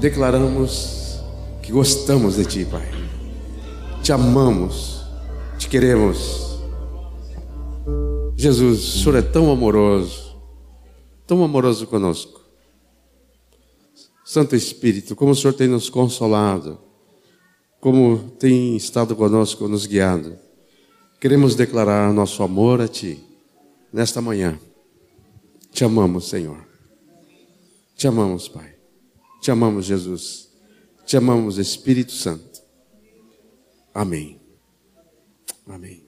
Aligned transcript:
declaramos 0.00 1.20
que 1.62 1.72
gostamos 1.72 2.36
de 2.36 2.44
Ti, 2.44 2.64
Pai. 2.64 2.88
Te 4.02 4.12
amamos, 4.12 5.04
te 5.58 5.68
queremos. 5.68 6.58
Jesus, 8.36 8.96
o 8.96 8.98
Senhor 8.98 9.16
é 9.16 9.22
tão 9.22 9.50
amoroso, 9.50 10.36
tão 11.26 11.42
amoroso 11.42 11.86
conosco. 11.86 12.40
Santo 14.24 14.56
Espírito, 14.56 15.14
como 15.14 15.32
o 15.32 15.34
Senhor 15.34 15.54
tem 15.54 15.68
nos 15.68 15.88
consolado, 15.88 16.78
como 17.80 18.30
tem 18.38 18.76
estado 18.76 19.14
conosco, 19.14 19.68
nos 19.68 19.86
guiado. 19.86 20.36
Queremos 21.20 21.54
declarar 21.54 22.12
nosso 22.12 22.42
amor 22.42 22.80
a 22.80 22.88
Ti 22.88 23.22
nesta 23.92 24.20
manhã. 24.20 24.58
Te 25.72 25.84
amamos, 25.84 26.28
Senhor. 26.28 26.66
Te 27.96 28.06
amamos, 28.06 28.48
Pai. 28.48 28.73
Te 29.44 29.50
amamos, 29.50 29.84
Jesus. 29.84 30.48
Te 31.04 31.18
amamos, 31.18 31.58
Espírito 31.58 32.12
Santo. 32.12 32.62
Amém. 33.92 34.40
Amém. 35.66 36.02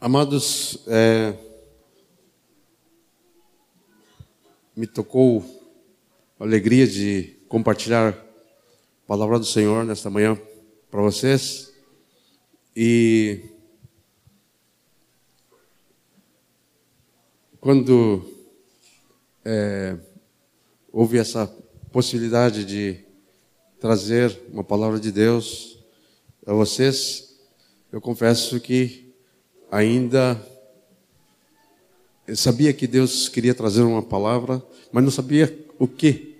Amados, 0.00 0.84
é, 0.86 1.34
me 4.76 4.86
tocou 4.86 5.44
a 6.38 6.44
alegria 6.44 6.86
de 6.86 7.36
compartilhar 7.48 8.10
a 8.12 9.06
palavra 9.08 9.36
do 9.36 9.46
Senhor 9.46 9.84
nesta 9.84 10.08
manhã 10.08 10.40
para 10.88 11.02
vocês. 11.02 11.74
E 12.76 13.53
quando 17.64 18.22
é, 19.42 19.96
houve 20.92 21.16
essa 21.16 21.46
possibilidade 21.90 22.62
de 22.62 22.98
trazer 23.80 24.38
uma 24.52 24.62
palavra 24.62 25.00
de 25.00 25.10
Deus 25.10 25.78
a 26.46 26.52
vocês, 26.52 27.38
eu 27.90 28.02
confesso 28.02 28.60
que 28.60 29.10
ainda 29.72 30.38
eu 32.28 32.36
sabia 32.36 32.70
que 32.70 32.86
Deus 32.86 33.30
queria 33.30 33.54
trazer 33.54 33.80
uma 33.80 34.02
palavra, 34.02 34.62
mas 34.92 35.02
não 35.02 35.10
sabia 35.10 35.66
o 35.78 35.88
que. 35.88 36.36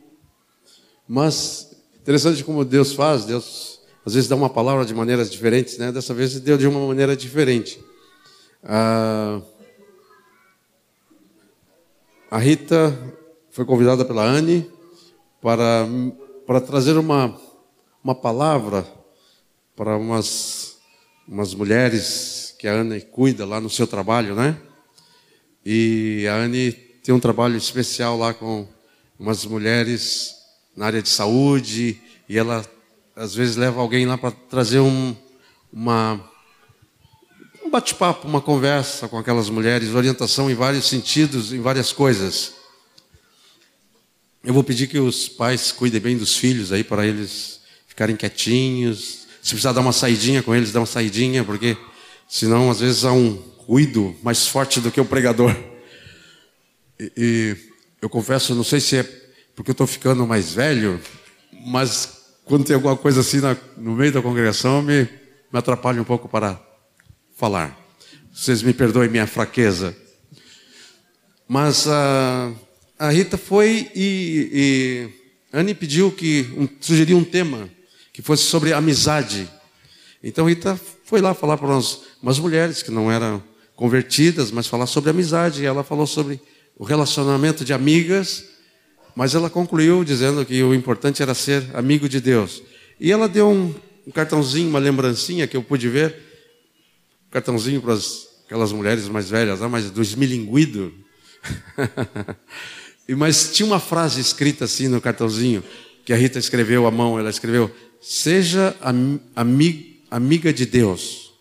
Mas 1.09 1.75
interessante 2.03 2.45
como 2.45 2.67
Deus 2.67 2.93
faz, 2.93 3.25
Deus 3.25 3.81
às 4.05 4.13
vezes 4.13 4.29
dá 4.29 4.37
uma 4.37 4.51
palavra 4.51 4.85
de 4.85 4.93
maneiras 4.93 5.31
diferentes, 5.31 5.79
né? 5.79 5.91
Dessa 5.91 6.13
vez 6.13 6.39
deu 6.39 6.59
de 6.59 6.67
uma 6.67 6.87
maneira 6.87 7.17
diferente. 7.17 7.81
Ah, 8.63 9.41
a 12.31 12.39
Rita 12.39 12.97
foi 13.51 13.65
convidada 13.65 14.05
pela 14.05 14.25
Anne 14.25 14.71
para, 15.41 15.87
para 16.47 16.61
trazer 16.61 16.97
uma, 16.97 17.39
uma 18.03 18.15
palavra 18.15 18.87
para 19.77 19.97
umas, 19.97 20.77
umas 21.29 21.55
mulheres 21.55 22.55
que 22.59 22.67
a 22.67 22.73
Anne 22.73 23.01
cuida 23.01 23.45
lá 23.45 23.61
no 23.61 23.69
seu 23.69 23.87
trabalho, 23.87 24.35
né? 24.35 24.57
E 25.65 26.27
a 26.29 26.35
Anne 26.35 26.73
tem 26.73 27.15
um 27.15 27.21
trabalho 27.21 27.57
especial 27.57 28.17
lá 28.17 28.33
com 28.33 28.67
umas 29.19 29.45
mulheres 29.45 30.35
na 30.77 30.87
área 30.87 31.03
de 31.03 31.09
saúde 31.09 32.01
e 32.29 32.39
ela 32.39 32.65
às 33.15 33.35
vezes 33.35 33.57
leva 33.57 33.81
alguém 33.81 34.07
lá 34.07 34.19
para 34.19 34.31
trazer 34.31 34.81
um, 34.81 35.15
uma, 35.73 36.15
um 36.15 36.34
bate-papo, 37.75 38.29
uma 38.29 38.41
conversa 38.41 39.09
com 39.09 39.19
aquelas 39.19 39.51
mulheres, 39.51 39.97
orientação 39.97 40.49
em 40.49 40.55
vários 40.55 40.89
sentidos, 40.89 41.53
em 41.53 41.61
várias 41.61 41.91
coisas. 41.91 42.53
Eu 44.45 44.55
vou 44.55 44.63
pedir 44.63 44.87
que 44.87 44.97
os 44.97 45.29
pais 45.29 45.73
cuidem 45.73 46.01
bem 46.01 46.17
dos 46.17 46.37
filhos 46.37 46.71
aí 46.71 46.85
para 46.85 47.05
eles 47.05 47.63
ficarem 47.89 48.15
quietinhos. 48.15 49.27
Se 49.43 49.51
precisar 49.51 49.73
dar 49.73 49.81
uma 49.81 49.93
saidinha 49.93 50.41
com 50.41 50.55
eles, 50.55 50.71
dá 50.71 50.79
uma 50.79 50.87
saidinha, 50.87 51.43
porque 51.43 51.77
senão 52.29 52.71
às 52.71 52.79
vezes 52.79 53.05
há 53.05 53.13
um 53.13 53.43
ruído 53.67 54.15
mais 54.23 54.47
forte 54.47 54.81
do 54.81 54.93
que 54.93 55.01
o 55.01 55.05
pregador. 55.05 55.53
E, 57.01 57.13
e 57.17 57.57
eu 58.01 58.09
confesso, 58.09 58.55
não 58.55 58.63
sei 58.63 58.79
se 58.79 58.99
é 58.99 59.03
porque 59.57 59.73
eu 59.73 59.75
estou 59.75 59.87
ficando 59.89 60.25
mais 60.25 60.53
velho, 60.53 61.01
mas 61.67 62.37
quando 62.45 62.65
tem 62.65 62.77
alguma 62.77 62.97
coisa 62.97 63.21
assim 63.21 63.41
na, 63.41 63.57
no 63.77 63.97
meio 63.97 64.13
da 64.13 64.23
congregação, 64.23 64.81
me, 64.81 65.09
me 65.53 65.59
atrapalha 65.59 66.01
um 66.01 66.05
pouco 66.05 66.29
para 66.29 66.64
falar. 67.45 67.79
Vocês 68.33 68.63
me 68.63 68.73
perdoem 68.73 69.11
minha 69.11 69.27
fraqueza. 69.27 69.95
Mas 71.47 71.87
a, 71.87 72.51
a 72.99 73.11
Rita 73.11 73.37
foi 73.37 73.91
e, 73.95 74.49
e 74.51 75.11
Anne 75.53 75.75
pediu 75.75 76.11
que 76.11 76.49
um, 76.57 76.67
sugeriu 76.81 77.19
um 77.19 77.23
tema 77.23 77.69
que 78.15 78.23
fosse 78.23 78.45
sobre 78.45 78.73
amizade. 78.73 79.47
Então 80.23 80.49
Rita 80.49 80.81
foi 81.05 81.21
lá 81.21 81.35
falar 81.35 81.59
para 81.59 81.67
umas, 81.67 82.39
mulheres 82.39 82.83
que 82.83 82.91
não 82.91 83.13
eram 83.13 83.43
convertidas, 83.77 84.51
mas 84.51 84.67
falar 84.67 84.87
sobre 84.87 85.11
amizade. 85.11 85.63
E 85.63 85.67
ela 85.67 85.85
falou 85.85 86.07
sobre 86.07 86.41
o 86.79 86.85
relacionamento 86.85 87.63
de 87.63 87.75
amigas, 87.75 88.43
mas 89.15 89.35
ela 89.35 89.51
concluiu 89.51 90.03
dizendo 90.03 90.47
que 90.47 90.63
o 90.63 90.73
importante 90.73 91.23
era 91.23 91.35
ser 91.35 91.63
amigo 91.75 92.09
de 92.09 92.23
Deus. 92.23 92.63
E 92.99 93.13
ela 93.13 93.29
deu 93.29 93.51
um, 93.51 93.75
um 94.07 94.11
cartãozinho, 94.11 94.71
uma 94.71 94.79
lembrancinha 94.79 95.47
que 95.47 95.59
eu 95.59 95.63
pude 95.63 95.91
ver, 95.91 96.24
cartãozinho 97.35 97.83
para 97.83 97.95
as, 97.95 98.29
aquelas 98.47 98.71
mulheres 98.71 99.09
mais 99.09 99.29
velhas, 99.29 99.61
ah, 99.61 99.69
mas 99.69 99.91
do 99.91 100.01
esmilinguido. 100.01 100.95
mas 103.19 103.53
tinha 103.53 103.67
uma 103.67 103.81
frase 103.81 104.21
escrita 104.21 104.67
assim 104.67 104.87
no 104.87 105.01
cartãozinho, 105.01 105.65
que 106.05 106.13
a 106.13 106.17
Rita 106.17 106.39
escreveu 106.39 106.87
à 106.87 106.93
mão, 106.93 107.19
ela 107.19 107.29
escreveu, 107.29 107.75
seja 108.01 108.77
ami, 109.35 110.01
amiga 110.09 110.53
de 110.53 110.65
Deus. 110.65 111.33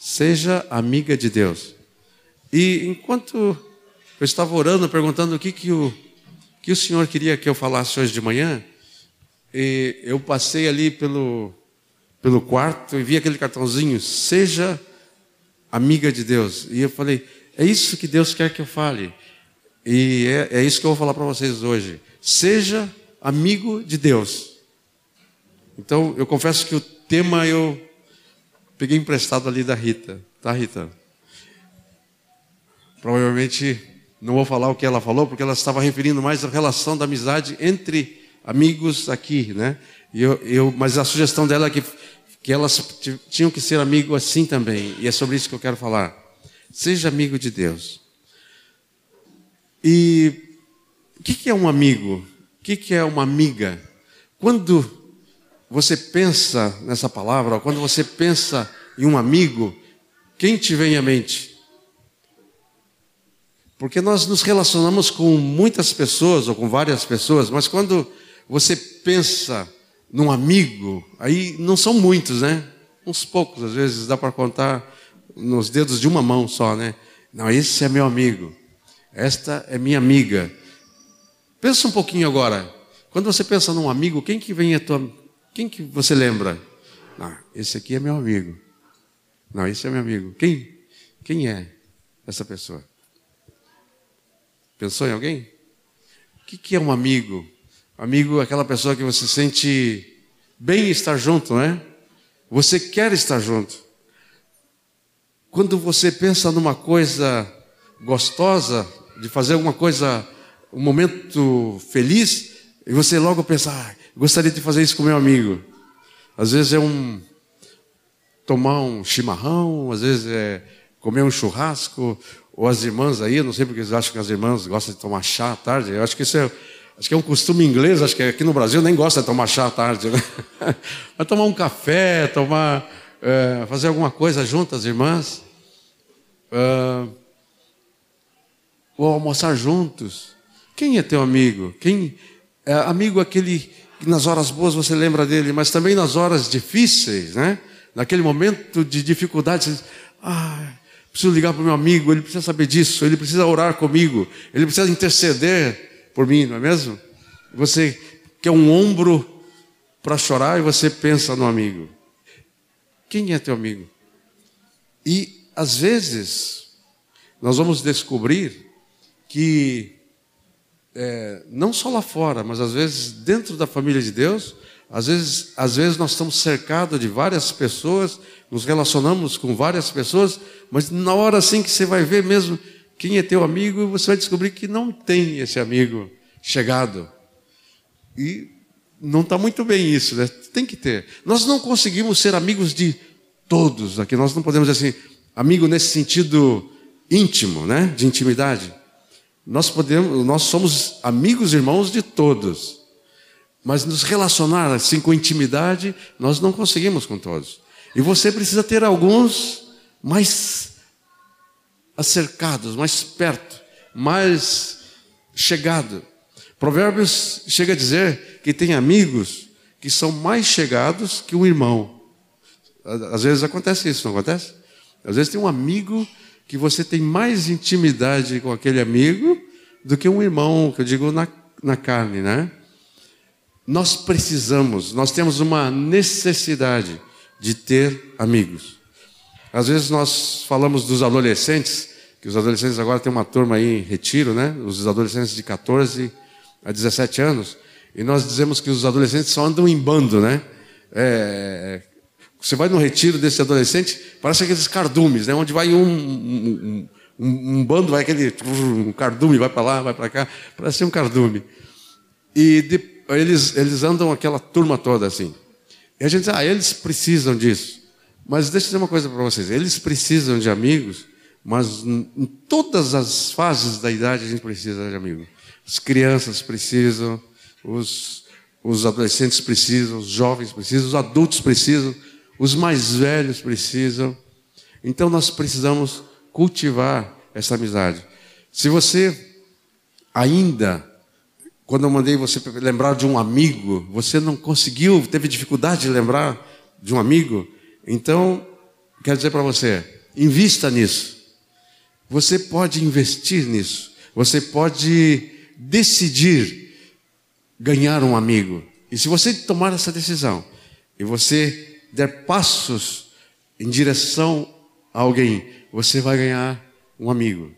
Seja 0.00 0.64
amiga 0.70 1.14
de 1.14 1.28
Deus. 1.28 1.74
E 2.50 2.86
enquanto 2.86 3.36
eu 4.18 4.24
estava 4.24 4.54
orando, 4.54 4.88
perguntando 4.88 5.34
o 5.34 5.38
que, 5.38 5.52
que, 5.52 5.70
o, 5.70 5.92
que 6.62 6.72
o 6.72 6.76
Senhor 6.76 7.06
queria 7.06 7.36
que 7.36 7.48
eu 7.50 7.54
falasse 7.54 8.00
hoje 8.00 8.14
de 8.14 8.20
manhã, 8.22 8.64
e 9.52 10.00
eu 10.04 10.18
passei 10.18 10.68
ali 10.68 10.90
pelo, 10.90 11.52
pelo 12.22 12.40
quarto 12.40 12.96
e 12.96 13.02
vi 13.02 13.18
aquele 13.18 13.36
cartãozinho, 13.36 14.00
seja 14.00 14.80
amiga 15.70 16.10
de 16.10 16.24
Deus. 16.24 16.66
E 16.70 16.80
eu 16.80 16.90
falei, 16.90 17.26
é 17.56 17.64
isso 17.64 17.96
que 17.96 18.06
Deus 18.06 18.34
quer 18.34 18.52
que 18.52 18.60
eu 18.60 18.66
fale. 18.66 19.12
E 19.84 20.26
é, 20.26 20.58
é 20.58 20.62
isso 20.62 20.80
que 20.80 20.86
eu 20.86 20.90
vou 20.90 20.98
falar 20.98 21.14
para 21.14 21.24
vocês 21.24 21.62
hoje. 21.62 22.00
Seja 22.20 22.88
amigo 23.20 23.82
de 23.82 23.96
Deus. 23.96 24.58
Então, 25.78 26.14
eu 26.18 26.26
confesso 26.26 26.66
que 26.66 26.74
o 26.74 26.80
tema 26.80 27.46
eu 27.46 27.88
Peguei 28.78 28.96
emprestado 28.96 29.48
ali 29.48 29.64
da 29.64 29.74
Rita, 29.74 30.20
tá, 30.40 30.52
Rita? 30.52 30.88
Provavelmente 33.02 33.80
não 34.22 34.34
vou 34.34 34.44
falar 34.44 34.68
o 34.68 34.74
que 34.76 34.86
ela 34.86 35.00
falou, 35.00 35.26
porque 35.26 35.42
ela 35.42 35.52
estava 35.52 35.80
referindo 35.80 36.22
mais 36.22 36.44
à 36.44 36.48
relação 36.48 36.96
da 36.96 37.04
amizade 37.04 37.56
entre 37.58 38.24
amigos 38.44 39.08
aqui, 39.08 39.52
né? 39.52 39.78
Eu, 40.14 40.34
eu, 40.44 40.72
mas 40.76 40.96
a 40.96 41.04
sugestão 41.04 41.44
dela 41.44 41.66
é 41.66 41.70
que, 41.70 41.82
que 42.48 42.52
elas 42.54 42.82
tinham 43.28 43.50
que 43.50 43.60
ser 43.60 43.78
amigos 43.78 44.16
assim 44.16 44.46
também, 44.46 44.96
e 44.98 45.06
é 45.06 45.12
sobre 45.12 45.36
isso 45.36 45.50
que 45.50 45.54
eu 45.54 45.58
quero 45.58 45.76
falar. 45.76 46.16
Seja 46.72 47.08
amigo 47.08 47.38
de 47.38 47.50
Deus. 47.50 48.00
E 49.84 50.56
o 51.20 51.22
que 51.22 51.50
é 51.50 51.52
um 51.52 51.68
amigo? 51.68 52.26
O 52.58 52.64
que 52.64 52.94
é 52.94 53.04
uma 53.04 53.22
amiga? 53.22 53.78
Quando 54.38 54.82
você 55.68 55.94
pensa 55.94 56.74
nessa 56.84 57.06
palavra, 57.06 57.60
quando 57.60 57.80
você 57.80 58.02
pensa 58.02 58.74
em 58.96 59.04
um 59.04 59.18
amigo, 59.18 59.76
quem 60.38 60.56
te 60.56 60.74
vem 60.74 60.96
à 60.96 61.02
mente? 61.02 61.54
Porque 63.76 64.00
nós 64.00 64.26
nos 64.26 64.40
relacionamos 64.40 65.10
com 65.10 65.36
muitas 65.36 65.92
pessoas 65.92 66.48
ou 66.48 66.54
com 66.54 66.66
várias 66.66 67.04
pessoas, 67.04 67.50
mas 67.50 67.68
quando 67.68 68.10
você 68.48 68.74
pensa 68.74 69.68
num 70.10 70.30
amigo, 70.30 71.06
aí 71.18 71.56
não 71.58 71.76
são 71.76 71.94
muitos, 71.94 72.42
né? 72.42 72.66
Uns 73.06 73.24
poucos, 73.24 73.62
às 73.62 73.72
vezes 73.72 74.06
dá 74.06 74.16
para 74.16 74.32
contar 74.32 74.84
nos 75.36 75.70
dedos 75.70 76.00
de 76.00 76.08
uma 76.08 76.22
mão 76.22 76.48
só, 76.48 76.74
né? 76.74 76.94
Não, 77.32 77.50
esse 77.50 77.84
é 77.84 77.88
meu 77.88 78.04
amigo. 78.04 78.54
Esta 79.12 79.64
é 79.68 79.78
minha 79.78 79.98
amiga. 79.98 80.50
Pensa 81.60 81.88
um 81.88 81.90
pouquinho 81.90 82.26
agora. 82.26 82.72
Quando 83.10 83.26
você 83.26 83.44
pensa 83.44 83.72
num 83.72 83.88
amigo, 83.88 84.22
quem 84.22 84.38
que 84.38 84.52
vem 84.52 84.74
à 84.74 84.80
tua 84.80 85.00
quem 85.58 85.68
que 85.68 85.82
você 85.82 86.14
lembra? 86.14 86.56
Não, 87.18 87.36
esse 87.52 87.76
aqui 87.76 87.96
é 87.96 87.98
meu 87.98 88.14
amigo. 88.14 88.56
Não, 89.52 89.66
esse 89.66 89.86
é 89.86 89.90
meu 89.90 90.00
amigo. 90.00 90.32
Quem? 90.34 90.86
Quem 91.24 91.48
é 91.48 91.74
essa 92.24 92.44
pessoa? 92.44 92.84
Pensou 94.78 95.08
em 95.08 95.12
alguém? 95.12 95.50
O 96.40 96.46
que, 96.46 96.56
que 96.56 96.76
é 96.76 96.80
um 96.80 96.92
amigo? 96.92 97.44
Amigo 98.00 98.40
aquela 98.40 98.64
pessoa 98.64 98.94
que 98.94 99.02
você 99.02 99.26
sente 99.26 100.06
bem 100.56 100.88
estar 100.88 101.16
junto, 101.16 101.54
não 101.54 101.60
é? 101.60 101.82
Você 102.48 102.78
quer 102.78 103.12
estar 103.12 103.40
junto. 103.40 103.74
Quando 105.50 105.76
você 105.76 106.12
pensa 106.12 106.52
numa 106.52 106.76
coisa 106.76 107.52
gostosa, 108.00 108.86
de 109.20 109.28
fazer 109.28 109.54
alguma 109.54 109.72
coisa, 109.72 110.24
um 110.72 110.80
momento 110.80 111.82
feliz, 111.90 112.52
e 112.86 112.92
você 112.92 113.18
logo 113.18 113.42
pensa, 113.42 113.72
ah, 113.72 113.96
gostaria 114.16 114.52
de 114.52 114.60
fazer 114.60 114.80
isso 114.80 114.96
com 114.96 115.02
meu 115.02 115.16
amigo. 115.16 115.60
Às 116.36 116.52
vezes 116.52 116.74
é 116.74 116.78
um 116.78 117.20
tomar 118.46 118.80
um 118.80 119.02
chimarrão, 119.02 119.90
às 119.90 120.02
vezes 120.02 120.24
é 120.28 120.62
comer 121.00 121.24
um 121.24 121.32
churrasco, 121.32 122.16
ou 122.52 122.68
as 122.68 122.84
irmãs 122.84 123.20
aí, 123.20 123.42
não 123.42 123.52
sei 123.52 123.66
porque 123.66 123.80
eles 123.80 123.92
acham 123.92 124.12
que 124.12 124.18
as 124.20 124.30
irmãs 124.30 124.68
gostam 124.68 124.94
de 124.94 125.00
tomar 125.00 125.22
chá 125.22 125.52
à 125.52 125.56
tarde. 125.56 125.90
Eu 125.90 126.04
acho 126.04 126.16
que 126.16 126.22
isso 126.22 126.38
é, 126.38 126.48
acho 126.98 127.08
que 127.08 127.14
é 127.14 127.16
um 127.16 127.22
costume 127.22 127.64
inglês, 127.64 128.02
acho 128.02 128.16
que 128.16 128.22
aqui 128.22 128.42
no 128.42 128.52
Brasil 128.52 128.82
nem 128.82 128.94
gosta 128.94 129.20
de 129.20 129.26
tomar 129.26 129.46
chá 129.46 129.66
à 129.66 129.70
tarde, 129.70 130.10
né? 130.10 130.22
Mas 131.16 131.28
tomar 131.28 131.44
um 131.44 131.52
café, 131.52 132.26
tomar, 132.26 132.88
é, 133.22 133.64
fazer 133.68 133.88
alguma 133.88 134.10
coisa 134.10 134.44
junto, 134.44 134.74
as 134.74 134.84
irmãs. 134.84 135.42
É, 136.50 137.06
ou 138.96 139.06
almoçar 139.06 139.54
juntos. 139.54 140.36
Quem 140.74 140.98
é 140.98 141.02
teu 141.02 141.22
amigo? 141.22 141.72
Quem 141.80 142.16
é 142.66 142.74
amigo 142.74 143.20
aquele 143.20 143.70
que 144.00 144.08
nas 144.08 144.26
horas 144.26 144.50
boas 144.50 144.74
você 144.74 144.94
lembra 144.94 145.24
dele, 145.26 145.52
mas 145.52 145.70
também 145.70 145.94
nas 145.94 146.16
horas 146.16 146.48
difíceis, 146.48 147.34
né? 147.34 147.58
Naquele 147.94 148.22
momento 148.22 148.84
de 148.84 149.02
dificuldade, 149.02 149.64
você 149.64 149.70
diz, 149.70 149.84
ah, 150.22 150.72
preciso 151.10 151.32
ligar 151.32 151.52
para 151.52 151.62
o 151.62 151.64
meu 151.64 151.74
amigo, 151.74 152.12
ele 152.12 152.20
precisa 152.20 152.42
saber 152.42 152.66
disso, 152.66 153.04
ele 153.04 153.16
precisa 153.16 153.44
orar 153.44 153.74
comigo, 153.74 154.26
ele 154.54 154.66
precisa 154.66 154.88
interceder 154.88 155.97
por 156.18 156.26
mim, 156.26 156.46
não 156.46 156.56
é 156.56 156.58
mesmo? 156.58 156.98
Você 157.54 157.96
quer 158.42 158.50
um 158.50 158.72
ombro 158.72 159.40
para 160.02 160.18
chorar 160.18 160.58
e 160.58 160.62
você 160.62 160.90
pensa 160.90 161.36
no 161.36 161.44
amigo. 161.44 161.88
Quem 163.08 163.32
é 163.32 163.38
teu 163.38 163.54
amigo? 163.54 163.88
E 165.06 165.44
às 165.54 165.76
vezes 165.76 166.70
nós 167.40 167.56
vamos 167.56 167.82
descobrir 167.82 168.66
que 169.28 169.94
é, 170.92 171.44
não 171.50 171.72
só 171.72 171.88
lá 171.88 172.02
fora, 172.02 172.42
mas 172.42 172.58
às 172.58 172.72
vezes 172.72 173.12
dentro 173.12 173.56
da 173.56 173.64
família 173.64 174.02
de 174.02 174.10
Deus, 174.10 174.56
às 174.90 175.06
vezes, 175.06 175.52
às 175.56 175.76
vezes 175.76 175.96
nós 175.96 176.10
estamos 176.10 176.40
cercados 176.40 176.98
de 176.98 177.06
várias 177.06 177.52
pessoas, 177.52 178.18
nos 178.50 178.64
relacionamos 178.64 179.36
com 179.36 179.54
várias 179.54 179.88
pessoas, 179.92 180.40
mas 180.68 180.90
na 180.90 181.14
hora 181.14 181.38
assim 181.38 181.62
que 181.62 181.70
você 181.70 181.86
vai 181.86 182.02
ver 182.02 182.24
mesmo 182.24 182.58
quem 182.98 183.16
é 183.16 183.22
teu 183.22 183.44
amigo, 183.44 183.86
você 183.86 184.08
vai 184.08 184.16
descobrir 184.16 184.50
que 184.50 184.66
não 184.66 184.90
tem 184.90 185.38
esse 185.38 185.60
amigo 185.60 186.10
chegado. 186.42 187.08
E 188.16 188.48
não 189.00 189.20
está 189.20 189.38
muito 189.38 189.64
bem 189.64 189.88
isso, 189.88 190.16
né? 190.16 190.26
Tem 190.52 190.66
que 190.66 190.76
ter. 190.76 191.06
Nós 191.24 191.46
não 191.46 191.60
conseguimos 191.60 192.18
ser 192.18 192.34
amigos 192.34 192.74
de 192.74 192.96
todos 193.48 194.00
aqui. 194.00 194.16
Nós 194.16 194.34
não 194.34 194.42
podemos 194.42 194.68
dizer 194.68 194.88
assim, 194.88 194.98
amigo 195.36 195.68
nesse 195.68 195.86
sentido 195.86 196.68
íntimo, 197.08 197.64
né? 197.64 197.94
De 197.96 198.04
intimidade. 198.04 198.74
Nós 199.46 199.70
podemos, 199.70 200.26
nós 200.26 200.42
somos 200.42 200.98
amigos 201.04 201.54
irmãos 201.54 201.92
de 201.92 202.02
todos. 202.02 202.80
Mas 203.64 203.84
nos 203.84 204.02
relacionar 204.02 204.72
assim 204.72 204.98
com 204.98 205.14
intimidade, 205.14 205.94
nós 206.18 206.40
não 206.40 206.52
conseguimos 206.52 207.06
com 207.06 207.16
todos. 207.16 207.60
E 207.94 208.00
você 208.00 208.32
precisa 208.32 208.64
ter 208.64 208.82
alguns 208.82 209.68
mais 210.02 210.77
acercados, 211.98 212.76
mais 212.76 213.02
perto, 213.02 213.60
mais 213.92 214.84
chegado. 215.34 216.00
Provérbios 216.56 217.42
chega 217.48 217.72
a 217.72 217.76
dizer 217.76 218.40
que 218.44 218.54
tem 218.54 218.72
amigos 218.72 219.48
que 219.80 219.90
são 219.90 220.12
mais 220.12 220.46
chegados 220.46 221.20
que 221.26 221.34
um 221.34 221.44
irmão. 221.44 222.00
Às 223.12 223.24
vezes 223.24 223.42
acontece 223.42 223.88
isso, 223.88 224.06
não 224.06 224.16
acontece? 224.16 224.54
Às 225.04 225.16
vezes 225.16 225.32
tem 225.32 225.40
um 225.40 225.48
amigo 225.48 226.06
que 226.46 226.56
você 226.56 226.84
tem 226.84 227.00
mais 227.00 227.50
intimidade 227.50 228.40
com 228.40 228.52
aquele 228.52 228.80
amigo 228.80 229.36
do 229.84 229.96
que 229.96 230.08
um 230.08 230.22
irmão, 230.22 230.72
que 230.74 230.80
eu 230.80 230.84
digo 230.84 231.10
na, 231.10 231.26
na 231.62 231.76
carne, 231.76 232.22
né? 232.22 232.50
Nós 233.66 233.96
precisamos, 233.96 234.92
nós 234.92 235.10
temos 235.10 235.40
uma 235.40 235.68
necessidade 235.68 237.00
de 237.40 237.54
ter 237.54 238.14
amigos. 238.18 238.77
Às 239.52 239.68
vezes 239.68 239.90
nós 239.90 240.44
falamos 240.46 240.84
dos 240.84 241.02
adolescentes, 241.02 241.90
que 242.20 242.28
os 242.28 242.36
adolescentes 242.36 242.78
agora 242.78 243.00
têm 243.00 243.10
uma 243.10 243.24
turma 243.24 243.56
aí 243.56 243.78
em 243.78 243.82
retiro, 243.82 244.34
né? 244.34 244.54
Os 244.64 244.86
adolescentes 244.86 245.34
de 245.34 245.42
14 245.42 246.12
a 246.64 246.72
17 246.72 247.22
anos. 247.22 247.56
E 247.94 248.02
nós 248.02 248.26
dizemos 248.26 248.60
que 248.60 248.70
os 248.70 248.84
adolescentes 248.84 249.30
só 249.30 249.44
andam 249.44 249.66
em 249.66 249.78
bando, 249.78 250.20
né? 250.20 250.42
É, 250.92 251.82
você 252.40 252.54
vai 252.54 252.68
no 252.68 252.78
retiro 252.78 253.18
desse 253.18 253.40
adolescente, 253.40 254.00
parece 254.20 254.44
aqueles 254.44 254.68
cardumes, 254.68 255.26
né? 255.26 255.34
Onde 255.34 255.52
vai 255.52 255.68
um, 255.68 255.82
um, 255.82 256.88
um, 257.18 257.58
um 257.58 257.64
bando, 257.64 257.90
vai 257.90 258.02
aquele 258.02 258.34
um 258.46 258.92
cardume, 258.92 259.38
vai 259.38 259.48
para 259.48 259.62
lá, 259.62 259.82
vai 259.82 259.94
para 259.94 260.08
cá, 260.08 260.28
parece 260.56 260.84
um 260.84 260.90
cardume. 260.90 261.42
E 262.34 262.62
depois 262.62 263.20
eles, 263.20 263.56
eles 263.56 263.82
andam 263.82 264.12
aquela 264.12 264.38
turma 264.38 264.76
toda 264.76 265.06
assim. 265.06 265.34
E 265.98 266.04
a 266.04 266.08
gente 266.08 266.20
diz, 266.20 266.28
ah, 266.28 266.44
eles 266.44 266.72
precisam 266.72 267.36
disso. 267.36 267.87
Mas 268.28 268.50
deixa 268.50 268.66
eu 268.66 268.68
dizer 268.68 268.76
uma 268.76 268.86
coisa 268.86 269.08
para 269.08 269.22
vocês: 269.22 269.50
eles 269.50 269.78
precisam 269.78 270.38
de 270.38 270.50
amigos, 270.50 271.06
mas 271.42 271.82
em 271.82 272.26
todas 272.46 272.94
as 272.94 273.32
fases 273.32 273.78
da 273.78 273.90
idade 273.90 274.24
a 274.24 274.28
gente 274.28 274.42
precisa 274.42 274.90
de 274.90 274.94
amigos. 274.94 275.26
As 275.66 275.78
crianças 275.78 276.42
precisam, 276.42 277.20
os, 277.64 278.24
os 278.62 278.84
adolescentes 278.84 279.40
precisam, 279.40 279.98
os 279.98 280.06
jovens 280.06 280.52
precisam, 280.52 280.88
os 280.88 280.94
adultos 280.94 281.40
precisam, 281.40 281.94
os 282.38 282.54
mais 282.54 282.96
velhos 282.96 283.40
precisam. 283.40 284.14
Então 284.84 285.08
nós 285.08 285.30
precisamos 285.30 286.02
cultivar 286.30 287.18
essa 287.34 287.54
amizade. 287.54 288.04
Se 288.52 288.68
você 288.68 289.26
ainda 290.12 290.84
quando 291.68 291.84
eu 291.84 291.90
mandei 291.90 292.16
você 292.16 292.40
lembrar 292.60 292.94
de 292.94 293.04
um 293.04 293.18
amigo, 293.18 293.86
você 293.90 294.18
não 294.18 294.34
conseguiu, 294.34 295.06
teve 295.06 295.28
dificuldade 295.28 295.82
de 295.82 295.90
lembrar 295.90 296.42
de 296.82 296.94
um 296.94 296.98
amigo? 296.98 297.46
Então, 297.90 298.46
quero 299.02 299.16
dizer 299.16 299.30
para 299.30 299.40
você, 299.40 299.82
invista 300.14 300.70
nisso. 300.70 301.16
Você 302.10 302.38
pode 302.38 302.84
investir 302.84 303.46
nisso. 303.46 303.94
Você 304.14 304.42
pode 304.42 305.30
decidir 305.56 306.76
ganhar 307.58 308.04
um 308.04 308.14
amigo. 308.14 308.62
E 308.92 308.98
se 308.98 309.08
você 309.08 309.32
tomar 309.32 309.72
essa 309.72 309.90
decisão 309.90 310.44
e 310.98 311.04
você 311.04 311.80
der 311.90 312.26
passos 312.26 313.12
em 313.58 313.70
direção 313.70 314.54
a 314.92 315.00
alguém, 315.00 315.48
você 315.72 316.02
vai 316.02 316.18
ganhar 316.18 316.62
um 317.00 317.10
amigo. 317.10 317.50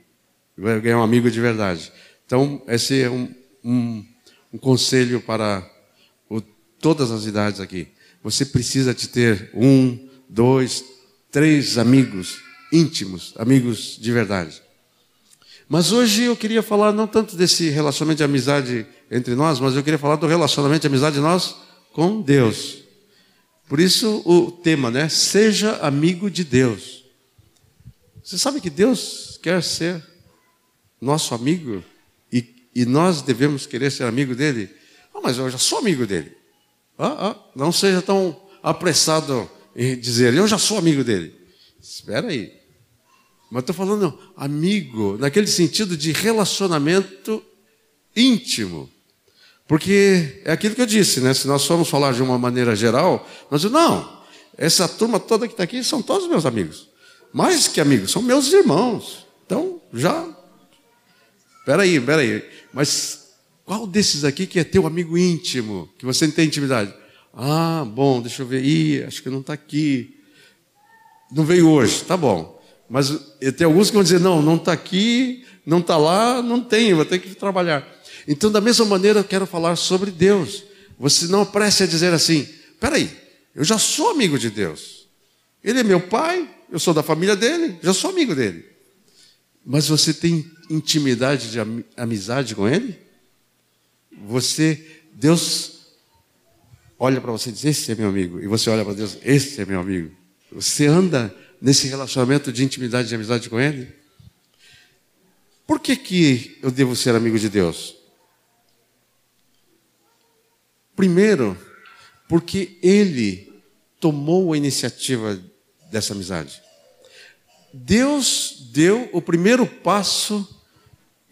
Vai 0.57 0.81
ganhar 0.81 0.99
um 0.99 1.03
amigo 1.03 1.29
de 1.29 1.41
verdade. 1.41 1.93
Então, 2.25 2.63
esse 2.69 3.01
é 3.03 3.11
um, 3.11 3.35
um, 3.65 4.07
um 4.53 4.59
conselho 4.59 5.21
para 5.21 5.69
o, 6.29 6.41
todas 6.41 7.11
as 7.11 7.25
idades 7.25 7.59
aqui. 7.59 7.89
Você 8.23 8.45
precisa 8.45 8.95
de 8.95 9.09
ter 9.09 9.51
um, 9.55 10.10
dois, 10.31 10.85
três 11.31 11.77
amigos 11.77 12.39
íntimos, 12.73 13.35
amigos 13.37 13.99
de 14.01 14.13
verdade. 14.13 14.63
Mas 15.69 15.93
hoje 15.93 16.25
eu 16.25 16.37
queria 16.37 16.63
falar 16.63 16.93
não 16.93 17.07
tanto 17.07 17.37
desse 17.37 17.69
relacionamento 17.69 18.19
de 18.19 18.25
amizade 18.25 18.87
entre 19.11 19.35
nós, 19.35 19.61
mas 19.61 19.75
eu 19.75 19.83
queria 19.83 19.99
falar 19.99 20.17
do 20.17 20.27
relacionamento 20.27 20.83
de 20.83 20.87
amizade 20.87 21.17
de 21.17 21.23
nós 21.23 21.57
com 21.93 22.21
Deus. 22.21 22.79
Por 23.69 23.79
isso 23.79 24.23
o 24.25 24.51
tema, 24.51 24.91
né? 24.91 25.09
Seja 25.09 25.77
amigo 25.77 26.31
de 26.31 26.45
Deus. 26.45 27.05
Você 28.23 28.39
sabe 28.39 28.61
que 28.61 28.71
Deus 28.71 29.39
quer 29.43 29.63
ser 29.63 30.03
nosso 31.01 31.35
amigo? 31.35 31.83
e 32.75 32.85
nós 32.85 33.23
devemos 33.23 33.67
querer 33.67 33.91
ser 33.91 34.05
amigo 34.05 34.35
dele. 34.35 34.71
Ah, 35.15 35.21
mas 35.23 35.39
eu 35.39 35.51
já 35.51 35.59
sou 35.59 35.79
amigo 35.79 36.07
dele. 36.07 36.37
Ah, 36.99 37.31
ah, 37.31 37.37
não 37.55 37.73
seja 37.73 38.01
tão 38.01 38.41
apressado 38.63 39.51
em 39.75 39.99
dizer, 39.99 40.35
eu 40.35 40.47
já 40.47 40.59
sou 40.59 40.79
amigo 40.79 41.05
dele. 41.05 41.35
Espera 41.81 42.29
aí. 42.29 42.53
Mas 43.51 43.63
estou 43.63 43.75
falando 43.75 44.19
amigo, 44.37 45.17
naquele 45.19 45.47
sentido 45.47 45.97
de 45.97 46.13
relacionamento 46.13 47.43
íntimo. 48.15 48.89
Porque 49.67 50.41
é 50.45 50.53
aquilo 50.53 50.75
que 50.75 50.83
eu 50.83 50.87
disse, 50.87 51.21
né? 51.21 51.33
Se 51.35 51.47
nós 51.47 51.65
formos 51.65 51.89
falar 51.89 52.13
de 52.13 52.23
uma 52.23 52.39
maneira 52.39 52.75
geral, 52.75 53.29
nós 53.51 53.61
dizemos, 53.61 53.83
não, 53.83 54.21
essa 54.57 54.89
turma 54.89 55.19
toda 55.19 55.47
que 55.47 55.55
está 55.55 55.65
aqui 55.65 55.83
são 55.83 56.03
todos 56.03 56.29
meus 56.29 56.45
amigos. 56.45 56.89
Mais 57.33 57.69
que 57.69 57.81
amigos, 57.81 58.11
são 58.11 58.23
meus 58.23 58.53
irmãos. 58.53 59.27
Então, 59.47 59.81
já. 59.93 60.29
Espera 61.61 61.83
aí, 61.83 61.97
espera 61.97 62.23
aí. 62.23 62.45
Mas 62.73 63.29
qual 63.65 63.87
desses 63.87 64.25
aqui 64.25 64.47
que 64.47 64.59
é 64.59 64.65
teu 64.65 64.87
amigo 64.87 65.17
íntimo, 65.17 65.89
que 65.99 66.05
você 66.05 66.27
não 66.27 66.35
tem 66.35 66.47
intimidade? 66.47 66.93
Ah, 67.33 67.85
bom, 67.87 68.21
deixa 68.21 68.43
eu 68.43 68.47
ver. 68.47 68.65
Ih, 68.65 69.05
acho 69.05 69.23
que 69.23 69.31
não 69.31 69.41
está 69.41 69.53
aqui. 69.53 70.17
Não 71.31 71.45
veio 71.45 71.69
hoje, 71.69 72.03
tá 72.05 72.17
bom. 72.17 72.61
Mas 72.89 73.11
tem 73.57 73.65
alguns 73.65 73.89
que 73.89 73.95
vão 73.95 74.03
dizer: 74.03 74.21
não, 74.21 74.43
não 74.43 74.57
está 74.57 74.73
aqui, 74.73 75.45
não 75.65 75.79
está 75.79 75.97
lá, 75.97 76.43
não 76.43 76.61
tem, 76.61 76.93
vou 76.93 77.05
ter 77.05 77.19
que 77.21 77.35
trabalhar. 77.35 77.87
Então, 78.27 78.51
da 78.51 78.61
mesma 78.61 78.85
maneira, 78.85 79.21
eu 79.21 79.25
quero 79.25 79.47
falar 79.47 79.77
sobre 79.77 80.11
Deus. 80.11 80.65
Você 80.99 81.27
não 81.27 81.43
apresse 81.43 81.85
a 81.85 81.87
dizer 81.87 82.13
assim: 82.13 82.49
peraí, 82.81 83.11
eu 83.55 83.65
já 83.65 83.79
sou 83.79 84.11
amigo 84.11 84.39
de 84.39 84.51
Deus. 84.51 85.07
Ele 85.63 85.81
é 85.81 85.83
meu 85.85 86.01
pai, 86.01 86.49
eu 86.71 86.79
sou 86.79 86.93
da 86.93 87.03
família 87.03 87.37
dele, 87.37 87.79
já 87.83 87.93
sou 87.93 88.11
amigo 88.11 88.35
dele. 88.35 88.65
Mas 89.65 89.89
você 89.89 90.13
tem 90.13 90.51
intimidade 90.69 91.51
de 91.51 91.59
amizade 91.97 92.55
com 92.55 92.67
Ele? 92.67 92.99
Você, 94.27 95.03
Deus 95.13 95.80
olha 97.01 97.21
para 97.21 97.33
você 97.33 97.49
e 97.49 97.53
diz: 97.53 97.65
Esse 97.65 97.93
é 97.93 97.95
meu 97.95 98.09
amigo. 98.09 98.39
E 98.39 98.47
você 98.47 98.69
olha 98.69 98.85
para 98.85 98.93
Deus: 98.93 99.17
Esse 99.25 99.63
é 99.63 99.65
meu 99.65 99.81
amigo. 99.81 100.15
Você 100.53 100.87
anda 100.87 101.35
nesse 101.61 101.89
relacionamento 101.89 102.53
de 102.53 102.63
intimidade 102.63 103.07
e 103.07 103.09
de 103.09 103.15
amizade 103.15 103.49
com 103.49 103.59
Ele? 103.59 103.93
Por 105.67 105.81
que, 105.81 105.97
que 105.97 106.59
eu 106.63 106.71
devo 106.71 106.95
ser 106.95 107.15
amigo 107.15 107.39
de 107.39 107.49
Deus? 107.49 107.97
Primeiro, 110.95 111.57
porque 112.29 112.79
Ele 112.83 113.51
tomou 113.99 114.53
a 114.53 114.57
iniciativa 114.57 115.41
dessa 115.91 116.13
amizade. 116.13 116.61
Deus 117.73 118.69
deu 118.73 119.09
o 119.13 119.23
primeiro 119.23 119.65
passo 119.65 120.47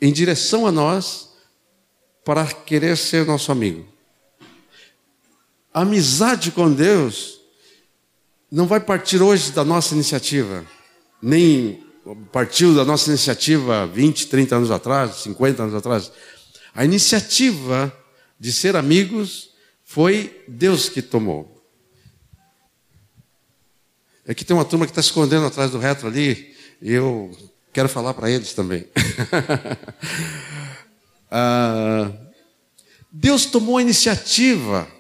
em 0.00 0.12
direção 0.12 0.66
a 0.66 0.72
nós 0.72 1.30
para 2.25 2.46
querer 2.46 2.96
ser 2.96 3.26
nosso 3.26 3.50
amigo. 3.50 3.98
A 5.78 5.82
amizade 5.82 6.50
com 6.50 6.73
Deus 6.73 7.38
não 8.50 8.66
vai 8.66 8.80
partir 8.80 9.23
hoje 9.23 9.52
da 9.52 9.64
nossa 9.64 9.94
iniciativa, 9.94 10.66
nem 11.23 11.87
partiu 12.32 12.75
da 12.75 12.85
nossa 12.85 13.11
iniciativa 13.11 13.87
20, 13.87 14.26
30 14.26 14.56
anos 14.56 14.70
atrás, 14.73 15.18
50 15.18 15.62
anos 15.62 15.75
atrás. 15.76 16.11
A 16.75 16.85
iniciativa 16.85 17.97
de 18.40 18.52
ser 18.52 18.75
amigos 18.75 19.50
foi 19.85 20.44
Deus 20.49 20.88
que 20.88 21.00
tomou. 21.00 21.64
Aqui 24.28 24.44
tem 24.44 24.56
uma 24.56 24.64
turma 24.64 24.85
que 24.85 24.90
está 24.90 25.00
escondendo 25.00 25.47
atrás 25.47 25.70
do 25.70 25.78
retro 25.78 26.08
ali, 26.08 26.56
e 26.82 26.92
eu 26.92 27.30
quero 27.73 27.88
falar 27.88 28.14
para 28.14 28.28
eles 28.28 28.52
também. 28.52 28.85
ah, 31.30 32.11
Deus 33.12 33.47
tomou 33.47 33.78
a 33.78 33.82
iniciativa. 33.82 34.98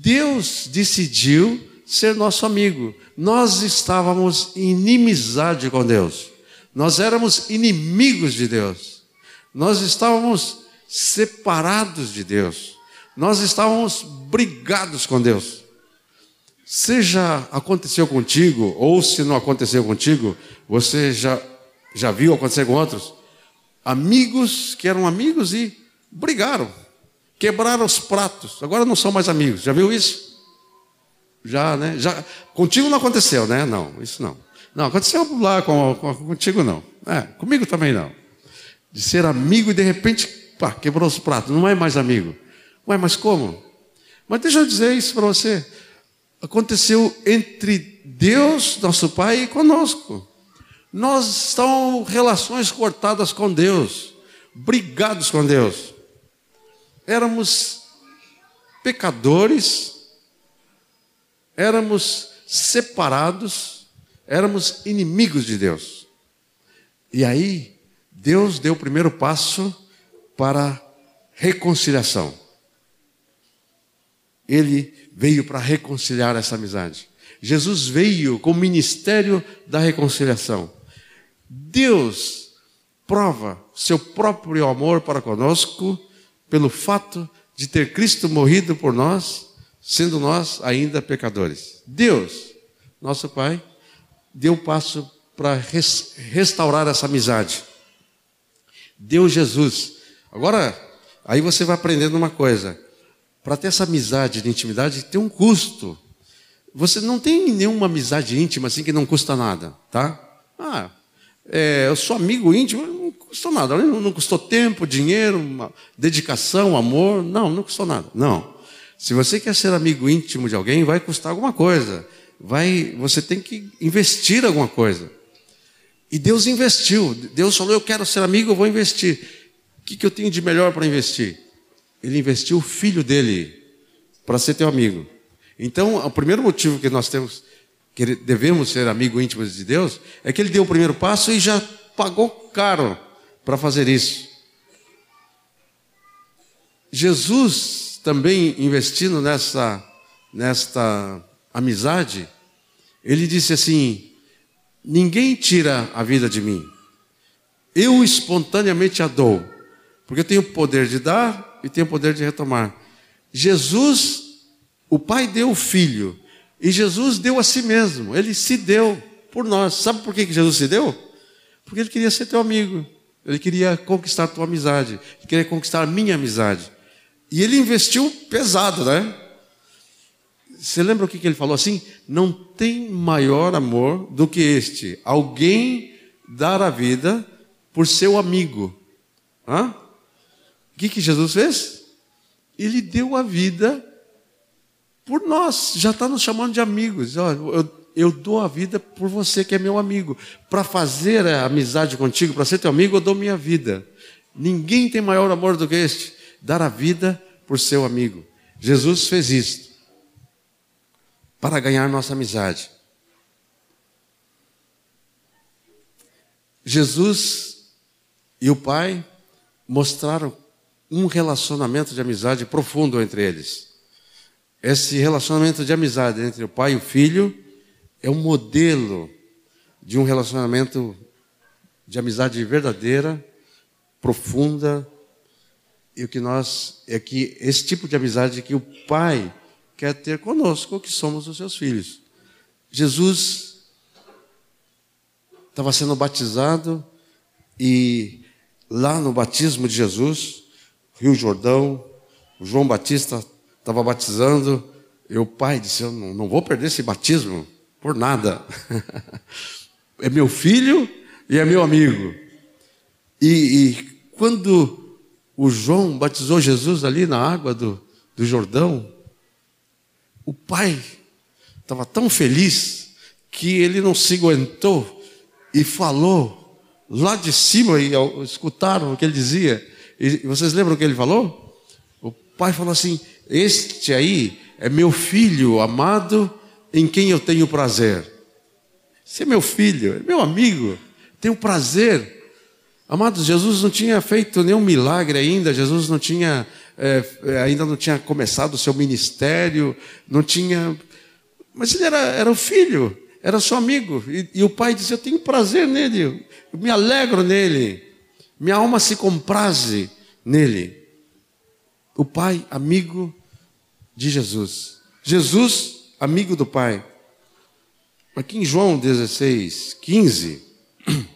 Deus 0.00 0.68
decidiu 0.68 1.60
ser 1.84 2.14
nosso 2.14 2.46
amigo. 2.46 2.94
Nós 3.16 3.62
estávamos 3.62 4.52
em 4.54 4.70
inimizade 4.70 5.68
com 5.70 5.84
Deus. 5.84 6.30
Nós 6.72 7.00
éramos 7.00 7.50
inimigos 7.50 8.34
de 8.34 8.46
Deus. 8.46 9.02
Nós 9.52 9.80
estávamos 9.80 10.58
separados 10.88 12.12
de 12.12 12.22
Deus. 12.22 12.76
Nós 13.16 13.40
estávamos 13.40 14.04
brigados 14.30 15.04
com 15.04 15.20
Deus. 15.20 15.64
Seja 16.64 17.48
aconteceu 17.50 18.06
contigo, 18.06 18.76
ou 18.78 19.02
se 19.02 19.24
não 19.24 19.34
aconteceu 19.34 19.82
contigo, 19.82 20.36
você 20.68 21.12
já, 21.12 21.42
já 21.92 22.12
viu 22.12 22.34
acontecer 22.34 22.64
com 22.64 22.74
outros? 22.74 23.14
Amigos 23.84 24.76
que 24.76 24.86
eram 24.86 25.08
amigos 25.08 25.52
e 25.52 25.76
brigaram, 26.08 26.70
quebraram 27.38 27.84
os 27.84 27.98
pratos, 27.98 28.62
agora 28.62 28.84
não 28.84 28.96
são 28.96 29.12
mais 29.12 29.28
amigos. 29.28 29.62
Já 29.62 29.72
viu 29.72 29.92
isso? 29.92 30.38
Já, 31.44 31.76
né? 31.76 31.94
Já, 31.98 32.24
contigo 32.54 32.88
não 32.88 32.98
aconteceu, 32.98 33.46
né? 33.46 33.64
Não, 33.64 33.92
isso 34.00 34.22
não. 34.22 34.36
Não, 34.74 34.86
aconteceu 34.86 35.26
lá 35.40 35.62
com, 35.62 35.94
com, 35.94 36.14
contigo 36.14 36.62
não. 36.62 36.82
É, 37.06 37.22
comigo 37.22 37.64
também 37.66 37.92
não. 37.92 38.12
De 38.92 39.00
ser 39.00 39.24
amigo 39.24 39.70
e 39.70 39.74
de 39.74 39.82
repente, 39.82 40.26
pá, 40.58 40.72
quebrou 40.72 41.08
os 41.08 41.18
pratos, 41.18 41.50
não 41.50 41.66
é 41.66 41.74
mais 41.74 41.96
amigo. 41.96 42.34
Ué, 42.86 42.96
mas 42.96 43.16
como? 43.16 43.62
Mas 44.28 44.40
deixa 44.40 44.58
eu 44.58 44.66
dizer 44.66 44.94
isso 44.94 45.14
para 45.14 45.26
você 45.26 45.64
aconteceu 46.40 47.14
entre 47.26 48.00
Deus, 48.04 48.78
nosso 48.80 49.08
Pai, 49.10 49.42
e 49.42 49.46
conosco. 49.46 50.26
Nós 50.92 51.26
estamos 51.48 52.08
relações 52.08 52.70
cortadas 52.70 53.32
com 53.32 53.52
Deus, 53.52 54.14
brigados 54.54 55.30
com 55.30 55.44
Deus. 55.44 55.94
Éramos 57.08 57.84
pecadores, 58.84 59.94
éramos 61.56 62.28
separados, 62.46 63.86
éramos 64.26 64.82
inimigos 64.84 65.46
de 65.46 65.56
Deus. 65.56 66.06
E 67.10 67.24
aí, 67.24 67.80
Deus 68.12 68.58
deu 68.58 68.74
o 68.74 68.78
primeiro 68.78 69.10
passo 69.10 69.74
para 70.36 70.78
reconciliação. 71.32 72.34
Ele 74.46 75.08
veio 75.10 75.46
para 75.46 75.58
reconciliar 75.58 76.36
essa 76.36 76.56
amizade. 76.56 77.08
Jesus 77.40 77.86
veio 77.86 78.38
com 78.38 78.50
o 78.50 78.54
ministério 78.54 79.42
da 79.66 79.78
reconciliação. 79.78 80.70
Deus 81.48 82.50
prova 83.06 83.58
seu 83.74 83.98
próprio 83.98 84.68
amor 84.68 85.00
para 85.00 85.22
conosco 85.22 85.98
pelo 86.48 86.68
fato 86.68 87.28
de 87.56 87.66
ter 87.66 87.92
Cristo 87.92 88.28
morrido 88.28 88.76
por 88.76 88.92
nós, 88.92 89.48
sendo 89.80 90.20
nós 90.20 90.60
ainda 90.62 91.02
pecadores. 91.02 91.82
Deus, 91.86 92.52
nosso 93.00 93.28
Pai, 93.28 93.62
deu 94.32 94.56
passo 94.56 95.10
para 95.36 95.54
restaurar 95.54 96.86
essa 96.88 97.06
amizade. 97.06 97.64
Deu 98.98 99.28
Jesus. 99.28 99.92
Agora, 100.32 100.76
aí 101.24 101.40
você 101.40 101.64
vai 101.64 101.74
aprendendo 101.74 102.16
uma 102.16 102.30
coisa 102.30 102.78
para 103.42 103.56
ter 103.56 103.68
essa 103.68 103.84
amizade 103.84 104.42
de 104.42 104.48
intimidade, 104.48 105.04
tem 105.04 105.20
um 105.20 105.28
custo. 105.28 105.96
Você 106.74 107.00
não 107.00 107.18
tem 107.18 107.52
nenhuma 107.52 107.86
amizade 107.86 108.38
íntima 108.38 108.68
assim 108.68 108.84
que 108.84 108.92
não 108.92 109.06
custa 109.06 109.34
nada, 109.34 109.74
tá? 109.90 110.20
Ah, 110.58 110.90
é, 111.48 111.86
eu 111.88 111.96
sou 111.96 112.16
amigo 112.16 112.54
íntimo, 112.54 112.82
custou 113.28 113.52
nada. 113.52 113.76
Não, 113.76 114.12
custou 114.12 114.38
tempo, 114.38 114.86
dinheiro, 114.86 115.72
dedicação, 115.96 116.76
amor. 116.76 117.22
Não, 117.22 117.50
não 117.50 117.62
custou 117.62 117.86
nada. 117.86 118.06
Não. 118.14 118.56
Se 118.96 119.14
você 119.14 119.38
quer 119.38 119.54
ser 119.54 119.72
amigo 119.72 120.08
íntimo 120.08 120.48
de 120.48 120.54
alguém, 120.54 120.84
vai 120.84 120.98
custar 120.98 121.30
alguma 121.30 121.52
coisa. 121.52 122.06
Vai, 122.40 122.94
você 122.98 123.22
tem 123.22 123.40
que 123.40 123.70
investir 123.80 124.44
alguma 124.44 124.68
coisa. 124.68 125.10
E 126.10 126.18
Deus 126.18 126.46
investiu. 126.46 127.14
Deus 127.34 127.56
falou: 127.56 127.72
Eu 127.72 127.80
quero 127.80 128.04
ser 128.04 128.22
amigo, 128.22 128.52
eu 128.52 128.56
vou 128.56 128.66
investir. 128.66 129.20
O 129.78 129.84
que, 129.84 129.96
que 129.96 130.04
eu 130.04 130.10
tenho 130.10 130.30
de 130.30 130.42
melhor 130.42 130.72
para 130.72 130.86
investir? 130.86 131.48
ele 132.02 132.18
investiu 132.18 132.58
o 132.58 132.62
filho 132.62 133.02
dele 133.02 133.54
para 134.24 134.38
ser 134.38 134.54
teu 134.54 134.68
amigo. 134.68 135.06
Então, 135.58 135.96
o 135.96 136.10
primeiro 136.10 136.42
motivo 136.42 136.78
que 136.78 136.88
nós 136.88 137.08
temos, 137.08 137.42
que 137.94 138.14
devemos 138.14 138.70
ser 138.70 138.86
amigos 138.86 139.22
íntimos 139.22 139.54
de 139.54 139.64
Deus, 139.64 140.00
é 140.22 140.32
que 140.32 140.40
ele 140.40 140.50
deu 140.50 140.62
o 140.62 140.66
primeiro 140.66 140.94
passo 140.94 141.32
e 141.32 141.40
já 141.40 141.60
pagou 141.96 142.28
caro 142.52 142.96
para 143.48 143.56
fazer 143.56 143.88
isso. 143.88 144.28
Jesus 146.92 147.98
também 148.04 148.54
investindo 148.58 149.22
nessa, 149.22 149.82
nesta 150.34 151.24
amizade, 151.54 152.28
ele 153.02 153.26
disse 153.26 153.54
assim: 153.54 154.12
Ninguém 154.84 155.34
tira 155.34 155.90
a 155.94 156.02
vida 156.02 156.28
de 156.28 156.42
mim, 156.42 156.62
eu 157.74 158.04
espontaneamente 158.04 159.02
a 159.02 159.06
dou, 159.06 159.42
porque 160.06 160.20
eu 160.20 160.26
tenho 160.26 160.42
o 160.42 160.52
poder 160.52 160.86
de 160.86 160.98
dar 160.98 161.58
e 161.64 161.70
tem 161.70 161.84
o 161.84 161.86
poder 161.86 162.12
de 162.12 162.22
retomar. 162.22 162.76
Jesus, 163.32 164.42
o 164.90 164.98
Pai 164.98 165.26
deu 165.26 165.52
o 165.52 165.54
Filho, 165.54 166.20
e 166.60 166.70
Jesus 166.70 167.18
deu 167.18 167.38
a 167.38 167.42
si 167.42 167.62
mesmo, 167.62 168.14
ele 168.14 168.34
se 168.34 168.58
deu 168.58 169.02
por 169.32 169.46
nós. 169.46 169.72
Sabe 169.72 170.02
por 170.02 170.12
que 170.12 170.30
Jesus 170.30 170.56
se 170.56 170.68
deu? 170.68 170.94
Porque 171.64 171.80
ele 171.80 171.88
queria 171.88 172.10
ser 172.10 172.26
teu 172.26 172.40
amigo, 172.40 172.97
ele 173.28 173.38
queria 173.38 173.76
conquistar 173.76 174.24
a 174.24 174.28
tua 174.28 174.44
amizade, 174.44 174.94
ele 175.18 175.28
queria 175.28 175.44
conquistar 175.44 175.82
a 175.82 175.86
minha 175.86 176.14
amizade. 176.14 176.72
E 177.30 177.42
ele 177.42 177.58
investiu 177.58 178.10
pesado, 178.30 178.86
né? 178.86 179.14
Você 180.58 180.82
lembra 180.82 181.04
o 181.04 181.08
que 181.08 181.24
ele 181.24 181.34
falou 181.34 181.54
assim? 181.54 181.82
Não 182.08 182.32
tem 182.32 182.88
maior 182.88 183.54
amor 183.54 184.10
do 184.10 184.26
que 184.26 184.40
este: 184.40 184.98
alguém 185.04 185.94
dar 186.26 186.62
a 186.62 186.70
vida 186.70 187.24
por 187.70 187.86
seu 187.86 188.16
amigo. 188.16 188.74
Hã? 189.46 189.74
O 190.74 190.78
que, 190.78 190.88
que 190.88 191.00
Jesus 191.00 191.34
fez? 191.34 191.82
Ele 192.58 192.80
deu 192.80 193.14
a 193.14 193.22
vida 193.22 193.84
por 195.04 195.20
nós, 195.26 195.74
já 195.76 195.90
está 195.90 196.08
nos 196.08 196.22
chamando 196.22 196.54
de 196.54 196.60
amigos. 196.60 197.14
Eu, 197.14 197.70
eu 197.98 198.12
dou 198.12 198.40
a 198.40 198.46
vida 198.46 198.78
por 198.78 199.08
você 199.08 199.44
que 199.44 199.56
é 199.56 199.58
meu 199.58 199.76
amigo. 199.76 200.16
Para 200.48 200.62
fazer 200.62 201.26
a 201.26 201.46
amizade 201.46 201.96
contigo, 201.96 202.32
para 202.32 202.44
ser 202.44 202.58
teu 202.58 202.70
amigo, 202.70 202.96
eu 202.96 203.00
dou 203.00 203.12
minha 203.12 203.36
vida. 203.36 203.84
Ninguém 204.32 204.88
tem 204.88 205.00
maior 205.00 205.28
amor 205.32 205.56
do 205.56 205.66
que 205.66 205.74
este, 205.74 206.14
dar 206.40 206.62
a 206.62 206.68
vida 206.68 207.20
por 207.44 207.58
seu 207.58 207.84
amigo. 207.84 208.24
Jesus 208.60 209.08
fez 209.08 209.30
isso 209.30 209.70
para 211.40 211.58
ganhar 211.58 211.88
nossa 211.88 212.12
amizade. 212.12 212.70
Jesus 216.64 217.72
e 218.40 218.48
o 218.48 218.54
Pai 218.54 219.04
mostraram 219.66 220.36
um 220.88 221.06
relacionamento 221.06 221.94
de 221.94 222.00
amizade 222.00 222.46
profundo 222.46 223.02
entre 223.02 223.24
eles. 223.24 223.70
Esse 224.62 224.98
relacionamento 224.98 225.64
de 225.64 225.72
amizade 225.72 226.20
entre 226.20 226.44
o 226.44 226.48
pai 226.48 226.72
e 226.72 226.76
o 226.76 226.80
filho 226.80 227.47
é 228.02 228.10
um 228.10 228.20
modelo 228.20 229.10
de 229.82 229.98
um 229.98 230.04
relacionamento 230.04 230.96
de 231.86 231.98
amizade 231.98 232.42
verdadeira, 232.44 233.24
profunda, 234.00 234.86
e 235.96 236.04
o 236.04 236.08
que 236.08 236.20
nós 236.20 236.82
é 236.86 237.00
que 237.00 237.36
esse 237.40 237.64
tipo 237.64 237.88
de 237.88 237.96
amizade 237.96 238.42
que 238.42 238.54
o 238.54 238.60
Pai 238.86 239.34
quer 239.76 239.94
ter 239.94 240.18
conosco, 240.18 240.78
que 240.78 240.90
somos 240.90 241.26
os 241.26 241.36
seus 241.36 241.56
filhos. 241.56 242.00
Jesus 242.70 243.64
estava 245.50 245.72
sendo 245.72 245.96
batizado 245.96 246.84
e 247.58 248.24
lá 248.68 249.00
no 249.00 249.12
batismo 249.12 249.66
de 249.66 249.74
Jesus, 249.74 250.44
Rio 251.00 251.14
Jordão, 251.14 251.84
João 252.40 252.66
Batista 252.66 253.24
estava 253.58 253.82
batizando, 253.82 254.72
e 255.10 255.16
o 255.18 255.26
pai 255.26 255.58
disse: 255.58 255.82
Eu 255.82 255.90
não 255.90 256.28
vou 256.28 256.42
perder 256.42 256.66
esse 256.66 256.82
batismo 256.82 257.46
por 257.80 257.94
nada. 257.94 258.44
é 260.00 260.08
meu 260.08 260.28
filho 260.28 260.88
e 261.28 261.38
é 261.38 261.44
meu 261.44 261.62
amigo. 261.62 262.14
E, 263.20 263.28
e, 263.28 263.82
quando 264.12 264.98
o 265.36 265.50
João 265.50 265.96
batizou 265.98 266.40
Jesus 266.40 266.84
ali 266.84 267.06
na 267.06 267.18
água 267.18 267.54
do, 267.54 267.80
do 268.16 268.24
Jordão, 268.24 268.90
o 270.24 270.32
pai 270.32 270.78
estava 271.60 271.84
tão 271.84 272.08
feliz 272.08 272.94
que 273.30 273.58
ele 273.58 273.80
não 273.80 273.94
se 273.94 274.14
aguentou 274.14 275.02
e 275.54 275.64
falou 275.64 276.60
lá 276.88 277.16
de 277.16 277.32
cima, 277.32 277.80
e 277.80 277.92
escutaram 278.22 278.92
o 278.92 278.96
que 278.96 279.04
ele 279.04 279.12
dizia. 279.12 279.66
E 279.98 280.18
vocês 280.18 280.52
lembram 280.52 280.74
o 280.74 280.78
que 280.78 280.84
ele 280.84 280.94
falou? 280.94 281.62
O 282.00 282.10
pai 282.10 282.52
falou 282.52 282.72
assim: 282.72 282.98
Este 283.28 283.92
aí 283.92 284.38
é 284.58 284.68
meu 284.68 284.90
filho 284.90 285.60
amado 285.60 286.32
em 286.72 286.86
quem 286.86 287.10
eu 287.10 287.18
tenho 287.18 287.46
prazer. 287.46 288.04
Esse 289.06 289.22
é 289.22 289.26
meu 289.26 289.40
filho, 289.40 289.96
é 289.96 290.00
meu 290.00 290.20
amigo, 290.20 290.78
tenho 291.20 291.34
prazer. 291.34 292.16
Amados, 292.88 293.24
Jesus 293.24 293.62
não 293.62 293.70
tinha 293.70 294.00
feito 294.00 294.42
nenhum 294.42 294.60
milagre 294.60 295.18
ainda, 295.18 295.52
Jesus 295.52 295.88
não 295.88 295.98
tinha, 295.98 296.46
é, 296.76 297.04
é, 297.24 297.42
ainda 297.42 297.64
não 297.64 297.76
tinha 297.76 297.98
começado 297.98 298.54
o 298.54 298.58
seu 298.58 298.72
ministério, 298.74 299.76
não 300.08 300.22
tinha. 300.22 300.78
Mas 301.54 301.74
ele 301.74 301.84
era, 301.84 301.98
era 301.98 302.30
o 302.30 302.34
filho, 302.34 302.96
era 303.22 303.40
seu 303.40 303.56
amigo. 303.56 304.02
E, 304.08 304.28
e 304.34 304.42
o 304.42 304.50
pai 304.50 304.74
dizia: 304.74 304.94
Eu 304.94 304.98
tenho 304.98 305.18
prazer 305.18 305.66
nele, 305.66 306.24
eu 306.52 306.58
me 306.58 306.70
alegro 306.70 307.22
nele, 307.22 307.82
minha 308.38 308.56
alma 308.56 308.78
se 308.78 308.96
compraze 308.96 309.90
nele. 310.24 310.76
O 311.96 312.04
pai, 312.04 312.46
amigo 312.50 313.14
de 313.96 314.08
Jesus. 314.08 314.78
Jesus, 315.02 315.77
amigo 315.98 316.36
do 316.36 316.46
pai. 316.46 316.84
Aqui 318.14 318.38
em 318.38 318.44
João 318.44 318.78
16, 318.78 319.76
15, 319.80 320.42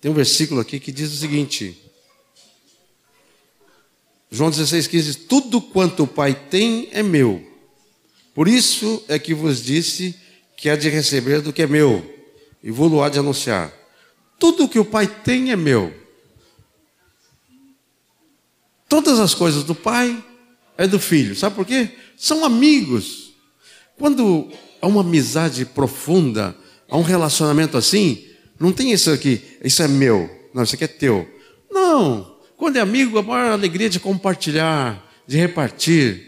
tem 0.00 0.10
um 0.10 0.14
versículo 0.14 0.60
aqui 0.60 0.78
que 0.78 0.92
diz 0.92 1.12
o 1.12 1.16
seguinte: 1.16 1.76
João 4.30 4.50
16, 4.50 4.86
15: 4.86 5.14
Tudo 5.20 5.60
quanto 5.60 6.04
o 6.04 6.06
Pai 6.06 6.34
tem 6.34 6.88
é 6.92 7.02
meu. 7.02 7.44
Por 8.34 8.46
isso 8.46 9.02
é 9.08 9.18
que 9.18 9.34
vos 9.34 9.62
disse 9.62 10.14
que 10.56 10.68
há 10.68 10.76
de 10.76 10.88
receber 10.88 11.40
do 11.40 11.52
que 11.52 11.62
é 11.62 11.66
meu, 11.66 12.04
e 12.62 12.70
vou-lo 12.70 13.02
há 13.02 13.08
de 13.08 13.18
anunciar. 13.18 13.72
Tudo 14.38 14.68
que 14.68 14.78
o 14.78 14.84
Pai 14.84 15.06
tem 15.06 15.50
é 15.50 15.56
meu. 15.56 15.92
Todas 18.88 19.18
as 19.18 19.34
coisas 19.34 19.64
do 19.64 19.74
Pai 19.74 20.24
é 20.76 20.86
do 20.86 21.00
Filho. 21.00 21.34
Sabe 21.34 21.56
por 21.56 21.66
quê? 21.66 21.90
São 22.16 22.44
amigos. 22.44 23.27
Quando 23.98 24.48
há 24.80 24.86
uma 24.86 25.00
amizade 25.00 25.64
profunda, 25.64 26.56
há 26.88 26.96
um 26.96 27.02
relacionamento 27.02 27.76
assim, 27.76 28.24
não 28.58 28.72
tem 28.72 28.92
isso 28.92 29.10
aqui, 29.10 29.42
isso 29.62 29.82
é 29.82 29.88
meu, 29.88 30.30
não, 30.54 30.62
isso 30.62 30.74
aqui 30.74 30.84
é 30.84 30.88
teu. 30.88 31.28
Não. 31.70 32.36
Quando 32.56 32.76
é 32.76 32.80
amigo, 32.80 33.18
a 33.18 33.22
maior 33.22 33.52
alegria 33.52 33.90
de 33.90 34.00
compartilhar, 34.00 35.04
de 35.26 35.36
repartir. 35.36 36.26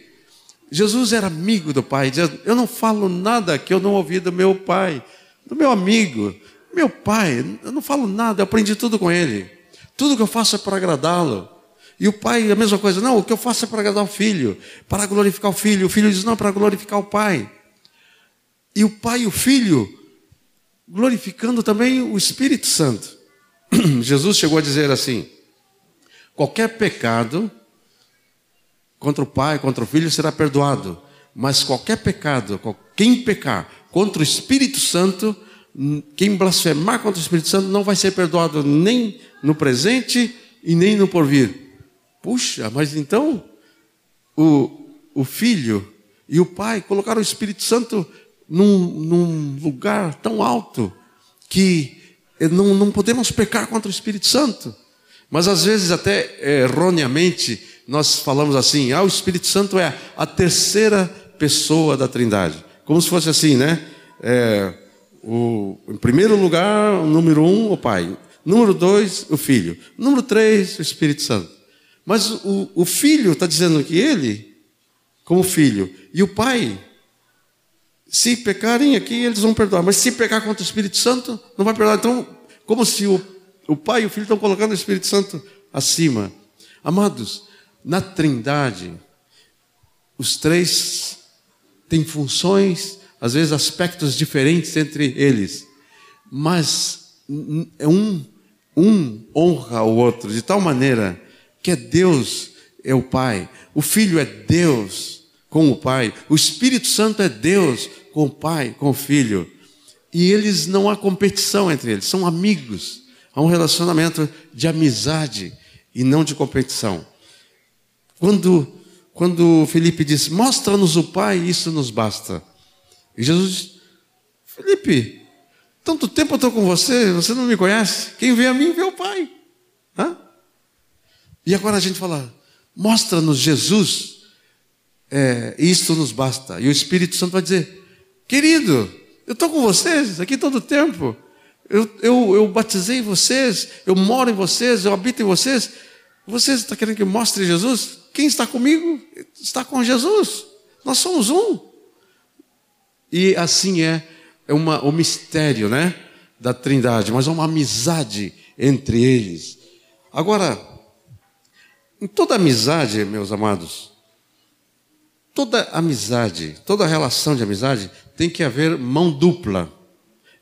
Jesus 0.71 1.12
era 1.12 1.27
amigo 1.27 1.73
do 1.73 1.83
Pai, 1.83 2.12
eu 2.45 2.55
não 2.55 2.66
falo 2.66 3.09
nada 3.09 3.59
que 3.59 3.73
eu 3.73 3.81
não 3.81 3.95
ouvi 3.95 4.21
do 4.21 4.33
meu 4.33 4.55
Pai, 4.55 5.03
do 5.47 5.57
meu 5.57 5.71
amigo. 5.71 6.35
Meu 6.75 6.88
Pai, 6.88 7.45
eu 7.64 7.73
não 7.73 7.83
falo 7.83 8.07
nada, 8.07 8.42
eu 8.42 8.45
aprendi 8.45 8.77
tudo 8.77 8.99
com 8.99 9.11
Ele. 9.11 9.51
Tudo 9.97 10.16
que 10.16 10.23
eu 10.23 10.27
faço 10.27 10.57
é 10.57 10.59
para 10.59 10.77
agradá-lo. 10.77 11.49
E 11.99 12.09
o 12.09 12.12
pai, 12.14 12.51
a 12.51 12.57
mesma 12.57 12.79
coisa, 12.79 12.99
não, 12.99 13.18
o 13.18 13.23
que 13.23 13.31
eu 13.31 13.37
faço 13.37 13.66
é 13.66 13.68
para 13.68 13.81
agradar 13.81 14.03
o 14.03 14.07
filho, 14.07 14.57
para 14.88 15.05
glorificar 15.05 15.51
o 15.51 15.55
filho. 15.55 15.87
O 15.87 15.90
filho 15.90 16.11
diz, 16.11 16.25
não, 16.25 16.35
para 16.35 16.51
glorificar 16.51 16.99
o 16.99 17.05
pai. 17.05 17.47
E 18.75 18.85
o 18.85 18.91
pai 18.91 19.23
e 19.23 19.27
o 19.27 19.31
filho 19.31 19.99
glorificando 20.89 21.63
também 21.63 22.03
o 22.03 22.17
Espírito 22.17 22.67
Santo. 22.67 23.17
Jesus 24.03 24.37
chegou 24.37 24.59
a 24.59 24.63
dizer 24.63 24.91
assim: 24.91 25.29
qualquer 26.35 26.77
pecado 26.77 27.51
contra 28.99 29.25
o 29.25 29.27
pai, 29.27 29.59
contra 29.59 29.85
o 29.85 29.87
filho 29.87 30.11
será 30.11 30.31
perdoado, 30.31 31.01
mas 31.35 31.63
qualquer 31.63 31.97
pecado, 31.97 32.61
quem 32.97 33.23
pecar 33.23 33.71
contra 33.91 34.21
o 34.21 34.23
Espírito 34.23 34.79
Santo, 34.79 35.35
quem 36.17 36.37
blasfemar 36.37 37.01
contra 37.01 37.19
o 37.19 37.23
Espírito 37.23 37.49
Santo 37.49 37.69
não 37.69 37.83
vai 37.83 37.97
ser 37.97 38.11
perdoado 38.13 38.63
nem 38.63 39.21
no 39.43 39.55
presente 39.55 40.35
e 40.63 40.75
nem 40.75 40.97
no 40.97 41.09
porvir. 41.09 41.79
Puxa, 42.23 42.69
mas 42.69 42.95
então 42.95 43.43
o, 44.37 44.87
o 45.15 45.25
filho 45.25 45.95
e 46.29 46.39
o 46.39 46.47
pai 46.47 46.81
colocaram 46.81 47.21
o 47.21 47.23
Espírito 47.23 47.63
Santo 47.63 48.07
num, 48.51 48.79
num 48.79 49.59
lugar 49.63 50.17
tão 50.17 50.43
alto 50.43 50.93
que 51.49 51.97
não, 52.51 52.75
não 52.75 52.91
podemos 52.91 53.31
pecar 53.31 53.69
contra 53.69 53.89
o 53.89 53.93
Espírito 53.93 54.27
Santo. 54.27 54.75
Mas 55.31 55.47
às 55.47 55.65
vezes, 55.65 55.93
até 55.93 56.65
erroneamente, 56.65 57.63
nós 57.87 58.19
falamos 58.19 58.57
assim: 58.57 58.91
ah, 58.91 59.03
o 59.03 59.07
Espírito 59.07 59.47
Santo 59.47 59.79
é 59.79 59.97
a 60.17 60.27
terceira 60.27 61.07
pessoa 61.39 61.97
da 61.97 62.09
Trindade. 62.09 62.65
Como 62.85 63.01
se 63.01 63.09
fosse 63.09 63.29
assim, 63.29 63.57
né? 63.57 63.87
É, 64.21 64.75
o, 65.23 65.79
em 65.89 65.97
primeiro 65.97 66.37
lugar, 66.37 66.95
o 66.95 67.07
número 67.07 67.45
um, 67.45 67.71
o 67.71 67.77
Pai. 67.77 68.17
Número 68.45 68.75
dois, 68.75 69.27
o 69.31 69.37
Filho. 69.37 69.79
Número 69.97 70.23
três, 70.23 70.79
o 70.79 70.83
Espírito 70.83 71.23
Santo. 71.23 71.49
Mas 72.05 72.31
o, 72.31 72.71
o 72.75 72.85
Filho 72.85 73.33
está 73.33 73.47
dizendo 73.47 73.85
que 73.85 73.97
ele, 73.97 74.57
como 75.25 75.43
filho, 75.45 75.95
e 76.13 76.23
o 76.23 76.29
Pai 76.29 76.77
se 78.11 78.38
pecarem 78.38 78.96
aqui, 78.96 79.14
eles 79.14 79.38
vão 79.38 79.55
perdoar. 79.55 79.85
Mas 79.85 79.96
se 79.96 80.11
pecar 80.11 80.42
contra 80.42 80.61
o 80.61 80.66
Espírito 80.66 80.96
Santo, 80.96 81.38
não 81.57 81.64
vai 81.64 81.73
perdoar. 81.73 81.96
Então, 81.96 82.27
como 82.66 82.85
se 82.85 83.07
o, 83.07 83.25
o 83.68 83.77
Pai 83.77 84.03
e 84.03 84.07
o 84.07 84.11
Filho 84.11 84.25
estão 84.25 84.37
colocando 84.37 84.73
o 84.73 84.75
Espírito 84.75 85.07
Santo 85.07 85.40
acima. 85.73 86.33
Amados, 86.83 87.44
na 87.85 88.01
Trindade, 88.01 88.92
os 90.18 90.37
três 90.37 91.18
têm 91.88 92.05
funções, 92.05 92.99
às 93.20 93.35
vezes 93.35 93.53
aspectos 93.53 94.16
diferentes 94.16 94.77
entre 94.77 95.14
eles. 95.16 95.64
Mas 96.31 97.14
um, 97.29 98.25
um 98.77 99.25
honra 99.35 99.83
o 99.83 99.94
outro, 99.96 100.33
de 100.33 100.42
tal 100.42 100.61
maneira 100.61 101.20
que 101.62 101.70
é 101.70 101.77
Deus 101.77 102.51
é 102.83 102.92
o 102.92 103.03
Pai, 103.03 103.49
o 103.73 103.83
Filho 103.83 104.18
é 104.18 104.25
Deus 104.25 105.20
com 105.49 105.70
o 105.70 105.77
Pai, 105.77 106.12
o 106.29 106.35
Espírito 106.35 106.87
Santo 106.87 107.23
é 107.23 107.29
Deus 107.29 107.88
com 108.12 108.25
o 108.25 108.31
pai, 108.31 108.75
com 108.79 108.90
o 108.90 108.94
filho. 108.94 109.51
E 110.12 110.33
eles 110.33 110.66
não 110.66 110.90
há 110.90 110.96
competição 110.96 111.70
entre 111.70 111.92
eles, 111.92 112.05
são 112.05 112.27
amigos. 112.27 113.03
Há 113.33 113.40
um 113.40 113.46
relacionamento 113.46 114.29
de 114.53 114.66
amizade 114.66 115.53
e 115.94 116.03
não 116.03 116.25
de 116.25 116.35
competição. 116.35 117.07
Quando, 118.18 118.81
quando 119.14 119.66
Felipe 119.66 120.05
diz, 120.05 120.29
mostra-nos 120.29 120.96
o 120.96 121.05
Pai, 121.05 121.38
isso 121.38 121.70
nos 121.70 121.90
basta. 121.90 122.42
E 123.16 123.23
Jesus 123.23 123.51
diz, 123.51 123.70
Felipe, 124.44 125.23
tanto 125.85 126.09
tempo 126.09 126.33
eu 126.33 126.37
estou 126.37 126.53
com 126.53 126.66
você, 126.66 127.12
você 127.12 127.33
não 127.35 127.44
me 127.44 127.57
conhece? 127.57 128.11
Quem 128.18 128.35
vê 128.35 128.46
a 128.46 128.55
mim 128.55 128.73
vê 128.73 128.83
o 128.83 128.92
Pai. 128.92 129.31
Hã? 129.96 130.16
E 131.46 131.55
agora 131.55 131.77
a 131.77 131.81
gente 131.81 131.99
fala, 131.99 132.33
mostra-nos 132.77 133.38
Jesus, 133.38 134.25
é, 135.11 135.55
isso 135.59 135.94
nos 135.94 136.12
basta. 136.12 136.61
E 136.61 136.68
o 136.68 136.70
Espírito 136.70 137.16
Santo 137.16 137.33
vai 137.33 137.42
dizer, 137.42 137.80
Querido, 138.31 138.88
eu 139.27 139.33
estou 139.33 139.51
com 139.51 139.61
vocês 139.61 140.21
aqui 140.21 140.38
todo 140.38 140.59
o 140.59 140.61
tempo. 140.61 141.16
Eu, 141.69 141.90
eu, 142.01 142.35
eu 142.37 142.47
batizei 142.47 143.03
vocês, 143.03 143.66
eu 143.85 143.97
moro 143.97 144.31
em 144.31 144.33
vocês, 144.33 144.85
eu 144.85 144.93
habito 144.93 145.21
em 145.21 145.25
vocês. 145.25 145.71
Vocês 146.29 146.61
estão 146.61 146.77
querendo 146.77 146.95
que 146.95 147.03
eu 147.03 147.09
mostre 147.09 147.45
Jesus? 147.45 147.99
Quem 148.14 148.29
está 148.29 148.47
comigo 148.47 149.05
está 149.35 149.64
com 149.64 149.83
Jesus. 149.83 150.47
Nós 150.85 150.99
somos 150.99 151.29
um. 151.29 151.59
E 153.11 153.35
assim 153.35 153.83
é, 153.83 154.07
é 154.47 154.55
uma, 154.55 154.81
o 154.81 154.93
mistério 154.93 155.69
né, 155.69 155.93
da 156.38 156.55
Trindade, 156.55 157.11
mas 157.11 157.27
é 157.27 157.33
uma 157.33 157.47
amizade 157.47 158.33
entre 158.57 159.03
eles. 159.03 159.59
Agora, 160.12 160.57
em 162.01 162.07
toda 162.07 162.37
amizade, 162.37 163.05
meus 163.05 163.33
amados, 163.33 163.90
toda 165.35 165.64
amizade, 165.73 166.55
toda 166.64 166.87
relação 166.87 167.35
de 167.35 167.43
amizade 167.43 167.90
tem 168.21 168.29
que 168.29 168.45
haver 168.45 168.77
mão 168.77 169.11
dupla. 169.11 169.73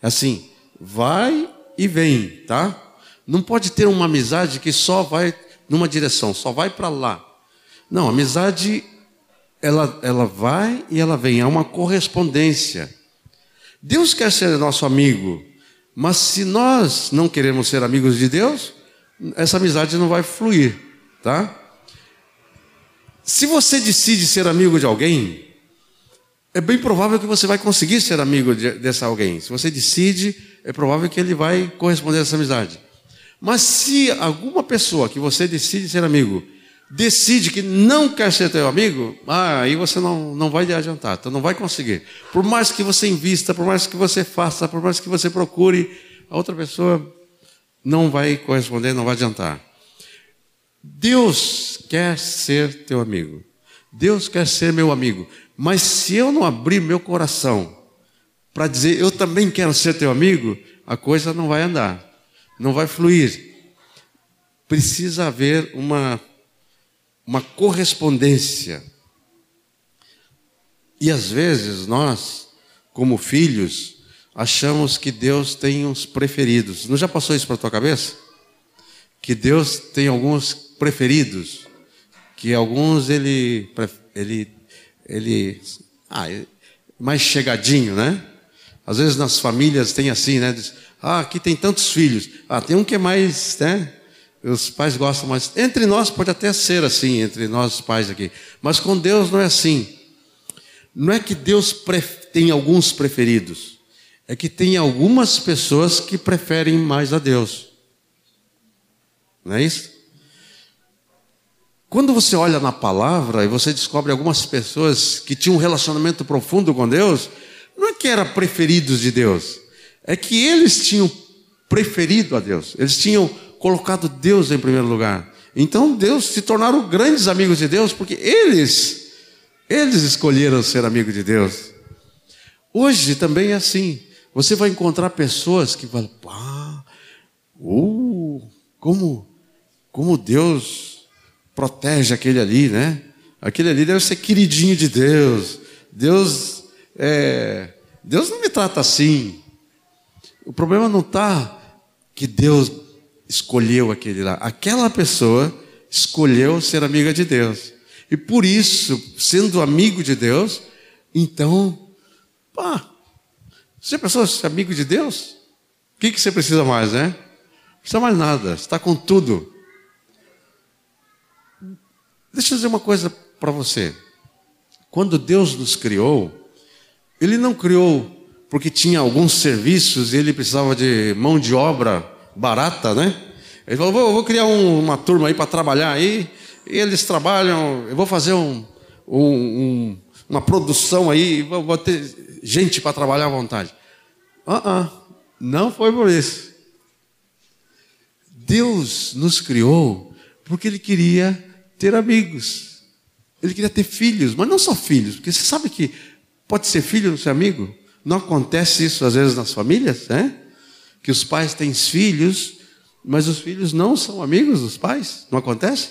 Assim, 0.03 0.51
vai 0.81 1.49
e 1.79 1.87
vem, 1.87 2.43
tá? 2.45 2.77
Não 3.25 3.41
pode 3.41 3.71
ter 3.71 3.87
uma 3.87 4.07
amizade 4.07 4.59
que 4.59 4.73
só 4.73 5.05
vai 5.05 5.33
numa 5.69 5.87
direção, 5.87 6.35
só 6.35 6.51
vai 6.51 6.71
para 6.71 6.89
lá. 6.89 7.25
Não, 7.89 8.09
amizade 8.09 8.83
ela, 9.63 9.97
ela 10.03 10.27
vai 10.27 10.85
e 10.91 10.99
ela 10.99 11.17
vem, 11.17 11.39
é 11.39 11.47
uma 11.47 11.63
correspondência. 11.63 12.93
Deus 13.81 14.13
quer 14.13 14.33
ser 14.33 14.59
nosso 14.59 14.85
amigo, 14.85 15.41
mas 15.95 16.17
se 16.17 16.45
nós 16.45 17.13
não 17.13 17.29
queremos 17.29 17.69
ser 17.69 17.85
amigos 17.85 18.19
de 18.19 18.29
Deus, 18.29 18.73
essa 19.37 19.57
amizade 19.57 19.97
não 19.97 20.09
vai 20.09 20.25
fluir, 20.25 20.77
tá? 21.23 21.57
Se 23.23 23.47
você 23.47 23.79
decide 23.79 24.27
ser 24.27 24.49
amigo 24.49 24.81
de 24.81 24.85
alguém, 24.85 25.48
é 26.55 26.61
bem 26.61 26.79
provável 26.79 27.19
que 27.19 27.27
você 27.27 27.47
vai 27.47 27.59
conseguir 27.59 28.01
ser 28.01 28.21
amigo 28.21 28.55
de, 28.55 28.73
dessa 28.73 29.07
alguém. 29.07 29.41
Se 29.41 29.51
você 29.51 29.71
decide, 29.71 30.37
é 30.65 30.73
provável 30.73 31.09
que 31.09 31.21
ele 31.21 31.35
vai 31.35 31.71
corresponder 31.79 32.19
a 32.19 32.23
essa 32.23 32.37
amizade. 32.37 32.81
Mas 33.41 33.63
se 33.63 34.11
alguma 34.13 34.63
pessoa 34.63 35.09
que 35.09 35.19
você 35.19 35.47
decide 35.47 35.89
ser 35.89 36.03
amigo, 36.03 36.43
decide 36.91 37.51
que 37.51 37.63
não 37.63 38.09
quer 38.09 38.33
ser 38.33 38.51
teu 38.51 38.67
amigo, 38.67 39.17
ah, 39.27 39.61
aí 39.61 39.77
você 39.77 40.01
não, 40.01 40.35
não 40.35 40.51
vai 40.51 40.71
adiantar, 40.73 41.19
então 41.19 41.31
não 41.31 41.43
vai 41.43 41.55
conseguir. 41.55 42.03
Por 42.33 42.43
mais 42.43 42.73
que 42.73 42.83
você 42.83 43.07
invista, 43.07 43.55
por 43.55 43.65
mais 43.65 43.87
que 43.87 43.97
você 43.97 44.25
faça, 44.25 44.67
por 44.67 44.83
mais 44.83 44.99
que 44.99 45.09
você 45.09 45.31
procure, 45.31 45.97
a 46.29 46.37
outra 46.37 46.55
pessoa 46.55 47.15
não 47.85 48.11
vai 48.11 48.37
corresponder, 48.37 48.93
não 48.93 49.05
vai 49.05 49.15
adiantar. 49.15 49.61
Deus 50.83 51.85
quer 51.89 52.19
ser 52.19 52.85
teu 52.85 53.01
amigo. 53.01 53.43
Deus 53.93 54.29
quer 54.29 54.47
ser 54.47 54.73
meu 54.73 54.91
amigo. 54.91 55.29
Mas 55.61 55.83
se 55.83 56.15
eu 56.15 56.31
não 56.31 56.45
abrir 56.45 56.81
meu 56.81 57.01
coração 57.01 57.77
para 58.55 58.69
dizer 58.69 58.97
eu 58.97 59.11
também 59.11 59.51
quero 59.51 59.75
ser 59.75 59.93
teu 59.95 60.09
amigo, 60.09 60.57
a 60.87 60.97
coisa 60.97 61.35
não 61.35 61.49
vai 61.49 61.63
andar, 61.63 62.01
não 62.61 62.73
vai 62.73 62.87
fluir. 62.87 63.57
Precisa 64.69 65.27
haver 65.27 65.73
uma 65.75 66.21
uma 67.27 67.43
correspondência. 67.43 68.83
E 71.01 71.11
às 71.11 71.31
vezes 71.31 71.89
nós, 71.89 72.51
como 72.93 73.19
filhos, 73.19 73.97
achamos 74.33 74.97
que 74.97 75.11
Deus 75.11 75.57
tem 75.57 75.85
uns 75.85 76.07
preferidos. 76.07 76.87
Não 76.87 76.97
já 76.97 77.09
passou 77.09 77.35
isso 77.35 77.49
para 77.49 77.57
tua 77.57 77.71
cabeça? 77.71 78.15
Que 79.21 79.35
Deus 79.35 79.79
tem 79.93 80.07
alguns 80.07 80.55
preferidos, 80.55 81.67
que 82.37 82.55
alguns 82.55 83.11
ele 83.11 83.75
ele 84.15 84.58
ele 85.09 85.61
ah, 86.11 86.29
mais 86.99 87.21
chegadinho, 87.21 87.95
né? 87.95 88.23
Às 88.87 88.99
vezes 88.99 89.17
nas 89.17 89.39
famílias 89.39 89.93
tem 89.93 90.11
assim, 90.11 90.39
né? 90.39 90.53
Diz, 90.53 90.75
ah, 91.01 91.21
aqui 91.21 91.39
tem 91.39 91.57
tantos 91.57 91.91
filhos. 91.91 92.29
Ah, 92.49 92.61
tem 92.61 92.77
um 92.77 92.85
que 92.85 92.95
é 92.95 92.99
mais, 92.99 93.57
né? 93.59 93.93
Os 94.43 94.71
pais 94.71 94.97
gostam 94.97 95.29
mais. 95.29 95.53
Entre 95.57 95.87
nós 95.87 96.11
pode 96.11 96.31
até 96.31 96.53
ser 96.53 96.85
assim, 96.85 97.21
entre 97.23 97.49
nós 97.49 97.75
os 97.75 97.81
pais 97.81 98.09
aqui. 98.11 98.31
Mas 98.63 98.79
com 98.79 98.97
Deus 98.97 99.31
não 99.31 99.41
é 99.41 99.45
assim. 99.45 99.99
Não 100.95 101.13
é 101.13 101.21
que 101.21 101.35
Deus 101.35 101.75
tem 102.33 102.51
alguns 102.51 102.93
preferidos. 102.93 103.79
É 104.27 104.37
que 104.37 104.49
tem 104.49 104.77
algumas 104.77 105.39
pessoas 105.39 106.01
que 106.01 106.19
preferem 106.19 106.77
mais 106.79 107.13
a 107.13 107.19
Deus. 107.19 107.69
Não 109.45 109.55
é 109.55 109.63
isso? 109.63 109.98
Quando 111.91 112.13
você 112.13 112.37
olha 112.37 112.61
na 112.61 112.71
palavra 112.71 113.45
e 113.45 113.49
você 113.49 113.73
descobre 113.73 114.13
algumas 114.13 114.45
pessoas 114.45 115.19
que 115.19 115.35
tinham 115.35 115.57
um 115.57 115.61
relacionamento 115.61 116.23
profundo 116.23 116.75
com 116.75 116.87
Deus, 116.87 117.31
não 117.77 117.89
é 117.89 117.95
que 117.95 118.09
eram 118.09 118.29
preferidos 118.35 119.01
de 119.01 119.11
Deus, 119.11 119.59
é 120.05 120.15
que 120.15 120.45
eles 120.45 120.87
tinham 120.87 121.11
preferido 121.67 122.37
a 122.37 122.41
Deus. 122.41 122.75
Eles 122.79 122.99
tinham 122.99 123.27
colocado 123.59 124.09
Deus 124.09 124.51
em 124.51 124.59
primeiro 124.59 124.87
lugar. 124.87 125.33
Então 125.57 125.97
Deus 125.97 126.27
se 126.27 126.43
tornaram 126.43 126.89
grandes 126.89 127.27
amigos 127.27 127.59
de 127.59 127.69
Deus 127.69 127.93
porque 127.93 128.15
eles 128.15 129.09
eles 129.69 130.03
escolheram 130.03 130.63
ser 130.63 130.85
amigo 130.85 131.13
de 131.13 131.23
Deus. 131.23 131.73
Hoje 132.73 133.15
também 133.15 133.53
é 133.53 133.55
assim. 133.55 134.01
Você 134.35 134.55
vai 134.55 134.69
encontrar 134.69 135.11
pessoas 135.11 135.75
que 135.75 135.87
falam: 135.87 136.09
"Pá, 136.23 136.85
uh, 137.59 138.43
como 138.79 139.27
como 139.91 140.17
Deus 140.17 140.88
protege 141.59 142.15
aquele 142.15 142.39
ali, 142.39 142.69
né? 142.69 143.03
Aquele 143.43 143.71
ali 143.71 143.85
deve 143.85 143.99
ser 143.99 144.15
queridinho 144.15 144.77
de 144.77 144.89
Deus. 144.89 145.59
Deus 145.91 146.63
é, 146.97 147.75
Deus 148.05 148.31
não 148.31 148.41
me 148.41 148.49
trata 148.49 148.79
assim. 148.79 149.43
O 150.47 150.53
problema 150.53 150.89
não 150.89 151.01
está 151.01 151.61
que 152.15 152.29
Deus 152.29 152.71
escolheu 153.29 153.91
aquele 153.91 154.23
lá. 154.23 154.35
Aquela 154.35 154.89
pessoa 154.89 155.53
escolheu 155.91 156.61
ser 156.61 156.85
amiga 156.85 157.13
de 157.13 157.25
Deus. 157.25 157.73
E 158.09 158.17
por 158.17 158.45
isso, 158.45 159.17
sendo 159.19 159.61
amigo 159.61 160.01
de 160.01 160.15
Deus, 160.15 160.63
então, 161.13 161.91
pá, 162.55 162.89
você 163.81 163.99
pensou 163.99 164.25
ser 164.29 164.47
amigo 164.47 164.73
de 164.73 164.85
Deus? 164.85 165.35
O 165.97 165.99
que, 165.99 166.13
que 166.13 166.21
você 166.21 166.31
precisa 166.31 166.63
mais, 166.63 166.93
né? 166.93 167.07
Não 167.09 167.81
precisa 167.81 167.99
mais 167.99 168.17
nada, 168.17 168.55
está 168.55 168.79
com 168.79 168.95
tudo. 168.95 169.58
Deixa 172.33 172.55
eu 172.55 172.59
dizer 172.59 172.69
uma 172.69 172.81
coisa 172.81 173.11
para 173.41 173.51
você. 173.51 173.95
Quando 174.91 175.19
Deus 175.19 175.55
nos 175.55 175.77
criou, 175.77 176.51
Ele 177.21 177.39
não 177.39 177.55
criou 177.55 178.15
porque 178.51 178.71
tinha 178.71 179.01
alguns 179.01 179.33
serviços 179.33 180.13
e 180.13 180.19
Ele 180.19 180.33
precisava 180.33 180.75
de 180.75 181.15
mão 181.17 181.39
de 181.39 181.55
obra 181.55 182.05
barata, 182.35 182.95
né? 182.95 183.15
Ele 183.67 183.77
falou: 183.77 183.93
vou, 183.93 184.13
vou 184.13 184.25
criar 184.25 184.45
um, 184.45 184.79
uma 184.79 184.97
turma 184.97 185.29
aí 185.29 185.35
para 185.35 185.47
trabalhar 185.47 185.93
aí. 185.93 186.31
E 186.67 186.79
eles 186.79 187.05
trabalham, 187.05 187.87
eu 187.89 187.97
vou 187.97 188.07
fazer 188.07 188.35
um, 188.35 188.65
um, 189.07 189.97
uma 190.29 190.41
produção 190.41 191.11
aí, 191.11 191.43
vou, 191.43 191.63
vou 191.63 191.79
ter 191.79 192.41
gente 192.43 192.81
para 192.81 192.93
trabalhar 192.93 193.27
à 193.27 193.31
vontade. 193.31 193.75
Uh 194.47 194.53
-uh, 194.53 194.91
não 195.41 195.73
foi 195.73 195.93
por 195.93 196.09
isso. 196.09 196.53
Deus 198.31 199.15
nos 199.15 199.41
criou 199.41 200.15
porque 200.45 200.69
Ele 200.69 200.79
queria 200.79 201.48
ter 201.79 201.95
amigos. 201.95 202.83
Ele 203.43 203.55
queria 203.55 203.71
ter 203.71 203.85
filhos, 203.85 204.35
mas 204.35 204.49
não 204.49 204.59
só 204.59 204.75
filhos, 204.75 205.17
porque 205.17 205.31
você 205.31 205.43
sabe 205.43 205.71
que 205.71 205.93
pode 206.47 206.67
ser 206.67 206.83
filho 206.83 207.11
não 207.11 207.19
ser 207.19 207.31
amigo. 207.31 207.73
Não 208.05 208.17
acontece 208.17 208.85
isso 208.85 209.05
às 209.05 209.15
vezes 209.15 209.37
nas 209.37 209.53
famílias, 209.53 210.09
né? 210.09 210.35
que 211.03 211.11
os 211.11 211.25
pais 211.25 211.55
têm 211.55 211.73
filhos, 211.73 212.59
mas 213.05 213.29
os 213.29 213.39
filhos 213.39 213.73
não 213.73 213.97
são 213.97 214.23
amigos 214.23 214.61
dos 214.61 214.77
pais. 214.77 215.27
Não 215.31 215.39
acontece? 215.39 215.91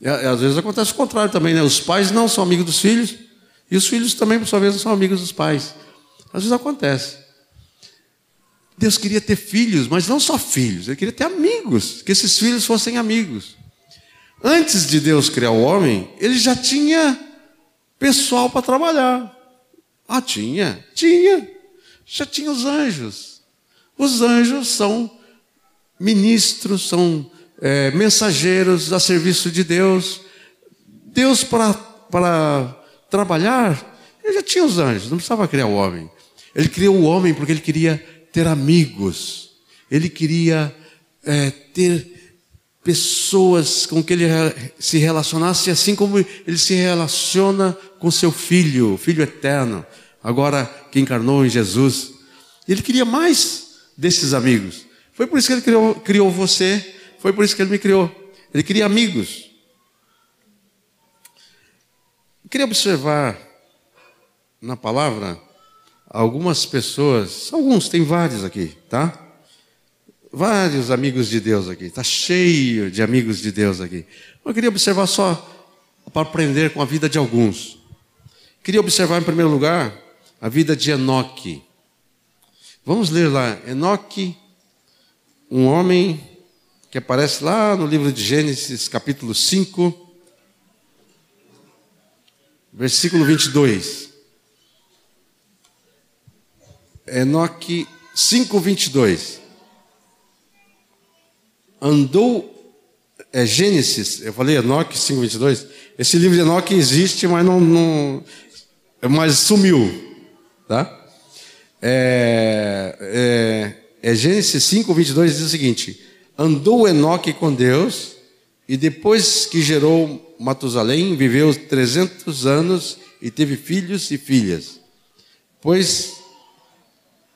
E, 0.00 0.08
às 0.08 0.40
vezes 0.40 0.56
acontece 0.56 0.92
o 0.92 0.94
contrário 0.94 1.32
também, 1.32 1.54
né? 1.54 1.62
Os 1.62 1.80
pais 1.80 2.10
não 2.10 2.28
são 2.28 2.44
amigos 2.44 2.64
dos 2.64 2.78
filhos, 2.78 3.14
e 3.70 3.76
os 3.76 3.86
filhos 3.86 4.14
também, 4.14 4.38
por 4.38 4.46
sua 4.46 4.60
vez, 4.60 4.74
não 4.74 4.80
são 4.80 4.92
amigos 4.92 5.20
dos 5.20 5.32
pais. 5.32 5.74
Às 6.32 6.42
vezes 6.42 6.52
acontece. 6.52 7.16
Deus 8.78 8.96
queria 8.96 9.20
ter 9.20 9.36
filhos, 9.36 9.88
mas 9.88 10.06
não 10.06 10.18
só 10.20 10.38
filhos, 10.38 10.86
ele 10.86 10.96
queria 10.96 11.12
ter 11.12 11.24
amigos, 11.24 12.00
que 12.02 12.12
esses 12.12 12.38
filhos 12.38 12.64
fossem 12.64 12.96
amigos. 12.96 13.56
Antes 14.42 14.86
de 14.86 15.00
Deus 15.00 15.28
criar 15.28 15.50
o 15.50 15.62
homem, 15.62 16.10
ele 16.18 16.38
já 16.38 16.56
tinha 16.56 17.18
pessoal 17.98 18.48
para 18.48 18.62
trabalhar. 18.62 19.36
Ah, 20.08 20.22
tinha? 20.22 20.84
Tinha. 20.94 21.48
Já 22.06 22.24
tinha 22.24 22.50
os 22.50 22.64
anjos. 22.64 23.42
Os 23.96 24.22
anjos 24.22 24.68
são 24.68 25.10
ministros, 25.98 26.88
são 26.88 27.30
é, 27.60 27.90
mensageiros 27.90 28.92
a 28.92 28.98
serviço 28.98 29.50
de 29.50 29.62
Deus. 29.62 30.22
Deus, 31.12 31.44
para, 31.44 31.74
trabalhar, 33.10 33.98
ele 34.24 34.34
já 34.34 34.42
tinha 34.42 34.64
os 34.64 34.78
anjos, 34.78 35.10
não 35.10 35.18
precisava 35.18 35.46
criar 35.46 35.66
o 35.66 35.74
homem. 35.74 36.10
Ele 36.54 36.68
criou 36.68 36.96
o 36.96 37.02
homem 37.02 37.34
porque 37.34 37.52
ele 37.52 37.60
queria 37.60 38.02
ter 38.32 38.46
amigos, 38.46 39.50
ele 39.90 40.08
queria 40.08 40.74
é, 41.24 41.50
ter 41.50 42.19
pessoas 42.82 43.84
com 43.84 44.02
que 44.02 44.12
ele 44.12 44.26
se 44.78 44.98
relacionasse, 44.98 45.70
assim 45.70 45.94
como 45.94 46.18
ele 46.18 46.58
se 46.58 46.74
relaciona 46.74 47.76
com 47.98 48.10
seu 48.10 48.32
filho, 48.32 48.96
filho 48.96 49.22
eterno, 49.22 49.84
agora 50.22 50.64
que 50.90 50.98
encarnou 50.98 51.44
em 51.44 51.48
Jesus. 51.48 52.12
Ele 52.66 52.82
queria 52.82 53.04
mais 53.04 53.90
desses 53.96 54.32
amigos. 54.32 54.86
Foi 55.12 55.26
por 55.26 55.38
isso 55.38 55.48
que 55.48 55.54
ele 55.54 55.62
criou, 55.62 55.94
criou 55.96 56.30
você, 56.30 56.94
foi 57.18 57.32
por 57.32 57.44
isso 57.44 57.54
que 57.54 57.62
ele 57.62 57.70
me 57.70 57.78
criou. 57.78 58.10
Ele 58.52 58.62
queria 58.62 58.86
amigos. 58.86 59.50
Eu 62.42 62.48
queria 62.50 62.64
observar 62.64 63.38
na 64.60 64.76
palavra 64.76 65.38
algumas 66.08 66.66
pessoas, 66.66 67.52
alguns, 67.52 67.88
tem 67.88 68.02
vários 68.02 68.42
aqui, 68.42 68.76
tá? 68.88 69.29
Vários 70.32 70.92
amigos 70.92 71.28
de 71.28 71.40
Deus 71.40 71.68
aqui, 71.68 71.86
está 71.86 72.04
cheio 72.04 72.88
de 72.88 73.02
amigos 73.02 73.38
de 73.38 73.50
Deus 73.50 73.80
aqui. 73.80 74.06
Eu 74.44 74.54
queria 74.54 74.68
observar 74.68 75.08
só 75.08 75.34
para 76.12 76.22
aprender 76.22 76.72
com 76.72 76.80
a 76.80 76.84
vida 76.84 77.08
de 77.08 77.18
alguns. 77.18 77.78
Queria 78.62 78.80
observar 78.80 79.20
em 79.20 79.24
primeiro 79.24 79.50
lugar 79.50 79.92
a 80.40 80.48
vida 80.48 80.76
de 80.76 80.92
Enoque. 80.92 81.62
Vamos 82.86 83.10
ler 83.10 83.28
lá, 83.28 83.58
Enoque, 83.66 84.36
um 85.50 85.66
homem 85.66 86.20
que 86.92 86.98
aparece 86.98 87.42
lá 87.42 87.76
no 87.76 87.86
livro 87.86 88.12
de 88.12 88.22
Gênesis, 88.22 88.86
capítulo 88.86 89.34
5, 89.34 90.14
versículo 92.72 93.24
22. 93.24 94.10
Enoque 97.08 97.88
5, 98.14 98.60
22. 98.60 99.39
Andou, 101.80 102.76
é 103.32 103.46
Gênesis, 103.46 104.20
eu 104.22 104.32
falei 104.32 104.56
Enoque 104.56 104.98
5, 104.98 105.20
22. 105.20 105.66
Esse 105.98 106.18
livro 106.18 106.36
de 106.36 106.42
Enoque 106.42 106.74
existe, 106.74 107.26
mas 107.26 107.44
não, 107.44 107.60
não 107.60 108.24
mas 109.08 109.38
sumiu, 109.38 109.90
tá? 110.68 110.98
É, 111.80 113.74
é, 114.02 114.10
é 114.10 114.14
Gênesis 114.14 114.62
5, 114.64 114.92
22 114.92 115.36
diz 115.36 115.46
o 115.46 115.48
seguinte: 115.48 116.00
Andou 116.36 116.86
Enoque 116.86 117.32
com 117.32 117.52
Deus, 117.52 118.16
e 118.68 118.76
depois 118.76 119.46
que 119.46 119.62
gerou 119.62 120.36
Matusalém, 120.38 121.16
viveu 121.16 121.54
300 121.54 122.46
anos 122.46 122.98
e 123.20 123.30
teve 123.30 123.56
filhos 123.56 124.10
e 124.10 124.18
filhas. 124.18 124.80
Pois 125.60 126.14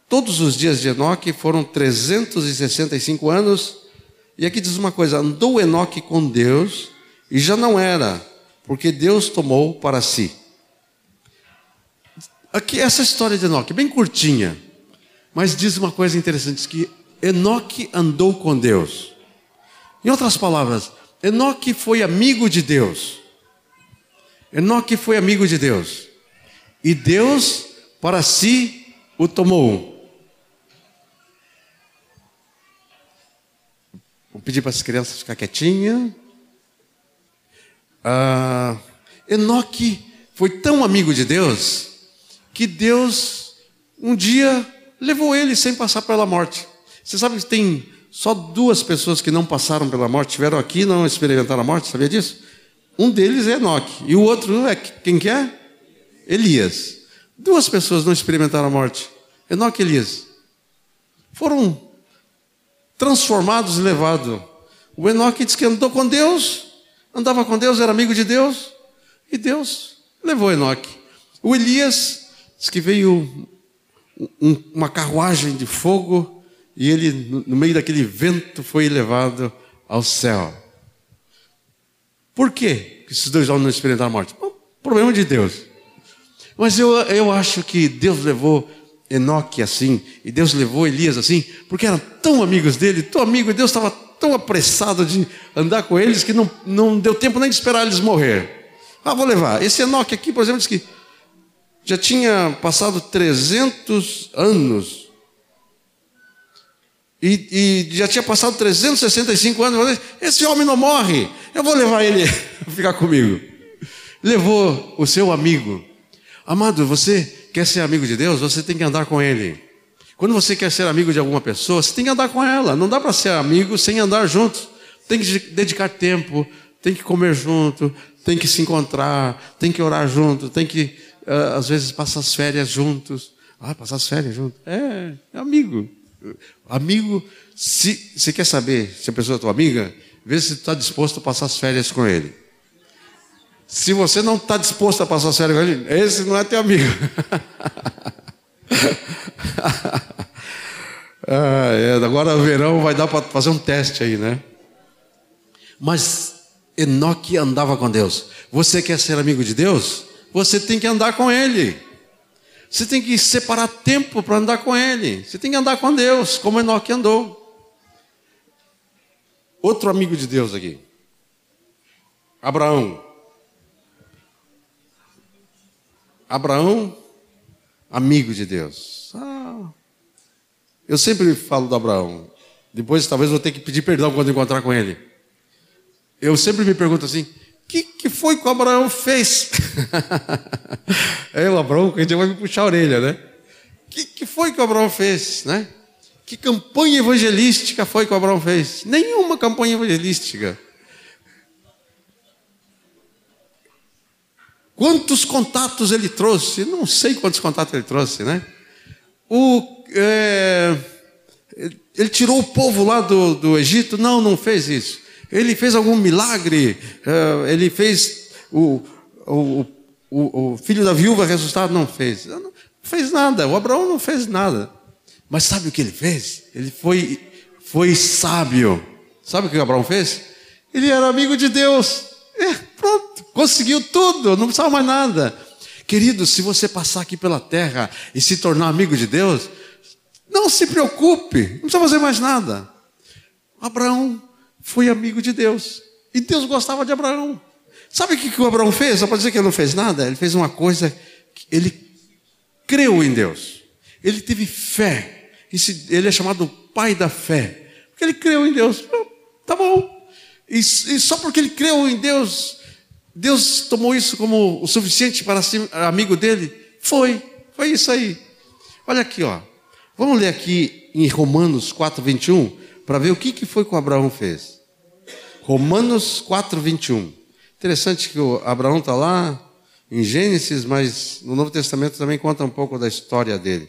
todos 0.09 0.41
os 0.41 0.57
dias 0.57 0.81
de 0.81 0.89
Enoque 0.89 1.33
foram 1.33 1.65
365 1.65 3.31
anos, 3.31 3.84
e 4.37 4.47
aqui 4.47 4.61
diz 4.61 4.77
uma 4.77 4.93
coisa: 4.93 5.19
andou 5.19 5.61
Enoque 5.61 6.01
com 6.01 6.29
Deus, 6.29 6.91
e 7.31 7.39
já 7.39 7.57
não 7.57 7.79
era, 7.79 8.25
porque 8.65 8.91
Deus 8.91 9.29
tomou 9.29 9.75
para 9.75 10.01
si. 10.01 10.35
Aqui, 12.53 12.81
essa 12.81 13.03
história 13.03 13.37
de 13.37 13.47
Enoque, 13.47 13.73
bem 13.73 13.89
curtinha, 13.89 14.57
mas 15.35 15.57
diz 15.57 15.77
uma 15.77 15.91
coisa 15.91 16.17
interessante: 16.17 16.69
que 16.69 16.91
Enoque 17.23 17.89
andou 17.93 18.35
com 18.35 18.59
Deus. 18.59 19.13
Em 20.05 20.11
outras 20.11 20.37
palavras, 20.37 20.93
Enoque 21.23 21.73
foi 21.73 22.03
amigo 22.03 22.51
de 22.51 22.61
Deus. 22.61 23.21
Enoque 24.53 24.97
foi 24.97 25.17
amigo 25.17 25.49
de 25.49 25.59
Deus. 25.59 26.09
E 26.83 26.95
Deus 26.95 27.67
para 28.01 28.23
si 28.23 28.95
o 29.17 29.27
tomou. 29.27 29.94
Vou 34.35 34.43
pedir 34.43 34.63
para 34.63 34.71
as 34.71 34.83
crianças 34.83 35.21
ficar 35.21 35.37
quietinhas. 35.37 36.11
Ah, 38.03 38.77
Enoque 39.29 40.05
foi 40.35 40.51
tão 40.51 40.83
amigo 40.83 41.15
de 41.15 41.25
Deus 41.25 41.91
que 42.53 42.67
Deus 42.67 43.55
um 43.97 44.17
dia 44.17 44.67
levou 45.01 45.37
ele 45.37 45.55
sem 45.55 45.77
passar 45.77 46.03
pela 46.03 46.27
morte. 46.27 46.67
Você 47.05 47.17
sabe 47.17 47.37
que 47.37 47.47
tem 47.47 47.89
só 48.11 48.35
duas 48.35 48.83
pessoas 48.83 49.21
que 49.21 49.31
não 49.31 49.47
passaram 49.47 49.89
pela 49.89 50.09
morte, 50.09 50.33
tiveram 50.33 50.59
aqui 50.59 50.81
e 50.81 50.85
não 50.85 51.07
experimentaram 51.07 51.61
a 51.61 51.65
morte, 51.65 51.87
sabia 51.87 52.09
disso? 52.09 52.43
Um 52.99 53.11
deles 53.11 53.47
é 53.47 53.53
Enoque, 53.53 54.05
e 54.05 54.17
o 54.17 54.21
outro 54.23 54.67
é 54.67 54.75
quem 54.75 55.17
que 55.17 55.29
é? 55.29 55.49
Elias. 56.27 56.99
Duas 57.39 57.69
pessoas 57.69 58.05
não 58.05 58.13
experimentaram 58.13 58.67
a 58.67 58.71
morte, 58.71 59.09
Enoque 59.49 59.81
e 59.81 59.85
Elias. 59.85 60.27
Foram 61.33 61.84
transformados 63.05 63.79
e 63.79 63.83
levados. 63.83 64.41
O 64.97 65.11
Enoque 65.11 65.45
disse 65.45 65.57
que 65.57 65.65
andou 65.65 65.91
com 65.91 66.07
Deus, 66.07 66.67
andava 67.15 67.45
com 67.45 67.59
Deus, 67.59 67.81
era 67.81 67.93
amigo 67.93 68.15
de 68.15 68.25
Deus, 68.25 68.73
e 69.31 69.37
Deus 69.37 69.99
levou 70.23 70.51
Enoque. 70.51 70.89
O 71.43 71.55
Elias 71.55 72.25
Diz 72.65 72.71
que 72.71 72.81
veio 72.81 73.47
um, 74.41 74.57
uma 74.73 74.89
carruagem 74.89 75.55
de 75.55 75.67
fogo 75.67 76.43
e 76.75 76.89
ele, 76.91 77.13
no, 77.13 77.45
no 77.47 77.57
meio 77.57 77.75
daquele 77.75 78.03
vento, 78.03 78.63
foi 78.63 78.89
levado 78.89 79.53
ao 79.87 80.03
céu. 80.03 80.51
Por 82.35 82.51
quê 82.51 83.05
que 83.07 83.13
esses 83.13 83.29
dois 83.29 83.51
homens 83.51 83.63
não 83.65 83.69
experimentaram 83.69 84.09
a 84.09 84.13
morte? 84.13 84.35
Bom, 84.41 84.51
problema 84.83 85.13
de 85.13 85.27
Deus. 85.27 85.65
Mas 86.57 86.79
eu, 86.79 86.91
eu 87.03 87.31
acho 87.31 87.63
que 87.63 87.87
Deus 87.87 88.25
levou 88.25 88.67
Enoque 89.09 89.63
assim, 89.63 90.01
e 90.25 90.33
Deus 90.33 90.55
levou 90.55 90.87
Elias 90.87 91.19
assim, 91.19 91.45
porque 91.69 91.87
eram 91.87 92.01
tão 92.23 92.43
amigos 92.43 92.77
dele, 92.77 93.03
tão 93.03 93.23
amigo, 93.23 93.51
e 93.51 93.55
Deus 93.55 93.71
estava 93.71 93.91
tão 93.91 94.35
apressado 94.35 95.05
de 95.05 95.27
andar 95.55 95.83
com 95.83 95.99
eles 95.99 96.25
que 96.25 96.33
não, 96.33 96.51
não 96.65 96.99
deu 96.99 97.15
tempo 97.15 97.39
nem 97.39 97.51
de 97.51 97.55
esperar 97.55 97.83
eles 97.83 98.01
morrer. 98.01 98.65
Ah, 99.05 99.13
vou 99.13 99.27
levar. 99.27 99.63
Esse 99.63 99.83
Enoque 99.83 100.15
aqui, 100.15 100.33
por 100.33 100.43
exemplo, 100.43 100.59
diz 100.59 100.67
que 100.67 100.83
já 101.85 101.99
tinha 101.99 102.57
passado 102.63 103.01
300 103.01 104.31
anos. 104.35 105.09
E, 107.21 107.89
e, 107.93 107.97
já 107.97 108.09
tinha 108.09 108.23
passado 108.23 108.57
365 108.57 109.63
anos. 109.63 109.99
Esse 110.21 110.47
homem 110.47 110.67
não 110.67 110.77
morre. 110.77 111.29
Eu 111.55 111.63
vou 111.63 111.75
levar 111.75 112.03
ele 112.03 112.27
ficar 112.75 112.95
comigo. 112.95 113.41
Levou 114.23 114.95
o 114.97 115.07
seu 115.07 115.31
amigo. 115.31 115.85
Amado, 116.47 116.87
você 116.87 117.44
quer 117.55 117.65
ser 117.65 117.81
amigo 117.81 118.05
de 118.05 118.17
Deus? 118.17 118.41
Você 118.41 118.65
tem 118.65 118.77
que 118.77 118.83
andar 118.83 119.07
com 119.07 119.23
ele. 119.23 119.63
Quando 120.17 120.35
você 120.35 120.57
quer 120.57 120.71
ser 120.71 120.89
amigo 120.89 121.13
de 121.13 121.21
alguma 121.21 121.41
pessoa, 121.41 121.81
você 121.81 121.95
tem 121.95 122.05
que 122.05 122.11
andar 122.11 122.29
com 122.29 122.43
ela. 122.43 122.75
Não 122.75 122.89
dá 122.89 123.01
para 123.01 123.13
ser 123.13 123.31
amigo 123.31 123.79
sem 123.79 124.01
andar 124.01 124.27
juntos. 124.27 124.69
Tem 125.09 125.21
que 125.21 125.39
dedicar 125.39 125.89
tempo, 125.89 126.45
tem 126.83 126.93
que 126.93 127.03
comer 127.03 127.33
junto, 127.33 127.95
tem 128.25 128.37
que 128.37 128.49
se 128.49 128.61
encontrar, 128.61 129.57
tem 129.59 129.71
que 129.71 129.81
orar 129.81 130.09
junto, 130.09 130.49
tem 130.49 130.67
que 130.67 130.97
uh, 131.27 131.57
às 131.57 131.69
vezes 131.69 131.93
passa 131.93 132.19
as 132.19 132.35
férias 132.35 132.69
juntos. 132.69 133.33
Ah, 133.61 133.75
passar 133.75 133.97
as 133.97 134.09
férias 134.09 134.35
juntos. 134.35 134.61
É, 134.67 135.13
é 135.33 135.39
amigo. 135.39 135.89
Amigo, 136.69 137.23
se 137.55 138.13
você 138.17 138.33
quer 138.33 138.45
saber 138.45 138.91
se 139.01 139.11
a 139.11 139.13
pessoa 139.13 139.37
é 139.37 139.39
tua 139.39 139.51
amiga, 139.53 139.95
vê 140.27 140.41
se 140.41 140.55
está 140.55 140.75
disposto 140.75 141.19
a 141.19 141.23
passar 141.23 141.47
as 141.47 141.57
férias 141.57 141.93
com 141.93 142.05
ele. 142.05 142.35
Se 143.75 143.93
você 143.93 144.23
não 144.23 144.37
está 144.37 144.57
disposto 144.57 145.03
a 145.03 145.07
passar 145.07 145.31
as 145.31 145.37
férias 145.37 145.59
com 145.59 145.65
ele, 145.65 145.93
esse 145.93 146.23
não 146.23 146.37
é 146.37 146.45
teu 146.45 146.61
amigo. 146.61 146.85
ah, 151.27 151.73
é, 151.73 151.95
agora 151.95 152.37
verão 152.37 152.81
vai 152.81 152.95
dar 152.95 153.09
para 153.09 153.23
fazer 153.23 153.51
um 153.51 153.59
teste 153.59 154.05
aí, 154.05 154.17
né? 154.17 154.39
Mas 155.81 156.35
Enoque 156.79 157.37
andava 157.37 157.77
com 157.77 157.91
Deus. 157.91 158.27
Você 158.53 158.81
quer 158.81 158.97
ser 158.97 159.19
amigo 159.19 159.43
de 159.43 159.55
Deus? 159.55 160.05
você 160.33 160.61
tem 160.61 160.79
que 160.79 160.87
andar 160.87 161.17
com 161.17 161.29
Ele. 161.29 161.77
Você 162.71 162.87
tem 162.87 163.03
que 163.03 163.19
separar 163.19 163.67
tempo 163.67 164.23
para 164.23 164.37
andar 164.37 164.59
com 164.59 164.77
Ele. 164.77 165.25
Você 165.25 165.37
tem 165.37 165.51
que 165.51 165.57
andar 165.57 165.79
com 165.79 165.93
Deus, 165.93 166.39
como 166.39 166.61
Enoque 166.61 166.93
andou. 166.93 167.69
Outro 169.61 169.91
amigo 169.91 170.17
de 170.17 170.29
Deus 170.29 170.55
aqui. 170.55 170.79
Abraão. 172.41 173.04
Abraão, 176.35 176.97
amigo 177.91 178.35
de 178.35 178.45
Deus. 178.45 179.13
Ah, 179.15 179.69
eu 180.89 180.99
sempre 180.99 181.35
falo 181.35 181.69
do 181.69 181.75
Abraão. 181.75 182.29
Depois 182.73 183.07
talvez 183.07 183.31
vou 183.31 183.39
ter 183.39 183.53
que 183.53 183.61
pedir 183.61 183.83
perdão 183.83 184.13
quando 184.13 184.31
encontrar 184.31 184.61
com 184.61 184.73
ele. 184.73 184.99
Eu 186.21 186.37
sempre 186.37 186.65
me 186.65 186.75
pergunto 186.75 187.05
assim: 187.05 187.25
que, 187.69 187.85
que 187.85 188.09
foi 188.09 188.37
que 188.37 188.47
o 188.47 188.51
Abraão 188.51 188.91
fez? 188.91 189.51
é 191.33 191.49
o 191.49 191.57
Abraão, 191.57 191.93
que 191.93 192.01
a 192.01 192.03
gente 192.03 192.15
vai 192.17 192.27
me 192.27 192.35
puxar 192.35 192.63
a 192.63 192.67
orelha, 192.67 193.01
né? 193.01 193.19
que, 193.95 194.05
que 194.05 194.27
foi 194.27 194.53
que 194.53 194.61
o 194.61 194.65
Abraão 194.65 194.91
fez, 194.91 195.45
né? 195.45 195.69
Que 196.27 196.37
campanha 196.37 196.99
evangelística 196.99 197.87
foi 197.87 198.07
que 198.07 198.13
o 198.13 198.17
Abraão 198.17 198.41
fez? 198.41 198.85
Nenhuma 198.85 199.39
campanha 199.39 199.75
evangelística. 199.75 200.59
Quantos 204.77 205.25
contatos 205.25 205.93
ele 205.93 206.09
trouxe? 206.09 206.65
Não 206.65 206.85
sei 206.85 207.15
quantos 207.15 207.41
contatos 207.41 207.73
ele 207.75 207.85
trouxe, 207.85 208.25
né? 208.25 208.45
O, 209.31 209.85
é, 209.95 210.77
ele 211.97 212.09
tirou 212.09 212.39
o 212.39 212.45
povo 212.45 212.85
lá 212.85 213.01
do, 213.01 213.35
do 213.35 213.59
Egito? 213.59 213.97
Não, 213.97 214.21
não 214.21 214.37
fez 214.37 214.69
isso. 214.69 214.99
Ele 215.31 215.55
fez 215.55 215.75
algum 215.75 215.97
milagre? 215.97 216.77
Eh, 217.07 217.53
ele 217.53 217.71
fez 217.71 218.31
o, 218.53 218.83
o, 219.27 219.67
o, 220.11 220.53
o 220.53 220.57
filho 220.59 220.85
da 220.85 220.93
viúva 220.93 221.25
ressuscitar? 221.25 221.71
Não 221.71 221.87
fez. 221.87 222.27
Não 222.27 222.53
fez 222.83 223.13
nada. 223.13 223.47
O 223.47 223.57
Abraão 223.57 223.89
não 223.89 223.99
fez 223.99 224.27
nada. 224.27 224.71
Mas 225.29 225.45
sabe 225.45 225.69
o 225.69 225.73
que 225.73 225.81
ele 225.81 225.93
fez? 225.93 226.45
Ele 226.55 226.71
foi, 226.71 227.21
foi 227.65 227.95
sábio. 227.95 228.85
Sabe 229.23 229.47
o 229.47 229.51
que 229.51 229.57
o 229.57 229.63
Abraão 229.63 229.83
fez? 229.83 230.23
Ele 230.73 230.91
era 230.91 231.07
amigo 231.07 231.37
de 231.37 231.49
Deus. 231.49 232.05
É, 232.37 232.55
pronto, 232.77 233.25
conseguiu 233.33 233.81
tudo, 233.81 234.37
não 234.37 234.47
precisava 234.47 234.71
mais 234.71 234.87
nada. 234.87 235.37
Querido, 235.87 236.27
se 236.27 236.43
você 236.43 236.69
passar 236.69 237.03
aqui 237.03 237.17
pela 237.17 237.39
terra 237.39 237.91
e 238.15 238.21
se 238.21 238.39
tornar 238.39 238.69
amigo 238.69 238.97
de 238.97 239.07
Deus, 239.07 239.49
não 240.31 240.49
se 240.49 240.67
preocupe, 240.67 241.43
não 241.43 241.61
precisa 241.61 241.81
fazer 241.81 241.99
mais 241.99 242.19
nada. 242.19 242.69
Abraão 243.61 244.23
foi 244.63 244.89
amigo 244.89 245.21
de 245.21 245.33
Deus. 245.33 245.83
E 246.13 246.21
Deus 246.21 246.45
gostava 246.45 246.85
de 246.85 246.93
Abraão. 246.93 247.41
Sabe 247.91 248.15
o 248.15 248.19
que, 248.19 248.31
que 248.31 248.41
o 248.41 248.47
Abraão 248.47 248.73
fez? 248.73 249.01
Só 249.01 249.07
para 249.07 249.17
dizer 249.17 249.31
que 249.31 249.39
ele 249.39 249.45
não 249.45 249.53
fez 249.53 249.75
nada, 249.75 250.07
ele 250.07 250.17
fez 250.17 250.35
uma 250.35 250.49
coisa, 250.49 250.95
ele 251.51 251.71
creu 252.67 253.05
em 253.05 253.13
Deus. 253.13 253.63
Ele 254.03 254.21
teve 254.21 254.47
fé. 254.47 255.33
Ele 255.89 256.09
é 256.09 256.13
chamado 256.13 256.47
pai 256.75 256.95
da 256.95 257.09
fé. 257.09 257.71
Porque 257.91 258.05
Ele 258.05 258.15
creu 258.15 258.47
em 258.47 258.53
Deus. 258.53 258.85
Tá 259.47 259.57
bom. 259.57 259.95
E, 260.49 260.59
e 260.59 261.01
só 261.01 261.17
porque 261.17 261.41
ele 261.41 261.51
creu 261.51 261.89
em 261.89 261.97
Deus, 261.97 262.59
Deus 263.15 263.63
tomou 263.69 263.95
isso 263.95 264.17
como 264.17 264.63
o 264.63 264.67
suficiente 264.67 265.23
para 265.23 265.41
ser 265.41 265.69
amigo 265.73 266.17
dele? 266.17 266.53
Foi. 266.81 267.23
Foi 267.53 267.71
isso 267.71 267.91
aí. 267.91 268.19
Olha 268.87 269.01
aqui, 269.01 269.23
ó. 269.23 269.41
Vamos 269.97 270.21
ler 270.21 270.29
aqui 270.29 270.91
em 270.93 271.07
Romanos 271.07 271.71
4, 271.71 272.03
21, 272.03 272.57
para 272.85 272.99
ver 272.99 273.13
o 273.13 273.17
que, 273.17 273.33
que 273.33 273.47
foi 273.47 273.65
que 273.65 273.75
o 273.75 273.79
Abraão 273.79 274.11
fez. 274.11 274.61
Romanos 275.43 276.21
4, 276.21 276.61
21. 276.61 277.13
Interessante 277.57 278.09
que 278.09 278.19
o 278.19 278.43
Abraão 278.45 278.79
está 278.79 278.95
lá 278.95 279.41
em 279.91 280.03
Gênesis, 280.03 280.65
mas 280.65 281.21
no 281.23 281.37
Novo 281.37 281.51
Testamento 281.51 281.97
também 281.97 282.19
conta 282.19 282.45
um 282.45 282.51
pouco 282.51 282.79
da 282.79 282.89
história 282.89 283.39
dele. 283.39 283.69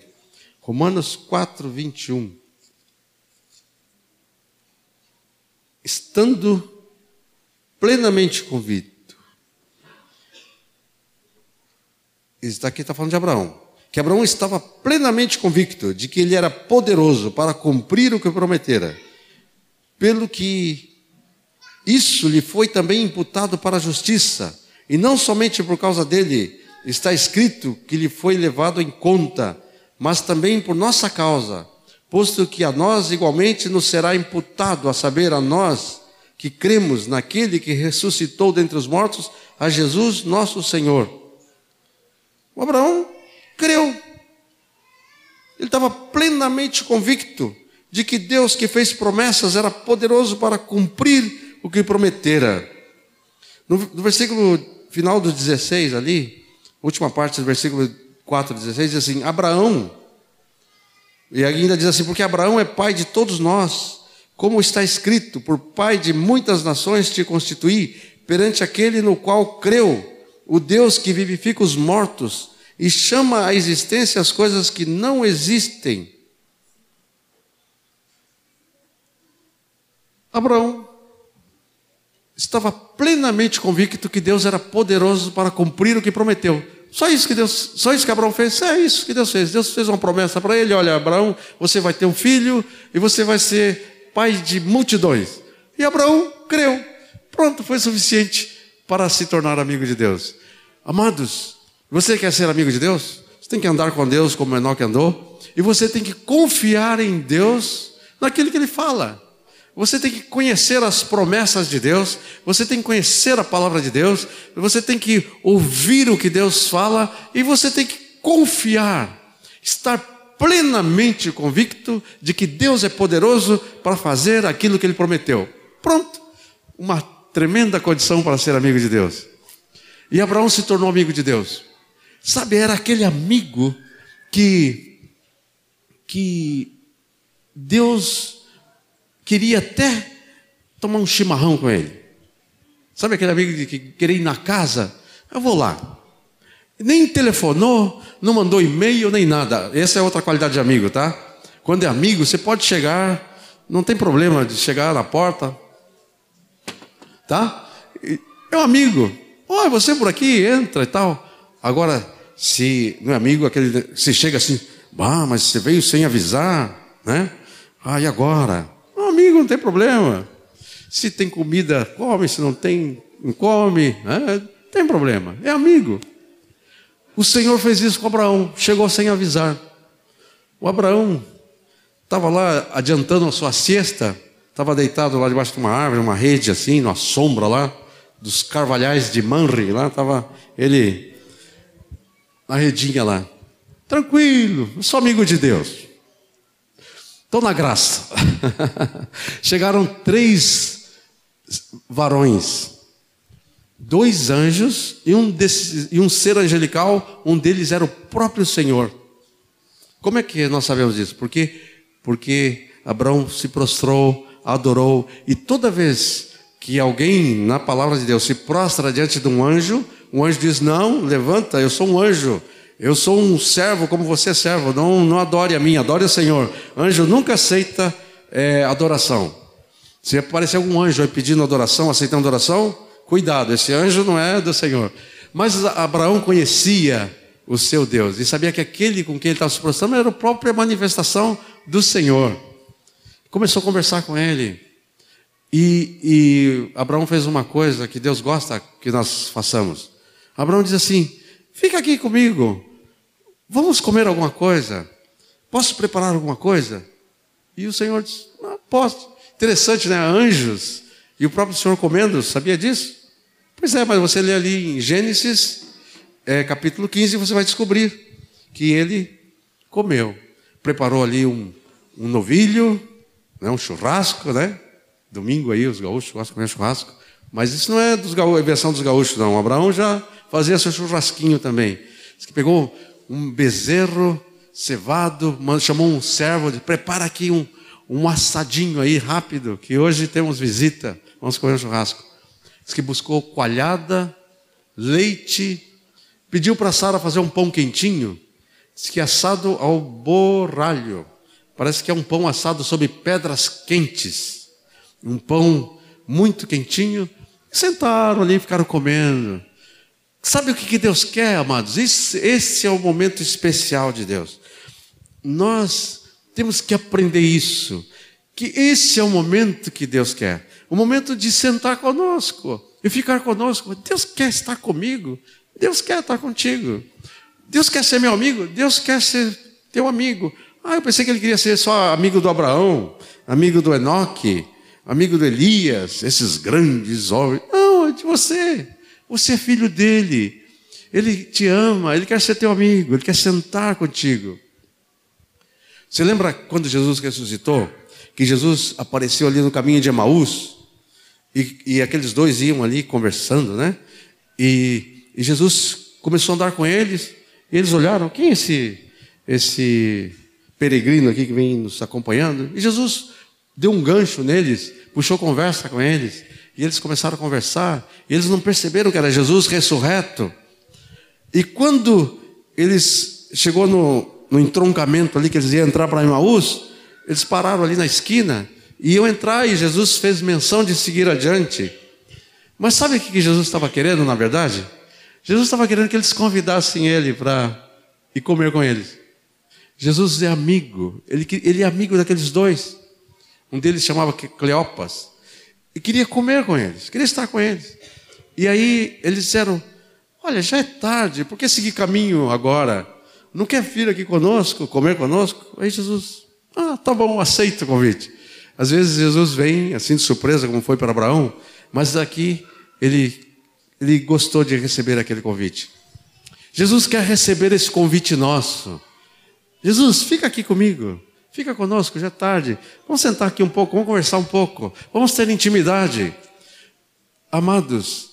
Romanos 0.59 1.15
4, 1.15 1.69
21. 1.69 2.35
Estando 5.83 6.67
plenamente 7.79 8.43
convicto. 8.43 8.94
Isso 12.47 12.61
daqui 12.61 12.81
está 12.81 12.93
falando 12.93 13.11
de 13.11 13.15
Abraão. 13.15 13.59
Que 13.91 13.99
Abraão 13.99 14.23
estava 14.23 14.59
plenamente 14.59 15.37
convicto 15.39 15.93
de 15.93 16.07
que 16.07 16.19
ele 16.19 16.35
era 16.35 16.49
poderoso 16.49 17.31
para 17.31 17.53
cumprir 17.53 18.13
o 18.13 18.19
que 18.19 18.29
prometera. 18.29 18.97
Pelo 19.97 20.27
que 20.27 20.89
isso 21.85 22.27
lhe 22.27 22.41
foi 22.41 22.67
também 22.67 23.03
imputado 23.03 23.57
para 23.57 23.77
a 23.77 23.79
justiça. 23.79 24.59
E 24.89 24.97
não 24.97 25.17
somente 25.17 25.63
por 25.63 25.77
causa 25.77 26.03
dele, 26.03 26.59
está 26.85 27.13
escrito 27.13 27.77
que 27.87 27.95
lhe 27.95 28.09
foi 28.09 28.37
levado 28.37 28.81
em 28.81 28.89
conta 28.89 29.61
mas 29.97 30.21
também 30.21 30.59
por 30.59 30.75
nossa 30.75 31.09
causa, 31.09 31.67
posto 32.09 32.45
que 32.45 32.63
a 32.63 32.71
nós 32.71 33.11
igualmente 33.11 33.69
nos 33.69 33.85
será 33.85 34.15
imputado, 34.15 34.89
a 34.89 34.93
saber, 34.93 35.33
a 35.33 35.41
nós 35.41 36.01
que 36.37 36.49
cremos 36.49 37.07
naquele 37.07 37.59
que 37.59 37.73
ressuscitou 37.73 38.51
dentre 38.51 38.77
os 38.77 38.87
mortos, 38.87 39.31
a 39.57 39.69
Jesus 39.69 40.23
nosso 40.23 40.61
Senhor. 40.61 41.24
O 42.55 42.63
Abraão 42.63 43.07
creu. 43.57 43.87
Ele 45.59 45.67
estava 45.67 45.89
plenamente 45.89 46.83
convicto 46.83 47.55
de 47.91 48.03
que 48.03 48.17
Deus 48.17 48.55
que 48.55 48.67
fez 48.67 48.93
promessas 48.93 49.55
era 49.55 49.71
poderoso 49.71 50.37
para 50.37 50.57
cumprir 50.57 51.57
o 51.63 51.69
que 51.69 51.83
prometera. 51.83 52.69
No, 53.67 53.77
no 53.77 54.03
versículo 54.03 54.59
final 54.89 55.19
do 55.19 55.31
16 55.31 55.93
ali, 55.93 56.45
última 56.81 57.09
parte 57.09 57.41
do 57.41 57.45
versículo 57.45 57.89
4,16 58.27 58.87
diz 58.87 58.95
assim: 58.95 59.23
Abraão, 59.23 59.91
e 61.31 61.43
ainda 61.43 61.75
diz 61.75 61.87
assim, 61.87 62.03
porque 62.03 62.23
Abraão 62.23 62.59
é 62.59 62.65
pai 62.65 62.93
de 62.93 63.05
todos 63.05 63.39
nós, 63.39 64.01
como 64.35 64.59
está 64.59 64.83
escrito, 64.83 65.39
por 65.41 65.57
pai 65.57 65.97
de 65.97 66.13
muitas 66.13 66.63
nações 66.63 67.09
te 67.09 67.23
constituí, 67.23 67.87
perante 68.27 68.63
aquele 68.63 69.01
no 69.01 69.15
qual 69.15 69.59
creu, 69.59 70.14
o 70.45 70.59
Deus 70.59 70.97
que 70.97 71.11
vivifica 71.11 71.63
os 71.63 71.75
mortos 71.75 72.51
e 72.77 72.89
chama 72.89 73.45
à 73.45 73.53
existência 73.53 74.21
as 74.21 74.31
coisas 74.31 74.69
que 74.69 74.85
não 74.85 75.25
existem. 75.25 76.13
Abraão 80.31 80.87
estava 82.35 82.71
plenamente 82.71 83.61
convicto 83.61 84.09
que 84.09 84.19
Deus 84.19 84.45
era 84.45 84.59
poderoso 84.59 85.31
para 85.31 85.49
cumprir 85.49 85.95
o 85.95 86.01
que 86.01 86.11
prometeu. 86.11 86.63
Só 86.91 87.09
isso 87.09 87.27
que 87.27 87.33
Deus, 87.33 87.71
só 87.75 87.93
isso 87.93 88.05
que 88.05 88.11
Abraão 88.11 88.31
fez, 88.31 88.61
é 88.61 88.79
isso 88.79 89.05
que 89.05 89.13
Deus 89.13 89.31
fez. 89.31 89.51
Deus 89.51 89.73
fez 89.73 89.87
uma 89.87 89.97
promessa 89.97 90.39
para 90.39 90.57
ele: 90.57 90.73
olha, 90.73 90.95
Abraão, 90.95 91.35
você 91.59 91.79
vai 91.79 91.93
ter 91.93 92.05
um 92.05 92.13
filho 92.13 92.63
e 92.93 92.99
você 92.99 93.23
vai 93.23 93.39
ser 93.39 94.11
pai 94.13 94.33
de 94.33 94.59
multidões. 94.59 95.41
E 95.77 95.83
Abraão 95.83 96.31
creu. 96.47 96.83
Pronto, 97.31 97.63
foi 97.63 97.79
suficiente 97.79 98.54
para 98.87 99.09
se 99.09 99.25
tornar 99.25 99.59
amigo 99.59 99.85
de 99.85 99.95
Deus. 99.95 100.35
Amados, 100.83 101.57
você 101.89 102.17
quer 102.17 102.31
ser 102.31 102.49
amigo 102.49 102.71
de 102.71 102.79
Deus? 102.79 103.21
Você 103.41 103.49
tem 103.49 103.59
que 103.59 103.67
andar 103.67 103.91
com 103.91 104.07
Deus 104.07 104.35
como 104.35 104.55
Enoque 104.55 104.83
andou. 104.83 105.39
E 105.55 105.61
você 105.61 105.87
tem 105.87 106.03
que 106.03 106.13
confiar 106.13 106.99
em 106.99 107.19
Deus 107.19 107.93
naquilo 108.19 108.51
que 108.51 108.57
Ele 108.57 108.67
fala. 108.67 109.21
Você 109.75 109.99
tem 109.99 110.09
que 110.09 110.21
conhecer 110.21 110.81
as 110.83 111.03
promessas 111.03 111.69
de 111.69 111.81
Deus, 111.81 112.17
você 112.45 112.65
tem 112.65 112.77
que 112.77 112.85
conhecer 112.85 113.37
a 113.37 113.43
palavra 113.43 113.81
de 113.81 113.91
Deus, 113.91 114.25
você 114.55 114.81
tem 114.81 114.97
que 114.97 115.27
ouvir 115.43 116.09
o 116.09 116.17
que 116.17 116.29
Deus 116.29 116.69
fala 116.69 117.13
e 117.33 117.43
você 117.43 117.69
tem 117.69 117.85
que 117.85 117.97
confiar, 118.21 119.37
estar 119.61 119.97
plenamente 120.39 121.29
convicto 121.29 122.01
de 122.21 122.33
que 122.33 122.47
Deus 122.47 122.85
é 122.85 122.89
poderoso 122.89 123.57
para 123.83 123.97
fazer 123.97 124.45
aquilo 124.45 124.79
que 124.79 124.85
ele 124.85 124.93
prometeu. 124.93 125.47
Pronto, 125.81 126.21
uma 126.77 127.01
tremenda 127.35 127.81
condição 127.81 128.23
para 128.23 128.37
ser 128.37 128.55
amigo 128.55 128.79
de 128.79 128.87
Deus. 128.87 129.27
E 130.09 130.21
Abraão 130.21 130.47
se 130.47 130.63
tornou 130.63 130.89
amigo 130.89 131.11
de 131.11 131.21
Deus. 131.21 131.65
Sabe, 132.21 132.55
era 132.55 132.73
aquele 132.73 133.03
amigo 133.03 133.75
que 134.31 135.11
que 136.07 136.79
Deus 137.53 138.43
queria 139.25 139.57
até 139.57 140.13
tomar 140.79 140.99
um 140.99 141.05
chimarrão 141.05 141.57
com 141.57 141.69
ele. 141.69 142.05
Sabe 142.93 143.15
aquele 143.15 143.31
amigo 143.31 143.65
que 143.65 143.79
queria 143.79 144.15
ir 144.15 144.21
na 144.21 144.37
casa? 144.37 144.95
Eu 145.29 145.41
vou 145.41 145.55
lá. 145.55 145.99
Nem 146.79 147.05
telefonou, 147.05 148.01
não 148.21 148.33
mandou 148.33 148.61
e-mail, 148.61 149.11
nem 149.11 149.25
nada. 149.25 149.71
Essa 149.73 149.99
é 149.99 150.01
outra 150.01 150.21
qualidade 150.21 150.53
de 150.53 150.59
amigo, 150.61 150.89
tá? 150.89 151.11
Quando 151.63 151.83
é 151.83 151.87
amigo, 151.87 152.25
você 152.25 152.37
pode 152.37 152.63
chegar, 152.63 153.37
não 153.69 153.83
tem 153.83 153.97
problema 153.97 154.45
de 154.45 154.55
chegar 154.55 154.93
na 154.93 155.03
porta, 155.03 155.64
tá? 157.27 157.69
É 158.51 158.57
um 158.57 158.61
amigo. 158.61 159.11
Oi, 159.47 159.69
você 159.69 159.95
por 159.95 160.07
aqui, 160.07 160.45
entra 160.45 160.83
e 160.83 160.87
tal. 160.87 161.27
Agora, 161.61 162.05
se 162.35 162.97
é 163.05 163.13
amigo, 163.13 163.45
aquele, 163.45 163.95
se 163.95 164.13
chega 164.13 164.37
assim, 164.37 164.59
ah, 164.97 165.25
mas 165.25 165.43
você 165.43 165.59
veio 165.59 165.81
sem 165.81 166.05
avisar, 166.05 166.99
né? 167.05 167.29
Ah, 167.83 167.99
e 167.99 168.07
agora? 168.07 168.75
amigo, 169.15 169.39
não 169.39 169.47
tem 169.47 169.57
problema. 169.57 170.27
Se 170.89 171.09
tem 171.09 171.29
comida, 171.29 171.85
come, 171.97 172.27
se 172.27 172.41
não 172.41 172.53
tem, 172.53 173.01
não 173.23 173.33
come, 173.33 173.95
né? 174.03 174.41
tem 174.71 174.85
problema. 174.85 175.35
É 175.43 175.49
amigo. 175.49 175.99
O 177.15 177.23
Senhor 177.23 177.57
fez 177.57 177.81
isso 177.81 177.99
com 177.99 178.07
Abraão, 178.07 178.53
chegou 178.57 178.89
sem 178.89 179.07
avisar. 179.07 179.57
O 180.59 180.67
Abraão 180.67 181.23
estava 182.03 182.29
lá 182.29 182.67
adiantando 182.73 183.27
a 183.27 183.31
sua 183.31 183.51
siesta, 183.51 184.15
estava 184.55 184.73
deitado 184.73 185.19
lá 185.19 185.27
debaixo 185.27 185.51
de 185.51 185.59
uma 185.59 185.69
árvore, 185.69 185.99
uma 185.99 186.15
rede 186.15 186.49
assim, 186.49 186.79
numa 186.79 186.95
sombra 186.95 187.45
lá, 187.45 187.75
dos 188.21 188.41
carvalhais 188.41 189.11
de 189.11 189.21
Manri, 189.21 189.73
lá 189.73 189.87
estava 189.87 190.25
ele 190.57 191.13
na 192.47 192.55
redinha 192.55 193.03
lá. 193.03 193.25
Tranquilo, 193.85 194.81
sou 194.81 194.99
amigo 194.99 195.25
de 195.25 195.37
Deus. 195.37 195.79
Estou 197.25 197.41
na 197.41 197.51
graça. 197.51 198.15
Chegaram 199.43 199.85
três 199.85 200.85
varões, 201.89 202.79
dois 203.77 204.29
anjos 204.29 205.01
e 205.05 205.13
um, 205.13 205.29
desses, 205.29 205.89
e 205.91 205.99
um 205.99 206.07
ser 206.07 206.37
angelical, 206.37 207.21
um 207.25 207.37
deles 207.37 207.73
era 207.73 207.83
o 207.83 207.89
próprio 207.89 208.45
Senhor. 208.45 208.89
Como 209.99 210.17
é 210.17 210.23
que 210.23 210.47
nós 210.47 210.63
sabemos 210.63 210.95
disso? 210.95 211.13
Porque, 211.15 211.61
porque 212.01 212.69
Abraão 212.85 213.29
se 213.29 213.49
prostrou, 213.49 214.25
adorou, 214.45 215.07
e 215.27 215.33
toda 215.33 215.71
vez 215.71 216.35
que 216.59 216.79
alguém 216.79 217.35
na 217.35 217.59
palavra 217.59 217.97
de 217.97 218.05
Deus 218.05 218.23
se 218.23 218.35
prostra 218.35 218.93
diante 218.93 219.19
de 219.19 219.27
um 219.27 219.43
anjo, 219.43 219.83
o 220.13 220.23
anjo 220.23 220.39
diz: 220.39 220.61
Não, 220.61 221.01
levanta, 221.01 221.59
eu 221.59 221.69
sou 221.69 221.87
um 221.87 221.99
anjo, 221.99 222.41
eu 222.79 222.93
sou 222.93 223.19
um 223.19 223.39
servo 223.39 223.87
como 223.87 224.03
você 224.03 224.29
é 224.29 224.33
servo, 224.33 224.71
não, 224.71 225.03
não 225.03 225.17
adore 225.17 225.55
a 225.55 225.59
mim, 225.59 225.77
adore 225.77 226.03
o 226.05 226.09
Senhor. 226.09 226.51
Anjo 226.77 227.05
nunca 227.05 227.33
aceita 227.33 227.93
é, 228.31 228.63
adoração. 228.63 229.33
Se 230.01 230.17
aparecer 230.17 230.57
algum 230.57 230.79
anjo 230.79 231.01
aí 231.01 231.07
pedindo 231.07 231.41
adoração, 231.41 231.89
aceitando 231.89 232.27
adoração, 232.27 232.77
cuidado, 233.07 233.51
esse 233.51 233.73
anjo 233.73 234.03
não 234.03 234.19
é 234.19 234.39
do 234.39 234.53
Senhor. 234.53 234.91
Mas 235.33 235.65
Abraão 235.65 236.21
conhecia 236.21 237.11
o 237.47 237.57
seu 237.57 237.85
Deus 237.85 238.19
e 238.19 238.25
sabia 238.25 238.51
que 238.51 238.61
aquele 238.61 239.03
com 239.03 239.19
quem 239.19 239.29
ele 239.29 239.35
estava 239.35 239.49
se 239.49 239.59
prostrando 239.59 239.95
era 239.95 240.09
a 240.09 240.11
própria 240.11 240.53
manifestação 240.53 241.37
do 241.65 241.81
Senhor. 241.81 242.35
Começou 243.35 243.59
a 243.61 243.65
conversar 243.65 244.01
com 244.03 244.17
ele. 244.17 244.61
E, 245.51 245.99
e 246.01 246.71
Abraão 246.73 247.05
fez 247.05 247.25
uma 247.25 247.43
coisa 247.43 247.85
que 247.85 247.99
Deus 247.99 248.21
gosta 248.21 248.61
que 248.79 248.89
nós 248.89 249.27
façamos. 249.27 249.91
Abraão 250.37 250.63
diz 250.63 250.71
assim: 250.71 251.19
Fica 251.51 251.77
aqui 251.79 251.97
comigo. 251.97 252.63
Vamos 253.49 253.81
comer 253.81 254.07
alguma 254.07 254.29
coisa? 254.29 254.89
Posso 255.51 255.75
preparar 255.75 256.15
alguma 256.15 256.37
coisa? 256.37 256.85
E 257.57 257.67
o 257.67 257.73
Senhor 257.73 258.01
diz: 258.01 258.25
Posso. 258.69 259.09
Interessante, 259.35 259.89
né? 259.89 259.97
Anjos 259.97 260.83
e 261.19 261.25
o 261.25 261.29
próprio 261.29 261.57
Senhor 261.57 261.75
comendo, 261.75 262.23
sabia 262.23 262.57
disso? 262.57 262.95
Pois 263.57 263.75
é, 263.75 263.83
mas 263.83 263.99
você 263.99 264.21
lê 264.21 264.33
ali 264.33 264.77
em 264.77 264.79
Gênesis, 264.79 265.73
é, 266.25 266.41
capítulo 266.45 266.87
15, 266.87 267.17
você 267.17 267.33
vai 267.33 267.43
descobrir 267.43 268.15
que 268.53 268.71
ele 268.71 269.19
comeu. 269.69 270.17
Preparou 270.63 271.03
ali 271.03 271.25
um, 271.25 271.51
um 271.97 272.07
novilho, 272.07 272.94
né? 273.41 273.49
um 273.49 273.57
churrasco, 273.57 274.31
né? 274.31 274.59
Domingo 275.11 275.51
aí 275.51 275.67
os 275.67 275.79
gaúchos 275.79 276.11
gostam 276.11 276.43
de 276.43 276.51
churrasco. 276.51 276.93
Mas 277.31 277.53
isso 277.53 277.71
não 277.71 277.79
é 277.79 277.97
dos 277.97 278.13
gaúchos, 278.13 278.41
invenção 278.41 278.71
dos 278.71 278.81
gaúchos, 278.81 279.17
não. 279.17 279.37
Abraão 279.37 279.71
já 279.71 280.01
fazia 280.29 280.57
seu 280.57 280.71
churrasquinho 280.71 281.39
também. 281.39 281.79
Diz 282.17 282.25
que 282.25 282.33
pegou 282.33 282.73
um 283.09 283.31
bezerro 283.31 284.23
cevado, 284.53 285.37
chamou 285.59 285.87
um 285.87 286.01
servo, 286.01 286.51
de 286.51 286.59
prepara 286.59 287.05
aqui 287.05 287.29
um, 287.29 287.45
um 287.89 288.07
assadinho 288.07 288.79
aí 288.79 288.97
rápido, 288.97 289.59
que 289.61 289.77
hoje 289.77 290.07
temos 290.07 290.39
visita, 290.39 290.99
vamos 291.19 291.37
comer 291.37 291.53
um 291.53 291.57
churrasco. 291.57 292.03
Diz 292.63 292.73
que 292.73 292.81
buscou 292.81 293.21
coalhada, 293.21 294.15
leite, 294.75 295.61
pediu 296.31 296.55
para 296.55 296.71
Sara 296.71 296.99
fazer 296.99 297.19
um 297.19 297.29
pão 297.29 297.51
quentinho, 297.51 298.19
diz 298.73 298.89
que 298.89 298.99
assado 298.99 299.57
ao 299.59 299.79
borralho. 299.79 301.05
Parece 301.57 301.83
que 301.83 301.89
é 301.89 301.93
um 301.93 302.03
pão 302.03 302.27
assado 302.27 302.63
sobre 302.63 302.87
pedras 302.87 303.47
quentes. 303.47 304.49
Um 305.03 305.17
pão 305.17 305.79
muito 306.07 306.47
quentinho. 306.47 307.09
Sentaram 307.51 308.21
ali 308.21 308.35
e 308.35 308.39
ficaram 308.39 308.65
comendo. 308.65 309.41
Sabe 310.21 310.51
o 310.51 310.55
que 310.55 310.77
Deus 310.77 311.03
quer, 311.03 311.35
amados? 311.35 311.77
Esse, 311.77 312.17
esse 312.17 312.65
é 312.65 312.69
o 312.69 312.79
momento 312.79 313.21
especial 313.21 313.93
de 313.93 314.05
Deus. 314.05 314.39
Nós 315.23 316.01
temos 316.33 316.61
que 316.61 316.73
aprender 316.73 317.21
isso. 317.21 317.87
Que 318.35 318.47
esse 318.47 318.99
é 318.99 319.03
o 319.03 319.09
momento 319.09 319.71
que 319.71 319.85
Deus 319.85 320.13
quer. 320.13 320.49
O 320.69 320.75
momento 320.75 321.15
de 321.15 321.31
sentar 321.31 321.77
conosco 321.77 322.61
e 322.83 322.89
ficar 322.89 323.21
conosco. 323.21 323.75
Deus 323.75 324.03
quer 324.03 324.27
estar 324.29 324.57
comigo. 324.57 325.17
Deus 325.57 325.81
quer 325.81 325.99
estar 325.99 326.17
contigo. 326.17 326.83
Deus 327.47 327.69
quer 327.69 327.83
ser 327.83 327.99
meu 327.99 328.13
amigo. 328.13 328.47
Deus 328.47 328.79
quer 328.79 329.01
ser 329.01 329.37
teu 329.71 329.87
amigo. 329.87 330.33
Ah, 330.67 330.73
eu 330.73 330.81
pensei 330.81 331.05
que 331.05 331.11
ele 331.11 331.19
queria 331.19 331.37
ser 331.37 331.55
só 331.57 331.93
amigo 331.93 332.19
do 332.19 332.27
Abraão, 332.27 332.97
amigo 333.27 333.61
do 333.61 333.71
Enoque, 333.71 334.43
amigo 334.83 335.15
do 335.15 335.23
Elias, 335.23 336.01
esses 336.01 336.37
grandes 336.37 337.11
homens. 337.11 337.43
Não, 337.53 337.87
é 337.87 337.91
de 337.91 338.01
você. 338.01 338.67
Você 339.07 339.33
é 339.33 339.37
filho 339.37 339.69
dele. 339.69 340.43
Ele 340.91 341.23
te 341.23 341.45
ama, 341.45 341.95
ele 341.95 342.07
quer 342.07 342.19
ser 342.19 342.33
teu 342.33 342.49
amigo, 342.49 342.95
ele 342.95 343.03
quer 343.03 343.13
sentar 343.13 343.75
contigo. 343.75 344.39
Você 345.87 346.03
lembra 346.03 346.33
quando 346.33 346.67
Jesus 346.67 346.97
ressuscitou? 346.97 347.69
Que 348.15 348.25
Jesus 348.25 348.73
apareceu 348.79 349.27
ali 349.27 349.41
no 349.41 349.51
caminho 349.51 349.79
de 349.79 349.89
Emaús? 349.89 350.57
E, 351.35 351.59
e 351.67 351.81
aqueles 351.81 352.11
dois 352.11 352.41
iam 352.41 352.63
ali 352.63 352.81
conversando, 352.81 353.53
né? 353.55 353.77
E, 354.39 355.11
e, 355.15 355.21
Jesus 355.21 355.91
começou 356.01 356.33
a 356.33 356.35
andar 356.37 356.51
com 356.53 356.65
eles. 356.65 357.13
E 357.51 357.57
eles 357.57 357.71
olharam: 357.71 358.09
quem 358.09 358.29
é 358.29 358.31
esse, 358.31 358.79
esse 359.27 360.24
peregrino 360.57 361.09
aqui 361.09 361.25
que 361.25 361.33
vem 361.33 361.57
nos 361.57 361.81
acompanhando? 361.81 362.51
E 362.55 362.59
Jesus 362.59 363.09
deu 363.55 363.71
um 363.71 363.81
gancho 363.81 364.23
neles, 364.23 364.71
puxou 364.93 365.17
conversa 365.17 365.69
com 365.69 365.81
eles. 365.81 366.23
E 366.57 366.63
eles 366.63 366.79
começaram 366.79 367.15
a 367.15 367.17
conversar. 367.17 367.87
E 368.09 368.13
eles 368.13 368.27
não 368.27 368.39
perceberam 368.39 368.91
que 368.91 368.97
era 368.97 369.11
Jesus 369.11 369.47
ressurreto. 369.47 370.31
E 371.33 371.43
quando 371.43 372.19
eles 372.55 373.29
chegou 373.33 373.67
no, 373.67 374.09
no 374.31 374.39
entroncamento 374.39 375.17
ali, 375.17 375.29
que 375.29 375.37
eles 375.37 375.51
iam 375.51 375.67
entrar 375.67 375.87
para 375.87 376.03
Emaús, 376.03 376.69
eles 377.07 377.23
pararam 377.23 377.63
ali 377.63 377.75
na 377.75 377.85
esquina, 377.85 378.47
e 378.79 378.93
iam 378.93 379.07
entrar 379.07 379.47
e 379.47 379.55
Jesus 379.55 379.97
fez 379.97 380.21
menção 380.21 380.63
de 380.63 380.73
seguir 380.75 381.09
adiante. 381.09 381.71
Mas 382.57 382.73
sabe 382.73 382.97
o 382.97 382.99
que 382.99 383.21
Jesus 383.21 383.47
estava 383.47 383.69
querendo, 383.69 384.03
na 384.05 384.15
verdade? 384.15 384.65
Jesus 385.23 385.47
estava 385.47 385.67
querendo 385.67 385.89
que 385.89 385.95
eles 385.95 386.13
convidassem 386.13 386.87
ele 386.87 387.13
para 387.13 387.69
ir 388.13 388.21
comer 388.21 388.51
com 388.51 388.63
eles. 388.63 388.97
Jesus 389.77 390.21
é 390.21 390.27
amigo, 390.27 391.03
ele, 391.07 391.27
ele 391.43 391.61
é 391.61 391.65
amigo 391.65 391.97
daqueles 391.97 392.31
dois. 392.31 392.77
Um 393.51 393.59
deles 393.59 393.83
chamava 393.83 394.13
Cleopas, 394.13 395.09
e 395.73 395.79
queria 395.79 396.05
comer 396.05 396.45
com 396.45 396.57
eles, 396.57 396.89
queria 396.89 397.05
estar 397.05 397.27
com 397.27 397.39
eles. 397.39 397.77
E 398.37 398.47
aí 398.47 398.99
eles 399.03 399.25
disseram: 399.25 399.61
Olha, 400.23 400.41
já 400.41 400.57
é 400.57 400.63
tarde, 400.63 401.23
por 401.25 401.37
que 401.37 401.47
seguir 401.47 401.71
caminho 401.71 402.29
agora? 402.29 402.87
Não 403.33 403.45
quer 403.45 403.61
vir 403.61 403.89
aqui 403.89 404.05
conosco, 404.05 404.65
comer 404.65 404.97
conosco? 404.97 405.45
Aí 405.57 405.69
Jesus, 405.69 406.23
ah, 406.55 406.77
tá 406.77 406.93
bom, 406.93 407.19
aceito 407.19 407.63
o 407.63 407.67
convite. 407.67 408.11
Às 408.57 408.71
vezes 408.71 408.97
Jesus 408.97 409.33
vem 409.33 409.73
assim 409.73 409.97
de 409.97 410.01
surpresa, 410.01 410.47
como 410.47 410.61
foi 410.61 410.77
para 410.77 410.91
Abraão, 410.91 411.33
mas 411.71 411.97
aqui 411.97 412.45
ele, 412.81 413.35
ele 413.79 413.99
gostou 413.99 414.43
de 414.45 414.55
receber 414.55 414.97
aquele 414.97 415.21
convite. 415.21 415.69
Jesus 416.53 416.87
quer 416.87 417.03
receber 417.03 417.51
esse 417.51 417.69
convite 417.69 418.15
nosso. 418.15 418.81
Jesus, 419.65 420.03
fica 420.03 420.27
aqui 420.27 420.43
comigo, 420.43 421.01
fica 421.31 421.55
conosco, 421.55 421.99
já 421.99 422.07
é 422.07 422.11
tarde. 422.11 422.57
Vamos 422.87 423.01
sentar 423.01 423.27
aqui 423.27 423.41
um 423.41 423.49
pouco, 423.49 423.73
vamos 423.73 423.87
conversar 423.87 424.19
um 424.19 424.23
pouco, 424.23 424.71
vamos 424.93 425.11
ter 425.13 425.29
intimidade. 425.29 426.13
Amados, 427.31 428.11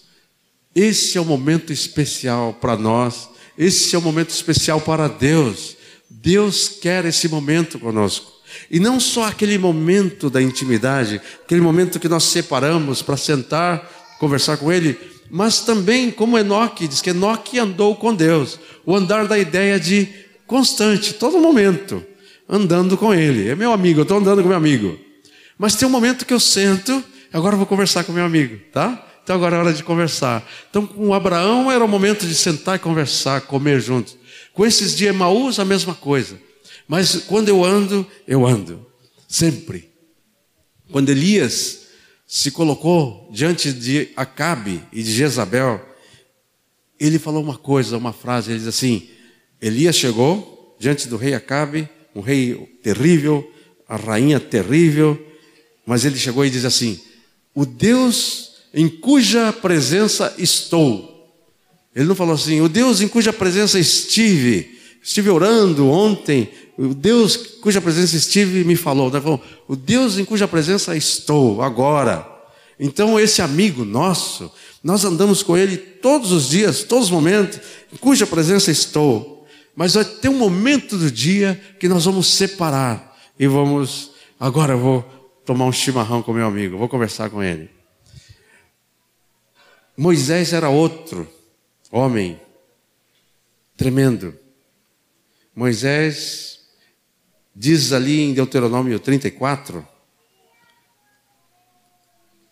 esse 0.75 1.17
é 1.19 1.21
o 1.21 1.25
momento 1.25 1.73
especial 1.73 2.55
para 2.55 2.77
nós 2.77 3.31
esse 3.57 3.95
é 3.95 3.99
um 3.99 4.03
momento 4.03 4.31
especial 4.31 4.81
para 4.81 5.09
Deus. 5.09 5.77
Deus 6.09 6.69
quer 6.69 7.05
esse 7.05 7.29
momento 7.29 7.79
conosco. 7.79 8.31
E 8.71 8.79
não 8.79 9.01
só 9.01 9.25
aquele 9.25 9.57
momento 9.59 10.29
da 10.29 10.43
intimidade, 10.43 11.21
aquele 11.43 11.61
momento 11.61 12.01
que 12.01 12.09
nós 12.09 12.25
separamos 12.25 13.03
para 13.03 13.17
sentar, 13.17 13.91
conversar 14.19 14.57
com 14.59 14.71
Ele, 14.71 14.99
mas 15.31 15.61
também 15.61 16.11
como 16.11 16.39
Enoque, 16.39 16.87
diz 16.87 17.01
que 17.01 17.11
Enoque 17.11 17.59
andou 17.59 17.97
com 17.97 18.15
Deus. 18.15 18.59
O 18.85 18.95
andar 18.95 19.27
da 19.27 19.39
ideia 19.39 19.81
de 19.81 20.09
constante, 20.53 21.15
todo 21.15 21.39
momento, 21.39 22.05
andando 22.47 22.99
com 22.99 23.15
Ele. 23.15 23.49
É 23.49 23.55
meu 23.55 23.73
amigo, 23.73 24.01
eu 24.01 24.03
estou 24.03 24.19
andando 24.19 24.43
com 24.43 24.49
meu 24.49 24.57
amigo. 24.59 24.99
Mas 25.57 25.75
tem 25.75 25.89
um 25.89 25.91
momento 25.91 26.27
que 26.27 26.35
eu 26.35 26.39
sento, 26.39 27.03
agora 27.33 27.55
eu 27.55 27.59
vou 27.59 27.67
conversar 27.67 28.05
com 28.05 28.13
meu 28.13 28.27
amigo, 28.27 28.61
tá? 28.71 29.03
Então 29.25 29.35
agora 29.35 29.57
é 29.57 29.59
hora 29.61 29.73
de 29.73 29.83
conversar. 29.83 30.47
Então 30.69 30.87
com 30.87 31.15
Abraão 31.15 31.73
era 31.73 31.83
o 31.83 31.89
momento 31.89 32.27
de 32.27 32.35
sentar 32.35 32.77
e 32.77 32.79
conversar, 32.79 33.41
comer 33.41 33.81
juntos. 33.81 34.15
Com 34.53 34.67
esses 34.67 34.95
de 34.95 35.07
Emaús 35.07 35.59
a 35.59 35.65
mesma 35.65 35.95
coisa. 35.95 36.39
Mas 36.87 37.25
quando 37.27 37.49
eu 37.49 37.65
ando, 37.65 38.07
eu 38.29 38.47
ando. 38.47 38.87
Sempre. 39.27 39.91
Quando 40.91 41.09
Elias 41.09 41.87
se 42.27 42.51
colocou 42.51 43.31
diante 43.33 43.73
de 43.73 44.11
Acabe 44.15 44.83
e 44.93 45.03
de 45.03 45.13
Jezabel, 45.13 45.81
ele 47.01 47.19
falou 47.19 47.43
uma 47.43 47.57
coisa, 47.57 47.97
uma 47.97 48.13
frase, 48.13 48.51
ele 48.51 48.59
diz 48.59 48.69
assim: 48.69 49.09
Elias 49.63 49.97
chegou 49.97 50.77
diante 50.79 51.07
do 51.09 51.17
rei 51.17 51.35
Acabe, 51.35 51.89
um 52.15 52.21
rei 52.21 52.55
terrível, 52.83 53.49
a 53.89 53.97
rainha 53.97 54.41
terrível, 54.41 55.19
mas 55.87 56.05
ele 56.05 56.19
chegou 56.19 56.45
e 56.45 56.51
diz 56.51 56.65
assim: 56.65 57.01
O 57.55 57.65
Deus 57.65 58.53
em 58.75 58.89
cuja 58.89 59.53
presença 59.53 60.35
estou. 60.37 61.13
Ele 61.95 62.07
não 62.07 62.15
falou 62.15 62.35
assim, 62.35 62.61
o 62.61 62.69
Deus 62.69 63.01
em 63.01 63.09
cuja 63.09 63.33
presença 63.33 63.79
estive, 63.79 64.79
estive 65.03 65.29
orando 65.29 65.89
ontem, 65.89 66.51
o 66.79 66.95
Deus 66.95 67.37
cuja 67.37 67.83
presença 67.83 68.17
estive 68.17 68.65
me 68.65 68.77
falou. 68.77 69.09
Ele 69.09 69.21
falou, 69.21 69.43
o 69.69 69.77
Deus 69.77 70.19
em 70.19 70.25
cuja 70.25 70.49
presença 70.49 70.97
estou 70.97 71.61
agora. 71.61 72.27
Então, 72.81 73.21
esse 73.21 73.43
amigo 73.43 73.85
nosso, 73.85 74.51
nós 74.83 75.05
andamos 75.05 75.43
com 75.43 75.57
ele 75.57 75.77
todos 75.77 76.33
os 76.33 76.49
dias, 76.49 76.83
todos 76.83 77.05
os 77.05 77.11
momentos, 77.11 77.61
em 77.93 77.97
cuja 77.97 78.27
presença 78.27 78.71
estou. 78.71 79.42
Mas 79.75 79.95
vai 79.95 80.05
ter 80.05 80.29
um 80.29 80.37
momento 80.37 80.99
do 80.99 81.11
dia 81.11 81.55
que 81.81 81.89
nós 81.89 82.05
vamos 82.05 82.27
separar 82.27 83.19
e 83.39 83.47
vamos. 83.47 84.13
Agora 84.39 84.75
eu 84.75 84.79
vou 84.79 85.03
tomar 85.45 85.65
um 85.65 85.73
chimarrão 85.73 86.23
com 86.23 86.33
meu 86.33 86.47
amigo, 86.47 86.79
vou 86.79 86.89
conversar 86.89 87.31
com 87.31 87.43
ele. 87.43 87.71
Moisés 89.97 90.53
era 90.53 90.69
outro 90.69 91.29
homem 91.91 92.41
tremendo. 93.77 94.39
Moisés 95.55 96.61
diz 97.55 97.93
ali 97.93 98.21
em 98.23 98.33
Deuteronômio 98.33 98.99
34 98.99 99.87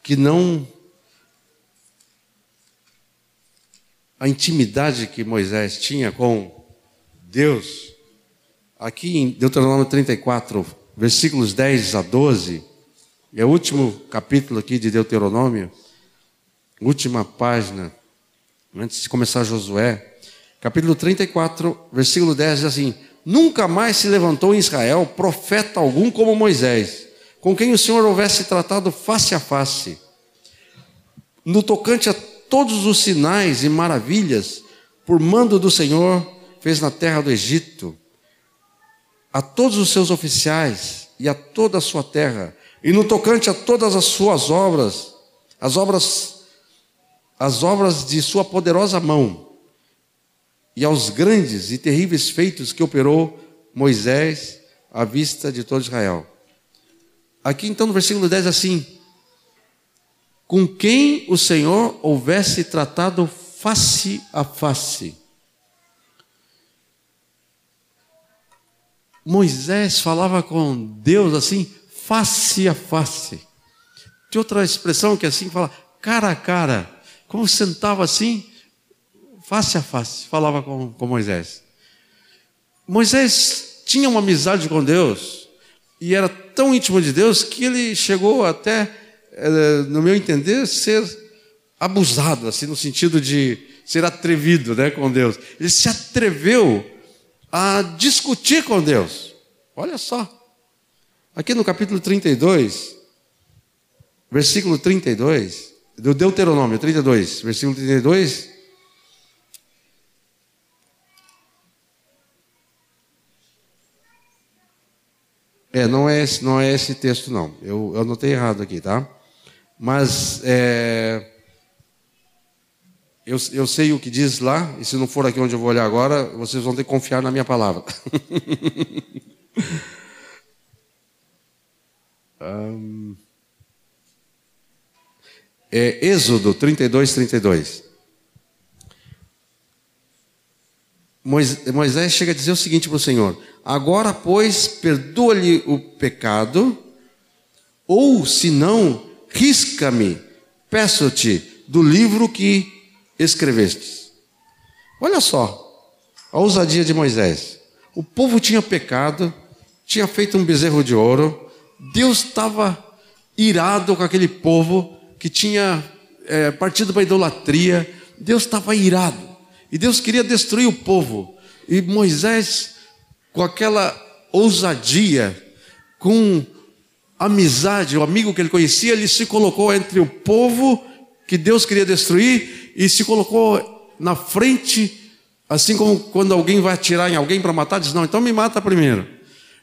que 0.02 0.16
não 0.16 0.66
a 4.18 4.28
intimidade 4.28 5.06
que 5.06 5.24
Moisés 5.24 5.80
tinha 5.80 6.12
com 6.12 6.59
Deus. 7.30 7.94
Aqui 8.76 9.18
em 9.18 9.30
Deuteronômio 9.30 9.84
34, 9.84 10.66
versículos 10.96 11.52
10 11.52 11.94
a 11.94 12.02
12, 12.02 12.64
é 13.36 13.44
o 13.44 13.48
último 13.48 13.92
capítulo 14.10 14.58
aqui 14.58 14.80
de 14.80 14.90
Deuteronômio 14.90 15.70
última 16.80 17.24
página, 17.24 17.94
antes 18.74 19.02
de 19.02 19.08
começar 19.08 19.44
Josué, 19.44 20.18
capítulo 20.60 20.96
34, 20.96 21.78
versículo 21.92 22.34
10 22.34 22.58
diz 22.58 22.64
assim: 22.64 22.94
Nunca 23.24 23.68
mais 23.68 23.98
se 23.98 24.08
levantou 24.08 24.52
em 24.52 24.58
Israel 24.58 25.06
profeta 25.06 25.78
algum 25.78 26.10
como 26.10 26.34
Moisés, 26.34 27.06
com 27.40 27.54
quem 27.54 27.72
o 27.72 27.78
Senhor 27.78 28.04
houvesse 28.04 28.44
tratado 28.44 28.90
face 28.90 29.36
a 29.36 29.40
face. 29.40 29.98
No 31.44 31.62
tocante 31.62 32.08
a 32.08 32.14
todos 32.14 32.86
os 32.86 32.98
sinais 32.98 33.62
e 33.62 33.68
maravilhas, 33.68 34.64
por 35.06 35.20
mando 35.20 35.60
do 35.60 35.70
Senhor, 35.70 36.39
fez 36.60 36.80
na 36.80 36.90
terra 36.90 37.22
do 37.22 37.30
Egito, 37.30 37.96
a 39.32 39.40
todos 39.40 39.78
os 39.78 39.90
seus 39.90 40.10
oficiais 40.10 41.08
e 41.18 41.28
a 41.28 41.34
toda 41.34 41.78
a 41.78 41.80
sua 41.80 42.02
terra, 42.02 42.56
E 42.82 42.92
no 42.92 43.04
tocante 43.04 43.50
a 43.50 43.54
todas 43.54 43.94
as 43.94 44.06
suas 44.06 44.48
obras, 44.48 45.12
as 45.60 45.76
obras, 45.76 46.44
as 47.38 47.62
obras 47.62 48.06
de 48.06 48.22
sua 48.22 48.42
poderosa 48.42 48.98
mão, 48.98 49.50
e 50.74 50.82
aos 50.82 51.10
grandes 51.10 51.70
e 51.70 51.76
terríveis 51.76 52.30
feitos 52.30 52.72
que 52.72 52.82
operou 52.82 53.38
Moisés 53.74 54.60
à 54.90 55.04
vista 55.04 55.52
de 55.52 55.62
todo 55.62 55.82
Israel. 55.82 56.26
Aqui 57.44 57.66
então 57.66 57.86
no 57.86 57.92
versículo 57.92 58.30
10 58.30 58.46
assim: 58.46 58.86
Com 60.46 60.66
quem 60.66 61.26
o 61.28 61.36
Senhor 61.36 61.98
houvesse 62.02 62.64
tratado 62.64 63.26
face 63.26 64.22
a 64.32 64.42
face. 64.42 65.19
Moisés 69.24 70.00
falava 70.00 70.42
com 70.42 70.76
Deus 71.02 71.34
assim, 71.34 71.70
face 72.04 72.68
a 72.68 72.74
face. 72.74 73.40
Tem 74.30 74.38
outra 74.38 74.64
expressão 74.64 75.16
que 75.16 75.26
é 75.26 75.28
assim 75.28 75.50
fala 75.50 75.70
cara 76.00 76.30
a 76.30 76.36
cara. 76.36 76.88
Como 77.28 77.46
sentava 77.46 78.02
assim, 78.02 78.44
face 79.46 79.76
a 79.78 79.82
face, 79.82 80.26
falava 80.26 80.62
com, 80.62 80.92
com 80.92 81.06
Moisés. 81.06 81.62
Moisés 82.86 83.82
tinha 83.86 84.08
uma 84.08 84.20
amizade 84.20 84.68
com 84.68 84.82
Deus 84.82 85.48
e 86.00 86.14
era 86.14 86.28
tão 86.28 86.74
íntimo 86.74 87.00
de 87.00 87.12
Deus 87.12 87.42
que 87.42 87.64
ele 87.64 87.94
chegou 87.94 88.44
até, 88.44 88.90
eh, 89.32 89.84
no 89.88 90.02
meu 90.02 90.14
entender, 90.14 90.66
ser 90.66 91.04
abusado, 91.78 92.48
assim, 92.48 92.66
no 92.66 92.76
sentido 92.76 93.20
de 93.20 93.58
ser 93.84 94.04
atrevido 94.04 94.74
né, 94.74 94.90
com 94.90 95.10
Deus. 95.10 95.38
Ele 95.58 95.68
se 95.68 95.88
atreveu 95.88 96.88
a 97.50 97.82
discutir 97.82 98.64
com 98.64 98.82
Deus. 98.82 99.34
Olha 99.74 99.98
só. 99.98 100.28
Aqui 101.34 101.54
no 101.54 101.64
capítulo 101.64 102.00
32, 102.00 102.96
versículo 104.30 104.78
32, 104.78 105.72
do 105.96 106.14
Deuteronômio 106.14 106.78
32, 106.78 107.40
versículo 107.42 107.74
32. 107.74 108.50
É, 115.72 115.86
não 115.86 116.08
é, 116.08 116.20
esse, 116.22 116.44
não 116.44 116.60
é 116.60 116.72
esse 116.72 116.96
texto, 116.96 117.30
não. 117.30 117.54
Eu, 117.62 117.92
eu 117.94 118.00
anotei 118.00 118.32
errado 118.32 118.60
aqui, 118.60 118.80
tá? 118.80 119.08
Mas 119.78 120.42
é, 120.44 121.39
eu, 123.26 123.36
eu 123.52 123.66
sei 123.66 123.92
o 123.92 123.98
que 123.98 124.10
diz 124.10 124.40
lá, 124.40 124.74
e 124.78 124.84
se 124.84 124.96
não 124.96 125.06
for 125.06 125.26
aqui 125.26 125.38
onde 125.38 125.54
eu 125.54 125.58
vou 125.58 125.68
olhar 125.68 125.84
agora, 125.84 126.24
vocês 126.30 126.64
vão 126.64 126.74
ter 126.74 126.84
que 126.84 126.90
confiar 126.90 127.22
na 127.22 127.30
minha 127.30 127.44
palavra. 127.44 127.84
um, 132.40 133.14
é 135.70 136.06
Êxodo 136.06 136.54
32, 136.54 137.14
32. 137.14 137.90
Moisés 141.22 142.12
chega 142.12 142.32
a 142.32 142.34
dizer 142.34 142.50
o 142.50 142.56
seguinte 142.56 142.88
para 142.88 142.96
o 142.96 143.00
Senhor: 143.00 143.40
Agora, 143.62 144.14
pois, 144.14 144.66
perdoa-lhe 144.66 145.62
o 145.66 145.78
pecado, 145.78 146.76
ou 147.86 148.24
se 148.24 148.50
não, 148.50 149.06
risca-me, 149.28 150.18
peço-te, 150.70 151.64
do 151.68 151.82
livro 151.82 152.28
que 152.28 152.79
escrevestes. 153.22 154.12
Olha 155.00 155.20
só 155.20 155.66
a 156.32 156.38
ousadia 156.38 156.84
de 156.84 156.94
Moisés. 156.94 157.60
O 157.94 158.02
povo 158.02 158.40
tinha 158.40 158.62
pecado, 158.62 159.32
tinha 159.84 160.06
feito 160.06 160.38
um 160.38 160.44
bezerro 160.44 160.82
de 160.82 160.94
ouro, 160.94 161.50
Deus 161.92 162.24
estava 162.24 162.82
irado 163.36 163.94
com 163.94 164.02
aquele 164.02 164.28
povo 164.28 164.96
que 165.18 165.28
tinha 165.28 165.84
é, 166.26 166.50
partido 166.50 166.92
para 166.92 167.02
a 167.02 167.04
idolatria, 167.04 167.88
Deus 168.18 168.44
estava 168.44 168.74
irado 168.74 169.28
e 169.70 169.76
Deus 169.76 170.00
queria 170.00 170.24
destruir 170.24 170.66
o 170.66 170.72
povo. 170.72 171.36
E 171.68 171.82
Moisés, 171.82 172.76
com 173.32 173.42
aquela 173.42 173.94
ousadia, 174.32 175.36
com 175.98 176.44
amizade, 177.18 177.98
o 177.98 178.02
amigo 178.02 178.32
que 178.32 178.40
ele 178.40 178.48
conhecia, 178.48 178.92
ele 178.92 179.06
se 179.06 179.26
colocou 179.26 179.74
entre 179.74 180.00
o 180.00 180.06
povo 180.06 180.82
que 181.30 181.38
Deus 181.38 181.64
queria 181.64 181.86
destruir 181.86 182.72
e 182.74 182.88
se 182.88 183.04
colocou 183.04 183.94
na 184.00 184.16
frente, 184.16 185.12
assim 185.48 185.76
como 185.76 185.96
quando 185.96 186.34
alguém 186.34 186.60
vai 186.60 186.74
atirar 186.74 187.08
em 187.08 187.14
alguém 187.14 187.40
para 187.40 187.52
matar, 187.52 187.78
diz: 187.78 187.94
Não, 187.94 188.04
então 188.04 188.20
me 188.20 188.32
mata 188.32 188.60
primeiro. 188.60 189.06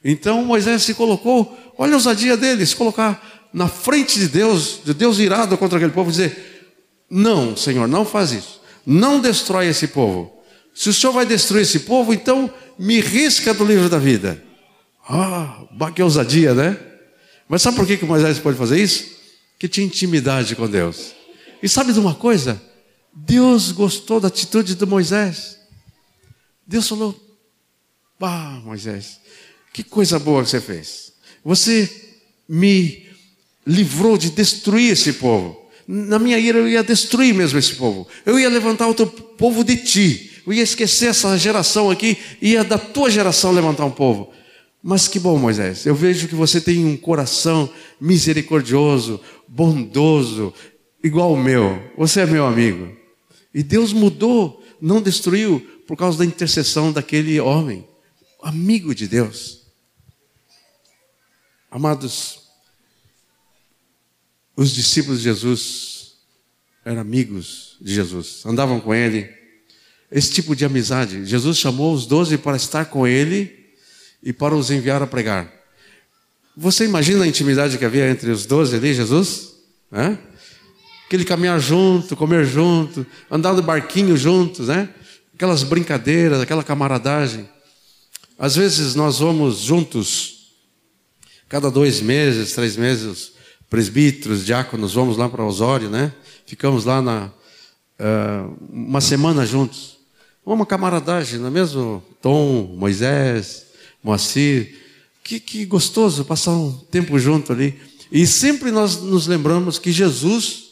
Então 0.01 0.45
Moisés 0.45 0.83
se 0.83 0.93
colocou, 0.93 1.57
olha 1.77 1.91
a 1.91 1.95
ousadia 1.95 2.37
dele, 2.37 2.65
se 2.65 2.73
colocar 2.73 3.49
na 3.51 3.67
frente 3.67 4.17
de 4.17 4.29
Deus, 4.29 4.79
de 4.85 4.93
Deus 4.93 5.19
irado 5.19 5.57
contra 5.57 5.77
aquele 5.77 5.91
povo, 5.91 6.09
dizer: 6.09 6.71
Não, 7.09 7.53
Senhor, 7.57 7.85
não 7.85 8.05
faz 8.05 8.31
isso, 8.31 8.61
não 8.85 9.19
destrói 9.19 9.67
esse 9.67 9.87
povo. 9.87 10.41
Se 10.73 10.87
o 10.87 10.93
Senhor 10.93 11.11
vai 11.11 11.25
destruir 11.25 11.63
esse 11.63 11.81
povo, 11.81 12.13
então 12.13 12.49
me 12.79 13.01
risca 13.01 13.53
do 13.53 13.65
livro 13.65 13.89
da 13.89 13.99
vida. 13.99 14.41
Ah, 15.09 15.65
que 15.93 16.01
ousadia, 16.01 16.53
né? 16.53 16.77
Mas 17.49 17.61
sabe 17.61 17.75
por 17.75 17.85
que, 17.85 17.97
que 17.97 18.05
Moisés 18.05 18.39
pode 18.39 18.57
fazer 18.57 18.81
isso? 18.81 19.05
Que 19.59 19.67
tinha 19.67 19.85
intimidade 19.85 20.55
com 20.55 20.65
Deus. 20.65 21.16
E 21.61 21.67
sabe 21.69 21.93
de 21.93 21.99
uma 21.99 22.15
coisa? 22.15 22.61
Deus 23.13 23.71
gostou 23.71 24.19
da 24.19 24.27
atitude 24.27 24.75
de 24.75 24.85
Moisés. 24.85 25.57
Deus 26.65 26.87
falou: 26.87 27.15
Ah, 28.21 28.61
Moisés, 28.63 29.19
que 29.73 29.83
coisa 29.83 30.19
boa 30.19 30.43
que 30.43 30.49
você 30.49 30.61
fez. 30.61 31.13
Você 31.43 31.89
me 32.47 33.07
livrou 33.65 34.17
de 34.17 34.29
destruir 34.29 34.91
esse 34.91 35.13
povo. 35.13 35.67
Na 35.87 36.19
minha 36.19 36.37
ira 36.37 36.59
eu 36.59 36.67
ia 36.67 36.83
destruir 36.83 37.33
mesmo 37.33 37.57
esse 37.57 37.75
povo. 37.75 38.07
Eu 38.25 38.39
ia 38.39 38.49
levantar 38.49 38.87
outro 38.87 39.07
povo 39.07 39.63
de 39.63 39.77
ti. 39.77 40.41
Eu 40.45 40.53
ia 40.53 40.63
esquecer 40.63 41.09
essa 41.09 41.37
geração 41.37 41.89
aqui, 41.89 42.17
ia 42.41 42.63
da 42.63 42.77
tua 42.77 43.09
geração 43.09 43.51
levantar 43.51 43.85
um 43.85 43.91
povo. 43.91 44.31
Mas 44.81 45.07
que 45.07 45.19
bom, 45.19 45.37
Moisés. 45.37 45.85
Eu 45.85 45.95
vejo 45.95 46.27
que 46.27 46.35
você 46.35 46.61
tem 46.61 46.85
um 46.85 46.95
coração 46.95 47.69
misericordioso, 47.99 49.19
bondoso, 49.47 50.53
igual 51.07 51.33
o 51.33 51.41
meu. 51.41 51.91
Você 51.97 52.21
é 52.21 52.25
meu 52.25 52.45
amigo. 52.45 52.95
E 53.53 53.63
Deus 53.63 53.91
mudou, 53.91 54.63
não 54.79 55.01
destruiu 55.01 55.59
por 55.87 55.97
causa 55.97 56.19
da 56.19 56.25
intercessão 56.25 56.91
daquele 56.91 57.39
homem, 57.39 57.87
amigo 58.43 58.93
de 58.93 59.07
Deus. 59.07 59.65
Amados, 61.71 62.41
os 64.55 64.71
discípulos 64.71 65.19
de 65.19 65.25
Jesus 65.25 66.17
eram 66.85 67.01
amigos 67.01 67.77
de 67.81 67.93
Jesus, 67.93 68.43
andavam 68.45 68.79
com 68.79 68.93
ele. 68.93 69.29
Esse 70.09 70.31
tipo 70.31 70.55
de 70.55 70.63
amizade, 70.63 71.25
Jesus 71.25 71.57
chamou 71.57 71.93
os 71.93 72.05
doze 72.05 72.37
para 72.37 72.55
estar 72.55 72.85
com 72.85 73.05
ele 73.05 73.73
e 74.23 74.31
para 74.31 74.55
os 74.55 74.71
enviar 74.71 75.01
a 75.01 75.07
pregar. 75.07 75.51
Você 76.55 76.85
imagina 76.85 77.23
a 77.23 77.27
intimidade 77.27 77.77
que 77.77 77.85
havia 77.85 78.09
entre 78.09 78.31
os 78.31 78.45
doze 78.45 78.75
ali, 78.75 78.93
Jesus? 78.93 79.53
É? 79.91 80.17
Aquele 81.07 81.23
caminhar 81.23 81.57
junto, 81.57 82.17
comer 82.17 82.45
junto, 82.45 83.07
andar 83.31 83.53
no 83.53 83.61
barquinho 83.61 84.17
juntos, 84.17 84.67
né? 84.67 84.89
Aquelas 85.33 85.63
brincadeiras, 85.63 86.41
aquela 86.41 86.65
camaradagem. 86.65 87.47
Às 88.37 88.57
vezes 88.57 88.93
nós 88.93 89.19
vamos 89.19 89.59
juntos, 89.59 90.51
cada 91.47 91.71
dois 91.71 92.01
meses, 92.01 92.51
três 92.51 92.75
meses, 92.75 93.31
presbíteros, 93.69 94.45
diáconos, 94.45 94.95
vamos 94.95 95.15
lá 95.15 95.29
para 95.29 95.45
Osório, 95.45 95.89
né? 95.89 96.11
Ficamos 96.45 96.83
lá 96.83 97.01
na, 97.01 97.31
uh, 97.97 98.57
uma 98.69 98.99
semana 98.99 99.45
juntos. 99.45 99.95
Uma 100.45 100.65
camaradagem, 100.65 101.39
não 101.39 101.47
é 101.47 101.51
mesmo? 101.51 102.03
Tom, 102.21 102.75
Moisés, 102.77 103.67
Moacir. 104.03 104.77
Que, 105.23 105.39
que 105.39 105.63
gostoso 105.63 106.25
passar 106.25 106.51
um 106.51 106.73
tempo 106.91 107.17
junto 107.17 107.53
ali. 107.53 107.79
E 108.11 108.27
sempre 108.27 108.71
nós 108.71 109.01
nos 109.01 109.25
lembramos 109.25 109.79
que 109.79 109.89
Jesus 109.89 110.66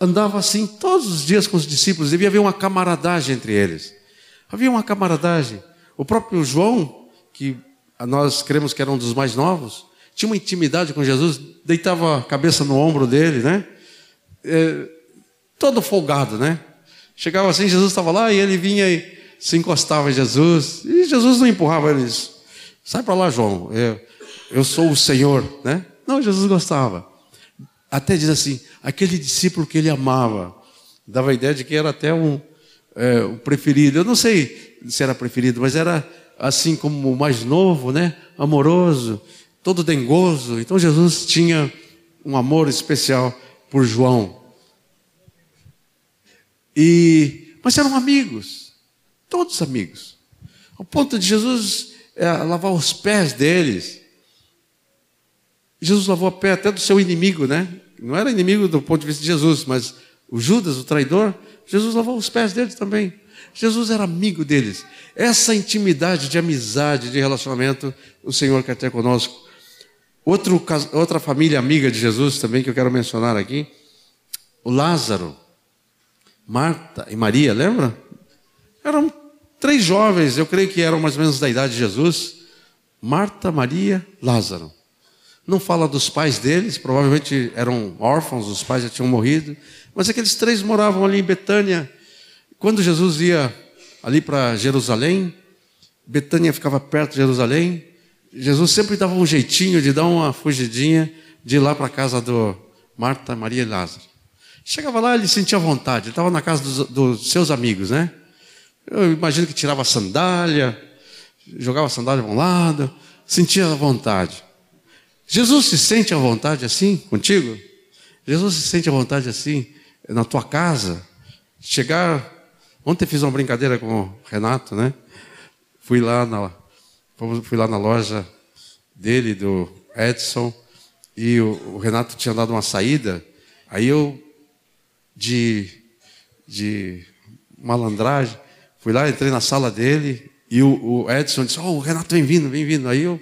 andava 0.00 0.38
assim 0.38 0.66
todos 0.66 1.06
os 1.06 1.24
dias 1.24 1.46
com 1.46 1.56
os 1.56 1.66
discípulos, 1.66 2.10
devia 2.10 2.28
haver 2.28 2.38
uma 2.38 2.52
camaradagem 2.52 3.36
entre 3.36 3.52
eles. 3.52 3.94
Havia 4.50 4.70
uma 4.70 4.82
camaradagem. 4.82 5.62
O 5.96 6.04
próprio 6.04 6.44
João, 6.44 7.08
que 7.32 7.56
nós 8.06 8.42
cremos 8.42 8.72
que 8.72 8.80
era 8.80 8.90
um 8.90 8.98
dos 8.98 9.12
mais 9.12 9.34
novos, 9.34 9.86
tinha 10.14 10.28
uma 10.28 10.36
intimidade 10.36 10.92
com 10.92 11.04
Jesus, 11.04 11.40
deitava 11.64 12.18
a 12.18 12.22
cabeça 12.22 12.64
no 12.64 12.76
ombro 12.76 13.06
dele, 13.06 13.38
né? 13.38 13.64
É, 14.44 14.88
todo 15.58 15.82
folgado, 15.82 16.38
né? 16.38 16.58
Chegava 17.14 17.50
assim, 17.50 17.68
Jesus 17.68 17.90
estava 17.90 18.10
lá 18.10 18.32
e 18.32 18.38
ele 18.38 18.56
vinha 18.56 18.88
e 18.88 19.18
se 19.38 19.56
encostava 19.56 20.10
em 20.10 20.14
Jesus, 20.14 20.84
e 20.84 21.04
Jesus 21.04 21.38
não 21.38 21.46
empurrava 21.46 21.90
eles. 21.90 22.32
Sai 22.84 23.02
para 23.02 23.14
lá, 23.14 23.30
João, 23.30 23.70
eu, 23.72 24.00
eu 24.50 24.64
sou 24.64 24.90
o 24.90 24.96
Senhor, 24.96 25.44
né? 25.64 25.84
Não, 26.06 26.22
Jesus 26.22 26.48
gostava. 26.48 27.06
Até 27.90 28.16
diz 28.16 28.28
assim, 28.28 28.60
aquele 28.88 29.18
discípulo 29.18 29.66
que 29.66 29.76
ele 29.76 29.90
amava, 29.90 30.56
dava 31.06 31.30
a 31.30 31.34
ideia 31.34 31.54
de 31.54 31.62
que 31.62 31.74
era 31.74 31.90
até 31.90 32.12
um, 32.14 32.40
é, 32.96 33.22
um 33.22 33.36
preferido. 33.36 33.98
Eu 33.98 34.04
não 34.04 34.16
sei 34.16 34.78
se 34.88 35.02
era 35.02 35.14
preferido, 35.14 35.60
mas 35.60 35.76
era 35.76 36.08
assim 36.38 36.74
como 36.74 37.12
o 37.12 37.16
mais 37.16 37.44
novo, 37.44 37.92
né? 37.92 38.16
Amoroso. 38.38 39.20
todo 39.62 39.84
dengoso. 39.84 40.58
Então 40.58 40.78
Jesus 40.78 41.26
tinha 41.26 41.70
um 42.24 42.34
amor 42.34 42.66
especial 42.66 43.38
por 43.70 43.84
João. 43.84 44.42
E 46.74 47.58
mas 47.62 47.76
eram 47.76 47.94
amigos, 47.94 48.72
todos 49.28 49.60
amigos. 49.60 50.16
Ao 50.78 50.84
ponto 50.84 51.18
de 51.18 51.26
Jesus 51.26 51.92
é, 52.16 52.30
lavar 52.30 52.72
os 52.72 52.94
pés 52.94 53.34
deles. 53.34 54.00
Jesus 55.78 56.06
lavou 56.06 56.28
a 56.28 56.32
pé 56.32 56.52
até 56.52 56.72
do 56.72 56.80
seu 56.80 56.98
inimigo, 56.98 57.46
né? 57.46 57.82
Não 58.00 58.16
era 58.16 58.30
inimigo 58.30 58.68
do 58.68 58.80
ponto 58.80 59.00
de 59.00 59.06
vista 59.06 59.20
de 59.20 59.26
Jesus, 59.26 59.64
mas 59.64 59.94
o 60.28 60.38
Judas, 60.40 60.76
o 60.76 60.84
traidor, 60.84 61.34
Jesus 61.66 61.94
lavou 61.94 62.16
os 62.16 62.28
pés 62.28 62.52
deles 62.52 62.74
também. 62.74 63.12
Jesus 63.54 63.90
era 63.90 64.04
amigo 64.04 64.44
deles. 64.44 64.84
Essa 65.14 65.54
intimidade 65.54 66.28
de 66.28 66.38
amizade, 66.38 67.10
de 67.10 67.18
relacionamento, 67.18 67.92
o 68.22 68.32
Senhor 68.32 68.62
quer 68.62 68.76
ter 68.76 68.90
conosco. 68.90 69.48
Outro, 70.24 70.62
outra 70.92 71.18
família 71.18 71.58
amiga 71.58 71.90
de 71.90 71.98
Jesus 71.98 72.38
também 72.38 72.62
que 72.62 72.70
eu 72.70 72.74
quero 72.74 72.90
mencionar 72.90 73.36
aqui, 73.36 73.66
o 74.62 74.70
Lázaro, 74.70 75.34
Marta 76.46 77.06
e 77.10 77.16
Maria, 77.16 77.54
lembra? 77.54 77.96
Eram 78.84 79.12
três 79.58 79.82
jovens, 79.82 80.36
eu 80.38 80.46
creio 80.46 80.68
que 80.68 80.82
eram 80.82 81.00
mais 81.00 81.16
ou 81.16 81.22
menos 81.22 81.40
da 81.40 81.48
idade 81.48 81.72
de 81.72 81.78
Jesus. 81.78 82.36
Marta, 83.00 83.50
Maria, 83.50 84.06
Lázaro. 84.20 84.72
Não 85.48 85.58
fala 85.58 85.88
dos 85.88 86.10
pais 86.10 86.38
deles, 86.38 86.76
provavelmente 86.76 87.50
eram 87.56 87.96
órfãos, 87.98 88.46
os 88.48 88.62
pais 88.62 88.82
já 88.82 88.90
tinham 88.90 89.08
morrido. 89.08 89.56
Mas 89.94 90.06
aqueles 90.06 90.34
três 90.34 90.60
moravam 90.60 91.06
ali 91.06 91.20
em 91.20 91.22
Betânia. 91.22 91.90
Quando 92.58 92.82
Jesus 92.82 93.18
ia 93.22 93.50
ali 94.02 94.20
para 94.20 94.54
Jerusalém, 94.56 95.34
Betânia 96.06 96.52
ficava 96.52 96.78
perto 96.78 97.12
de 97.12 97.16
Jerusalém. 97.16 97.82
Jesus 98.30 98.72
sempre 98.72 98.94
dava 98.94 99.14
um 99.14 99.24
jeitinho 99.24 99.80
de 99.80 99.90
dar 99.90 100.04
uma 100.04 100.34
fugidinha 100.34 101.10
de 101.42 101.56
ir 101.56 101.60
lá 101.60 101.74
para 101.74 101.86
a 101.86 101.90
casa 101.90 102.20
do 102.20 102.54
Marta, 102.94 103.34
Maria 103.34 103.62
e 103.62 103.64
Lázaro. 103.64 104.02
Chegava 104.62 105.00
lá, 105.00 105.14
ele 105.14 105.26
sentia 105.26 105.58
vontade, 105.58 106.04
ele 106.04 106.10
estava 106.10 106.30
na 106.30 106.42
casa 106.42 106.62
dos, 106.62 106.88
dos, 106.88 107.30
seus 107.30 107.50
amigos, 107.50 107.88
né? 107.88 108.12
Eu 108.86 109.14
imagino 109.14 109.46
que 109.46 109.54
tirava 109.54 109.80
a 109.80 109.84
sandália, 109.86 110.78
jogava 111.56 111.86
a 111.86 111.90
sandália 111.90 112.22
para 112.22 112.30
um 112.30 112.36
lado, 112.36 112.94
sentia 113.24 113.66
vontade. 113.68 114.46
Jesus 115.30 115.66
se 115.66 115.76
sente 115.76 116.14
à 116.14 116.16
vontade 116.16 116.64
assim 116.64 116.96
contigo? 116.96 117.58
Jesus 118.26 118.54
se 118.54 118.62
sente 118.62 118.88
à 118.88 118.92
vontade 118.92 119.28
assim 119.28 119.66
na 120.08 120.24
tua 120.24 120.42
casa, 120.42 121.06
chegar. 121.60 122.34
Ontem 122.82 123.04
fiz 123.04 123.22
uma 123.22 123.30
brincadeira 123.30 123.78
com 123.78 124.04
o 124.04 124.18
Renato, 124.24 124.74
né? 124.74 124.94
Fui 125.80 126.00
lá 126.00 126.24
na, 126.24 126.50
fui 127.42 127.58
lá 127.58 127.68
na 127.68 127.76
loja 127.76 128.26
dele, 128.94 129.34
do 129.34 129.70
Edson, 129.94 130.50
e 131.14 131.38
o, 131.42 131.74
o 131.74 131.78
Renato 131.78 132.16
tinha 132.16 132.32
dado 132.32 132.50
uma 132.50 132.62
saída. 132.62 133.22
Aí 133.68 133.86
eu, 133.86 134.18
de, 135.14 135.68
de 136.46 137.04
malandragem, 137.58 138.38
fui 138.78 138.94
lá, 138.94 139.06
entrei 139.06 139.30
na 139.30 139.42
sala 139.42 139.70
dele, 139.70 140.30
e 140.50 140.62
o, 140.62 141.04
o 141.04 141.10
Edson 141.10 141.44
disse: 141.44 141.60
Oh, 141.60 141.76
o 141.76 141.80
Renato 141.80 142.14
vem 142.14 142.24
vindo, 142.24 142.48
vem 142.48 142.64
vindo. 142.64 142.88
Aí 142.88 143.02
eu 143.02 143.20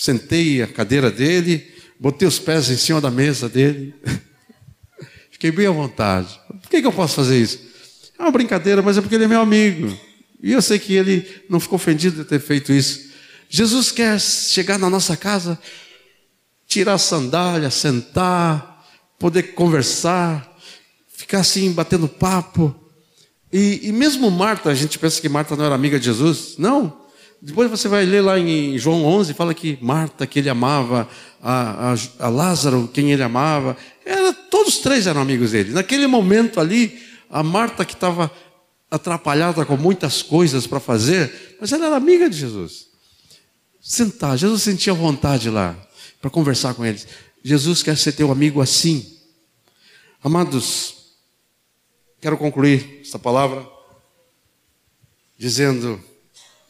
sentei 0.00 0.62
a 0.62 0.66
cadeira 0.66 1.10
dele, 1.10 1.70
botei 1.98 2.26
os 2.26 2.38
pés 2.38 2.70
em 2.70 2.76
cima 2.78 3.02
da 3.02 3.10
mesa 3.10 3.50
dele. 3.50 3.94
Fiquei 5.30 5.50
bem 5.50 5.66
à 5.66 5.70
vontade. 5.70 6.40
Por 6.62 6.70
que, 6.70 6.80
que 6.80 6.86
eu 6.86 6.92
posso 6.92 7.16
fazer 7.16 7.38
isso? 7.38 7.60
É 8.18 8.22
uma 8.22 8.30
brincadeira, 8.30 8.80
mas 8.80 8.96
é 8.96 9.02
porque 9.02 9.14
ele 9.14 9.24
é 9.24 9.28
meu 9.28 9.42
amigo. 9.42 9.94
E 10.42 10.52
eu 10.52 10.62
sei 10.62 10.78
que 10.78 10.94
ele 10.94 11.44
não 11.50 11.60
ficou 11.60 11.76
ofendido 11.76 12.16
de 12.16 12.24
ter 12.24 12.40
feito 12.40 12.72
isso. 12.72 13.10
Jesus 13.46 13.92
quer 13.92 14.18
chegar 14.18 14.78
na 14.78 14.88
nossa 14.88 15.18
casa, 15.18 15.58
tirar 16.66 16.94
a 16.94 16.98
sandália, 16.98 17.68
sentar, 17.68 18.86
poder 19.18 19.54
conversar, 19.54 20.50
ficar 21.08 21.40
assim 21.40 21.72
batendo 21.72 22.08
papo. 22.08 22.74
E, 23.52 23.80
e, 23.82 23.92
mesmo 23.92 24.30
Marta, 24.30 24.70
a 24.70 24.74
gente 24.74 24.98
pensa 24.98 25.20
que 25.20 25.28
Marta 25.28 25.56
não 25.56 25.64
era 25.66 25.74
amiga 25.74 25.98
de 25.98 26.06
Jesus. 26.06 26.54
Não. 26.56 27.00
Depois 27.42 27.70
você 27.70 27.88
vai 27.88 28.04
ler 28.04 28.20
lá 28.20 28.38
em 28.38 28.76
João 28.76 29.04
11, 29.04 29.32
fala 29.32 29.54
que 29.54 29.78
Marta, 29.80 30.26
que 30.26 30.38
ele 30.38 30.50
amava, 30.50 31.08
a, 31.42 31.92
a, 31.92 32.26
a 32.26 32.28
Lázaro, 32.28 32.88
quem 32.92 33.12
ele 33.12 33.22
amava, 33.22 33.76
era, 34.04 34.32
todos 34.32 34.78
três 34.78 35.06
eram 35.06 35.22
amigos 35.22 35.52
dele. 35.52 35.72
Naquele 35.72 36.06
momento 36.06 36.60
ali, 36.60 37.00
a 37.30 37.42
Marta 37.42 37.84
que 37.84 37.94
estava 37.94 38.30
atrapalhada 38.90 39.64
com 39.64 39.76
muitas 39.76 40.20
coisas 40.20 40.66
para 40.66 40.80
fazer, 40.80 41.56
mas 41.58 41.72
ela 41.72 41.86
era 41.86 41.96
amiga 41.96 42.28
de 42.28 42.36
Jesus. 42.36 42.88
Sentar, 43.80 44.36
Jesus 44.36 44.62
sentia 44.62 44.92
vontade 44.92 45.48
lá 45.48 45.74
para 46.20 46.28
conversar 46.28 46.74
com 46.74 46.84
eles. 46.84 47.06
Jesus 47.42 47.82
quer 47.82 47.96
ser 47.96 48.12
teu 48.12 48.30
amigo 48.30 48.60
assim. 48.60 49.16
Amados, 50.22 51.14
quero 52.20 52.36
concluir 52.36 52.98
esta 53.00 53.18
palavra 53.18 53.66
dizendo 55.38 55.98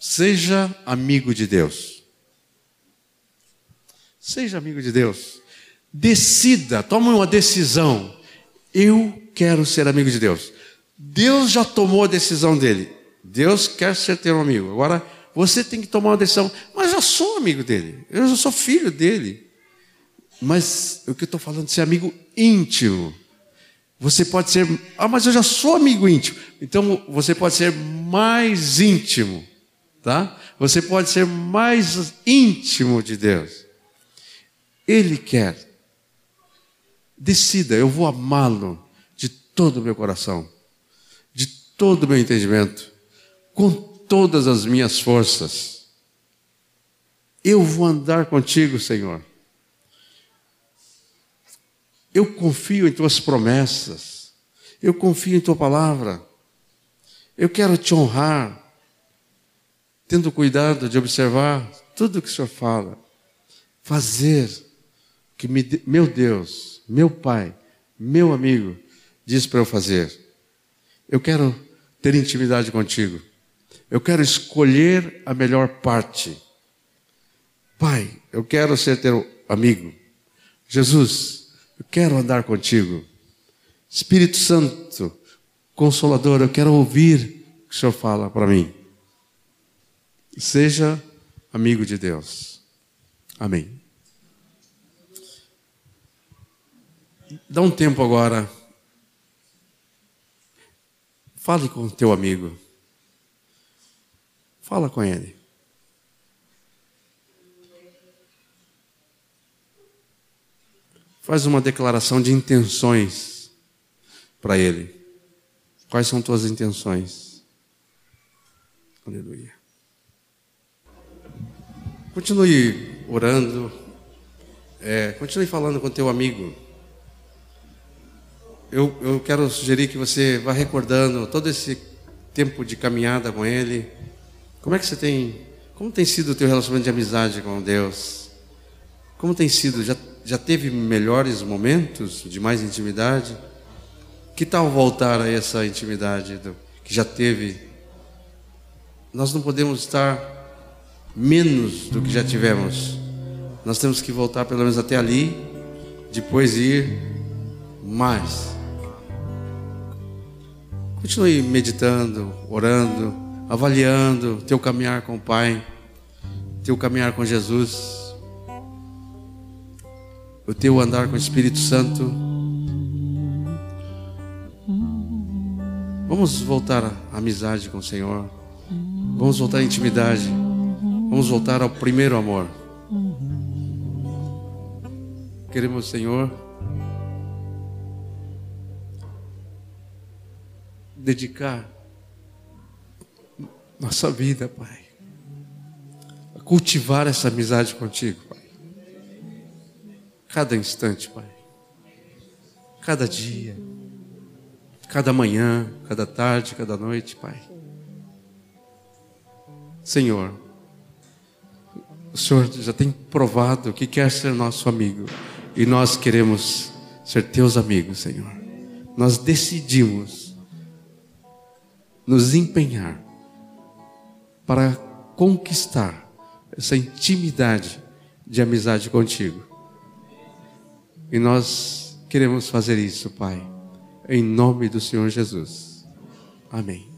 Seja 0.00 0.74
amigo 0.86 1.34
de 1.34 1.46
Deus. 1.46 2.02
Seja 4.18 4.56
amigo 4.56 4.80
de 4.80 4.90
Deus. 4.90 5.42
Decida, 5.92 6.82
tome 6.82 7.08
uma 7.08 7.26
decisão. 7.26 8.18
Eu 8.72 9.22
quero 9.34 9.66
ser 9.66 9.86
amigo 9.86 10.10
de 10.10 10.18
Deus. 10.18 10.54
Deus 10.96 11.50
já 11.50 11.66
tomou 11.66 12.04
a 12.04 12.06
decisão 12.06 12.56
dele. 12.56 12.90
Deus 13.22 13.68
quer 13.68 13.94
ser 13.94 14.16
teu 14.16 14.40
amigo. 14.40 14.72
Agora, 14.72 15.04
você 15.34 15.62
tem 15.62 15.82
que 15.82 15.86
tomar 15.86 16.12
uma 16.12 16.16
decisão. 16.16 16.50
Mas 16.74 16.94
eu 16.94 17.02
sou 17.02 17.36
amigo 17.36 17.62
dele. 17.62 18.06
Eu 18.08 18.26
já 18.26 18.36
sou 18.36 18.50
filho 18.50 18.90
dele. 18.90 19.50
Mas 20.40 21.02
o 21.06 21.14
que 21.14 21.24
eu 21.24 21.26
estou 21.26 21.38
falando 21.38 21.66
de 21.66 21.72
ser 21.72 21.82
amigo 21.82 22.14
íntimo. 22.34 23.14
Você 23.98 24.24
pode 24.24 24.50
ser. 24.50 24.66
Ah, 24.96 25.08
mas 25.08 25.26
eu 25.26 25.32
já 25.32 25.42
sou 25.42 25.76
amigo 25.76 26.08
íntimo. 26.08 26.38
Então 26.58 27.04
você 27.06 27.34
pode 27.34 27.54
ser 27.54 27.70
mais 27.70 28.80
íntimo 28.80 29.49
tá? 30.02 30.38
Você 30.58 30.82
pode 30.82 31.10
ser 31.10 31.26
mais 31.26 32.14
íntimo 32.26 33.02
de 33.02 33.16
Deus. 33.16 33.66
Ele 34.86 35.16
quer. 35.16 35.68
Decida, 37.16 37.74
eu 37.74 37.88
vou 37.88 38.06
amá-lo 38.06 38.82
de 39.14 39.28
todo 39.28 39.78
o 39.78 39.82
meu 39.82 39.94
coração, 39.94 40.48
de 41.34 41.46
todo 41.46 42.04
o 42.04 42.08
meu 42.08 42.18
entendimento, 42.18 42.90
com 43.52 43.70
todas 43.70 44.46
as 44.46 44.64
minhas 44.64 44.98
forças. 44.98 45.88
Eu 47.44 47.62
vou 47.62 47.86
andar 47.86 48.26
contigo, 48.26 48.78
Senhor. 48.78 49.24
Eu 52.12 52.34
confio 52.34 52.88
em 52.88 52.92
tuas 52.92 53.20
promessas. 53.20 54.32
Eu 54.82 54.94
confio 54.94 55.36
em 55.36 55.40
tua 55.40 55.54
palavra. 55.54 56.22
Eu 57.36 57.48
quero 57.48 57.76
te 57.76 57.94
honrar 57.94 58.59
tendo 60.10 60.32
cuidado 60.32 60.88
de 60.88 60.98
observar 60.98 61.64
tudo 61.94 62.18
o 62.18 62.22
que 62.22 62.26
o 62.26 62.32
Senhor 62.32 62.48
fala, 62.48 62.98
fazer 63.80 64.50
que 65.36 65.46
me, 65.46 65.64
meu 65.86 66.04
Deus, 66.04 66.82
meu 66.88 67.08
Pai, 67.08 67.54
meu 67.96 68.32
amigo, 68.32 68.76
diz 69.24 69.46
para 69.46 69.60
eu 69.60 69.64
fazer. 69.64 70.12
Eu 71.08 71.20
quero 71.20 71.54
ter 72.02 72.16
intimidade 72.16 72.72
contigo. 72.72 73.22
Eu 73.88 74.00
quero 74.00 74.20
escolher 74.20 75.22
a 75.24 75.32
melhor 75.32 75.68
parte. 75.80 76.36
Pai, 77.78 78.10
eu 78.32 78.42
quero 78.42 78.76
ser 78.76 79.00
teu 79.00 79.24
amigo. 79.48 79.94
Jesus, 80.66 81.52
eu 81.78 81.84
quero 81.88 82.16
andar 82.16 82.42
contigo. 82.42 83.04
Espírito 83.88 84.36
Santo, 84.36 85.16
Consolador, 85.72 86.40
eu 86.40 86.48
quero 86.48 86.72
ouvir 86.72 87.44
o 87.64 87.68
que 87.68 87.76
o 87.76 87.78
Senhor 87.78 87.92
fala 87.92 88.28
para 88.28 88.48
mim. 88.48 88.79
Seja 90.40 91.00
amigo 91.52 91.84
de 91.84 91.98
Deus. 91.98 92.62
Amém. 93.38 93.78
Dá 97.48 97.60
um 97.60 97.70
tempo 97.70 98.02
agora. 98.02 98.50
Fale 101.36 101.68
com 101.68 101.84
o 101.84 101.90
teu 101.90 102.10
amigo. 102.10 102.58
Fala 104.62 104.88
com 104.88 105.04
ele. 105.04 105.36
Faz 111.20 111.44
uma 111.44 111.60
declaração 111.60 112.20
de 112.20 112.32
intenções 112.32 113.50
para 114.40 114.56
ele. 114.56 115.04
Quais 115.90 116.06
são 116.06 116.22
tuas 116.22 116.46
intenções? 116.46 117.44
Aleluia. 119.06 119.59
Continue 122.12 123.04
orando, 123.08 123.70
é, 124.80 125.12
continue 125.12 125.46
falando 125.46 125.78
com 125.78 125.88
teu 125.88 126.08
amigo. 126.08 126.52
Eu, 128.72 128.96
eu 129.00 129.20
quero 129.20 129.48
sugerir 129.48 129.86
que 129.86 129.96
você 129.96 130.36
vá 130.38 130.52
recordando 130.52 131.24
todo 131.28 131.48
esse 131.48 131.78
tempo 132.34 132.64
de 132.64 132.74
caminhada 132.74 133.30
com 133.30 133.46
ele. 133.46 133.88
Como 134.60 134.74
é 134.74 134.78
que 134.80 134.86
você 134.86 134.96
tem, 134.96 135.40
como 135.76 135.92
tem 135.92 136.04
sido 136.04 136.32
o 136.32 136.34
teu 136.34 136.48
relacionamento 136.48 136.82
de 136.82 136.90
amizade 136.90 137.42
com 137.42 137.62
Deus? 137.62 138.30
Como 139.16 139.32
tem 139.32 139.48
sido? 139.48 139.84
Já, 139.84 139.96
já 140.24 140.36
teve 140.36 140.68
melhores 140.68 141.42
momentos 141.42 142.24
de 142.24 142.40
mais 142.40 142.60
intimidade? 142.60 143.36
Que 144.34 144.44
tal 144.44 144.68
voltar 144.68 145.20
a 145.20 145.30
essa 145.30 145.64
intimidade 145.64 146.38
do, 146.38 146.56
que 146.82 146.92
já 146.92 147.04
teve? 147.04 147.68
Nós 149.14 149.32
não 149.32 149.40
podemos 149.40 149.78
estar 149.78 150.39
menos 151.14 151.88
do 151.88 152.00
que 152.00 152.10
já 152.10 152.24
tivemos. 152.24 152.98
Nós 153.64 153.78
temos 153.78 154.00
que 154.00 154.10
voltar 154.12 154.44
pelo 154.44 154.60
menos 154.60 154.78
até 154.78 154.96
ali, 154.96 155.36
depois 156.12 156.56
ir 156.56 156.98
mais. 157.84 158.54
Continue 161.00 161.42
meditando, 161.42 162.32
orando, 162.48 163.14
avaliando 163.48 164.42
teu 164.46 164.58
caminhar 164.58 165.02
com 165.02 165.16
o 165.16 165.20
Pai, 165.20 165.64
teu 166.62 166.76
caminhar 166.76 167.12
com 167.12 167.24
Jesus, 167.24 168.14
o 170.46 170.54
teu 170.54 170.80
andar 170.80 171.08
com 171.08 171.14
o 171.14 171.18
Espírito 171.18 171.58
Santo. 171.58 172.12
Vamos 176.08 176.40
voltar 176.42 176.84
à 177.12 177.18
amizade 177.18 177.68
com 177.70 177.78
o 177.78 177.82
Senhor. 177.82 178.28
Vamos 179.16 179.38
voltar 179.38 179.58
à 179.58 179.62
intimidade. 179.62 180.28
Vamos 181.10 181.28
voltar 181.28 181.60
ao 181.60 181.68
primeiro 181.68 182.16
amor. 182.16 182.46
Queremos, 185.50 185.90
Senhor, 185.90 186.30
dedicar 190.96 191.68
nossa 193.80 194.08
vida, 194.08 194.48
Pai, 194.48 194.84
a 196.36 196.40
cultivar 196.44 197.08
essa 197.08 197.26
amizade 197.26 197.74
contigo, 197.74 198.20
Pai. 198.28 198.38
Cada 200.28 200.54
instante, 200.54 201.10
Pai. 201.10 201.28
Cada 202.82 203.08
dia, 203.08 203.56
cada 204.88 205.12
manhã, 205.12 205.68
cada 205.88 206.06
tarde, 206.06 206.54
cada 206.54 206.76
noite, 206.76 207.16
Pai. 207.16 207.42
Senhor, 209.82 210.49
o 212.12 212.16
Senhor 212.16 212.50
já 212.52 212.72
tem 212.72 212.90
provado 212.90 213.72
que 213.72 213.86
quer 213.86 214.10
ser 214.10 214.32
nosso 214.32 214.68
amigo 214.68 215.06
e 215.56 215.64
nós 215.64 215.96
queremos 215.96 216.72
ser 217.04 217.30
teus 217.30 217.56
amigos, 217.56 218.00
Senhor. 218.00 218.30
Nós 218.96 219.18
decidimos 219.18 220.36
nos 222.06 222.34
empenhar 222.34 223.00
para 224.44 224.72
conquistar 225.16 226.10
essa 226.56 226.76
intimidade 226.76 227.82
de 228.26 228.42
amizade 228.42 228.90
contigo. 228.90 229.44
E 231.12 231.18
nós 231.18 231.98
queremos 232.08 232.48
fazer 232.48 232.78
isso, 232.78 233.10
Pai, 233.10 233.40
em 234.08 234.22
nome 234.22 234.68
do 234.68 234.80
Senhor 234.80 235.08
Jesus. 235.08 235.86
Amém. 236.50 236.89